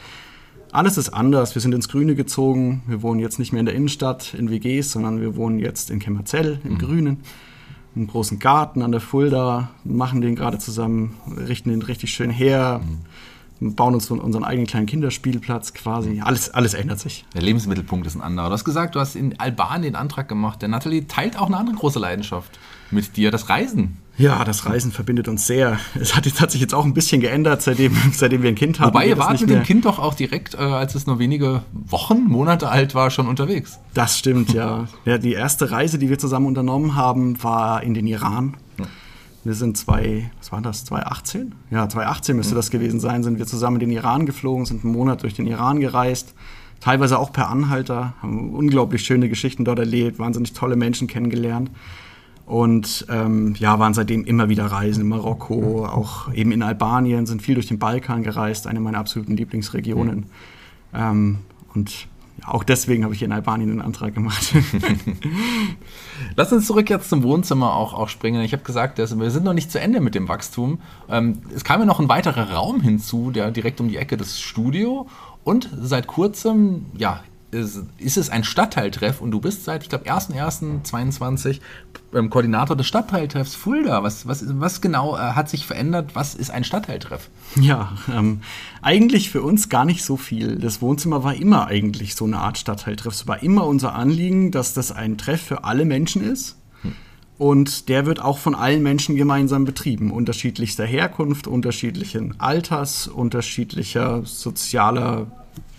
Alles 0.72 0.98
ist 0.98 1.10
anders. 1.10 1.56
Wir 1.56 1.62
sind 1.62 1.74
ins 1.74 1.90
Grüne 1.90 2.16
gezogen. 2.16 2.84
Wir 2.88 3.02
wohnen 3.02 3.20
jetzt 3.20 3.40
nicht 3.40 3.52
mehr 3.52 3.60
in 3.60 3.66
der 3.66 3.76
Innenstadt 3.76 4.34
in 4.34 4.50
WGs, 4.50 4.92
sondern 4.92 5.20
wir 5.20 5.36
wohnen 5.36 5.60
jetzt 5.60 5.90
in 5.90 6.00
Kemmerzell 6.00 6.60
im 6.64 6.74
mhm. 6.74 6.78
Grünen. 6.78 7.18
Einen 7.96 8.08
großen 8.08 8.40
Garten 8.40 8.82
an 8.82 8.92
der 8.92 9.02
Fulda, 9.02 9.72
machen 9.84 10.22
den 10.22 10.36
gerade 10.36 10.60
zusammen, 10.60 11.18
richten 11.36 11.72
den 11.72 11.82
richtig 11.82 12.12
schön 12.12 12.30
her. 12.30 12.82
Mhm 12.84 13.00
bauen 13.60 13.94
uns 13.94 14.10
unseren 14.10 14.44
eigenen 14.44 14.68
kleinen 14.68 14.86
Kinderspielplatz 14.86 15.74
quasi. 15.74 16.22
Alles, 16.24 16.50
alles 16.50 16.74
ändert 16.74 17.00
sich. 17.00 17.26
Der 17.34 17.42
Lebensmittelpunkt 17.42 18.08
ist 18.08 18.16
ein 18.16 18.22
anderer. 18.22 18.48
Du 18.48 18.54
hast 18.54 18.66
gesagt, 18.66 18.96
du 18.96 19.00
hast 19.00 19.16
in 19.16 19.40
Albanien 19.40 19.82
den 19.82 19.96
Antrag 19.96 20.28
gemacht. 20.28 20.62
Der 20.62 20.70
Nathalie 20.70 21.08
teilt 21.08 21.38
auch 21.38 21.48
eine 21.48 21.58
andere 21.58 21.76
große 21.76 22.00
Leidenschaft 22.00 22.60
mit 22.92 23.18
dir, 23.18 23.32
das 23.32 23.50
Reisen. 23.50 23.98
Ja, 24.18 24.44
das 24.44 24.66
Reisen 24.66 24.92
verbindet 24.92 25.30
uns 25.30 25.48
sehr. 25.48 25.80
Es 26.00 26.16
hat, 26.16 26.26
hat 26.42 26.52
sich 26.52 26.60
jetzt 26.60 26.74
auch 26.74 26.84
ein 26.84 26.94
bisschen 26.94 27.22
geändert, 27.22 27.62
seitdem, 27.62 27.96
seitdem 28.12 28.44
wir 28.44 28.50
ein 28.50 28.56
Kind 28.56 28.80
haben. 28.80 28.94
Wobei 28.94 29.08
ihr 29.08 29.18
wart 29.18 29.40
mit 29.40 29.50
dem 29.50 29.64
Kind 29.64 29.86
doch 29.86 29.98
auch 29.98 30.14
direkt, 30.14 30.56
äh, 30.56 30.58
als 30.58 30.96
es 30.96 31.08
nur 31.08 31.20
wenige 31.20 31.64
Wochen, 31.72 32.26
Monate 32.26 32.70
alt 32.70 32.96
war, 32.96 33.12
schon 33.12 33.28
unterwegs. 33.28 33.80
Das 33.94 34.18
stimmt, 34.18 34.54
ja. 34.54 34.88
ja. 35.06 35.18
Die 35.18 35.34
erste 35.34 35.72
Reise, 35.72 36.00
die 36.00 36.10
wir 36.10 36.20
zusammen 36.20 36.48
unternommen 36.48 36.96
haben, 36.96 37.42
war 37.44 37.82
in 37.82 37.94
den 37.94 38.08
Iran. 38.08 38.58
Wir 39.50 39.56
sind 39.56 39.78
zwei, 39.78 40.30
was 40.38 40.52
war 40.52 40.62
das, 40.62 40.86
2018? 40.86 41.56
Ja, 41.72 41.90
2018 41.90 42.36
müsste 42.36 42.54
ja. 42.54 42.58
das 42.58 42.70
gewesen 42.70 43.00
sein, 43.00 43.24
sind 43.24 43.40
wir 43.40 43.48
zusammen 43.48 43.78
in 43.78 43.90
den 43.90 43.98
Iran 43.98 44.28
geflogen, 44.28 44.68
sind 44.68 44.84
einen 44.84 44.94
Monat 44.94 45.24
durch 45.24 45.34
den 45.34 45.48
Iran 45.48 45.80
gereist. 45.80 46.36
Teilweise 46.80 47.18
auch 47.18 47.34
per 47.34 47.50
Anhalter, 47.50 48.14
haben 48.22 48.54
unglaublich 48.54 49.02
schöne 49.02 49.28
Geschichten 49.28 49.66
dort 49.66 49.80
erlebt, 49.80 50.20
wahnsinnig 50.20 50.54
tolle 50.54 50.76
Menschen 50.76 51.08
kennengelernt. 51.08 51.72
Und 52.46 53.08
ähm, 53.10 53.56
ja, 53.58 53.80
waren 53.80 53.96
seitdem 53.96 54.24
immer 54.24 54.50
wieder 54.50 54.68
Reisen 54.68 55.02
in 55.02 55.08
Marokko, 55.08 55.84
auch 55.84 56.32
eben 56.32 56.52
in 56.52 56.62
Albanien, 56.62 57.26
sind 57.26 57.42
viel 57.42 57.56
durch 57.56 57.70
den 57.70 57.80
Balkan 57.80 58.22
gereist, 58.22 58.68
eine 58.68 58.80
meiner 58.80 59.00
absoluten 59.00 59.36
Lieblingsregionen. 59.36 60.18
Mhm. 60.18 60.26
Ähm, 60.94 61.38
und 61.74 62.08
auch 62.46 62.64
deswegen 62.64 63.04
habe 63.04 63.14
ich 63.14 63.24
in 63.24 63.32
Albanien 63.32 63.72
einen 63.72 63.82
Antrag 63.82 64.14
gemacht. 64.14 64.54
Lass 66.36 66.52
uns 66.52 66.68
zurück 66.68 66.90
jetzt 66.90 67.10
zum 67.10 67.24
Wohnzimmer 67.24 67.76
auch, 67.76 67.94
auch 67.94 68.10
springen. 68.10 68.42
Ich 68.42 68.54
habe 68.54 68.64
gesagt, 68.64 68.98
wir 68.98 69.32
sind 69.32 69.44
noch 69.44 69.54
nicht 69.54 69.72
zu 69.72 69.80
Ende 69.80 70.00
mit 70.00 70.16
dem 70.16 70.28
Wachstum. 70.28 70.80
Ähm, 71.10 71.42
es 71.56 71.64
kam 71.64 71.80
ja 71.80 71.86
noch 71.86 72.00
ein 72.00 72.10
weiterer 72.10 72.52
Raum 72.52 72.82
hinzu, 72.82 73.32
der 73.32 73.52
direkt 73.52 73.82
um 73.82 73.88
die 73.88 73.98
Ecke 73.98 74.18
des 74.18 74.40
Studio. 74.40 75.08
Und 75.44 75.70
seit 75.82 76.08
kurzem, 76.08 76.86
ja, 76.98 77.22
ist, 77.52 77.84
ist 77.98 78.18
es 78.18 78.30
ein 78.30 78.44
Stadtteiltreff 78.44 79.22
und 79.22 79.32
du 79.32 79.40
bist 79.40 79.66
seit, 79.66 79.84
ich 79.84 79.90
glaube, 79.90 80.10
1.1.22 80.10 81.60
ähm, 82.14 82.30
Koordinator 82.30 82.76
des 82.76 82.88
Stadtteiltreffs 82.88 83.56
Fulda. 83.56 84.04
Was, 84.04 84.28
was, 84.28 84.44
was 84.60 84.82
genau 84.82 85.16
äh, 85.16 85.20
hat 85.20 85.50
sich 85.50 85.66
verändert? 85.66 86.12
Was 86.16 86.36
ist 86.36 86.52
ein 86.52 86.64
Stadtteiltreff? 86.64 87.30
Ja, 87.56 87.94
ähm, 88.12 88.42
eigentlich 88.82 89.30
für 89.30 89.42
uns 89.42 89.70
gar 89.70 89.86
nicht 89.86 90.04
so 90.04 90.18
viel. 90.18 90.58
Das 90.58 90.82
Wohnzimmer 90.82 91.24
war 91.24 91.36
immer 91.36 91.68
eigentlich 91.68 92.16
so 92.16 92.26
eine 92.26 92.38
Art 92.38 92.58
Stadtteiltreff. 92.58 93.14
Es 93.14 93.28
war 93.28 93.42
immer 93.42 93.66
unser 93.66 93.94
Anliegen, 93.96 94.52
dass 94.52 94.74
das 94.74 94.92
ein 94.92 95.18
Treff 95.18 95.42
für 95.42 95.64
alle 95.64 95.86
Menschen 95.86 96.24
ist. 96.24 96.59
Und 97.40 97.88
der 97.88 98.06
wird 98.06 98.22
auch 98.22 98.38
von 98.38 98.54
allen 98.54 98.84
Menschen 98.84 99.16
gemeinsam 99.16 99.64
betrieben. 99.64 100.12
Unterschiedlichster 100.12 100.86
Herkunft, 100.86 101.48
unterschiedlichen 101.48 102.38
Alters, 102.38 103.08
unterschiedlicher 103.08 104.24
sozialer 104.26 105.28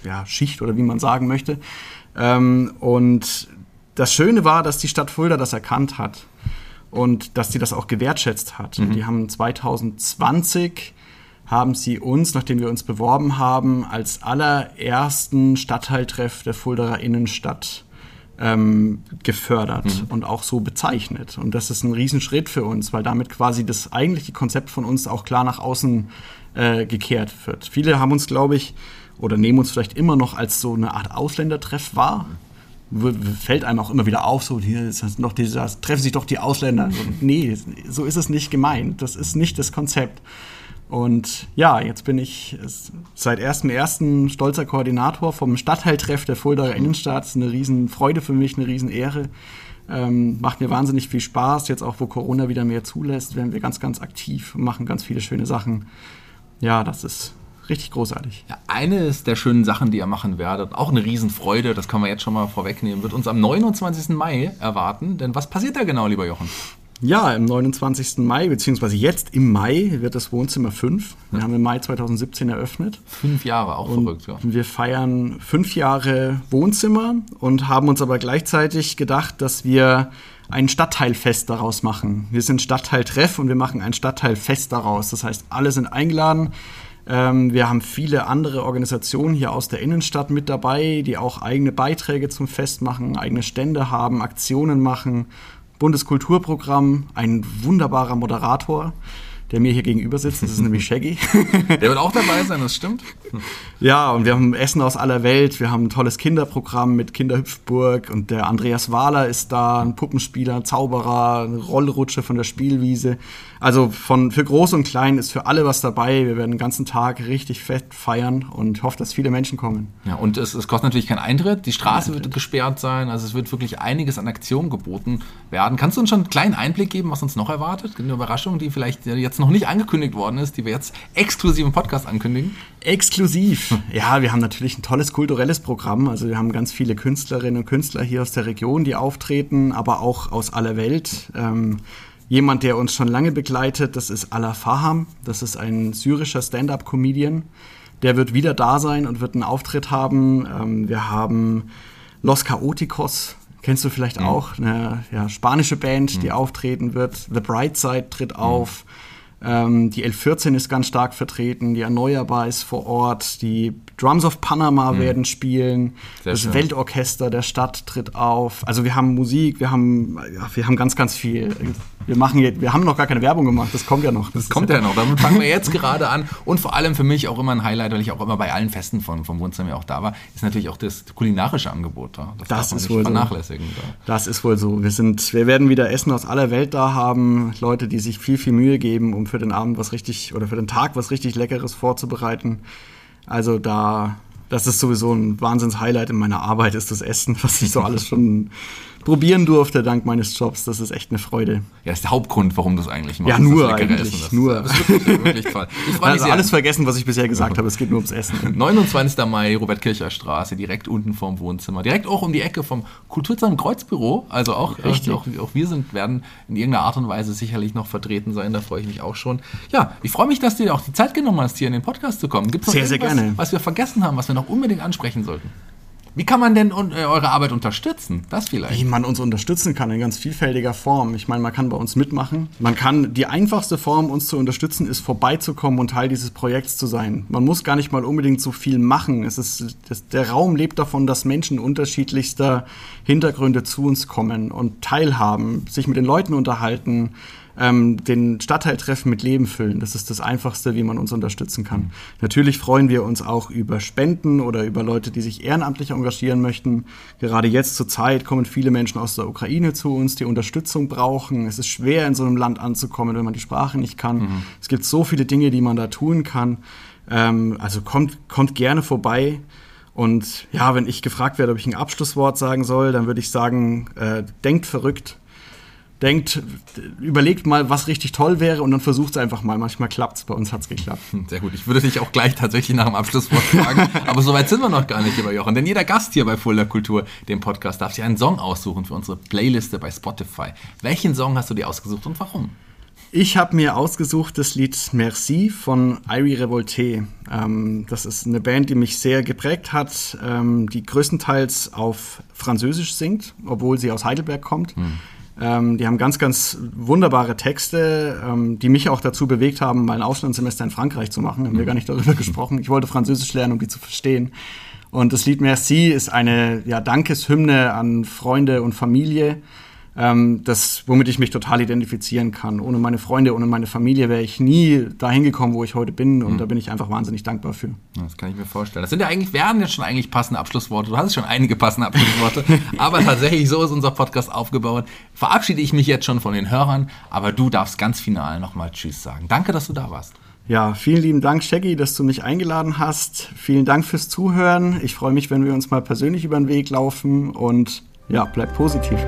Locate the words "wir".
12.58-12.70, 53.52-53.60, 71.30-71.42, 74.42-74.64, 79.64-80.10, 82.30-82.42, 83.48-83.54, 87.54-87.68, 104.26-104.34, 105.58-105.70, 116.24-116.38, 130.64-130.72, 134.22-134.32, 136.28-136.38, 150.88-151.10, 168.84-168.94, 169.60-169.70, 170.54-170.66, 172.06-172.16, 172.60-172.72, 175.38-175.46, 184.82-184.90, 185.32-185.46, 215.54-215.66, 223.52-223.60, 224.28-224.34, 252.88-253.02, 284.60-284.68, 311.54-311.62, 345.44-345.52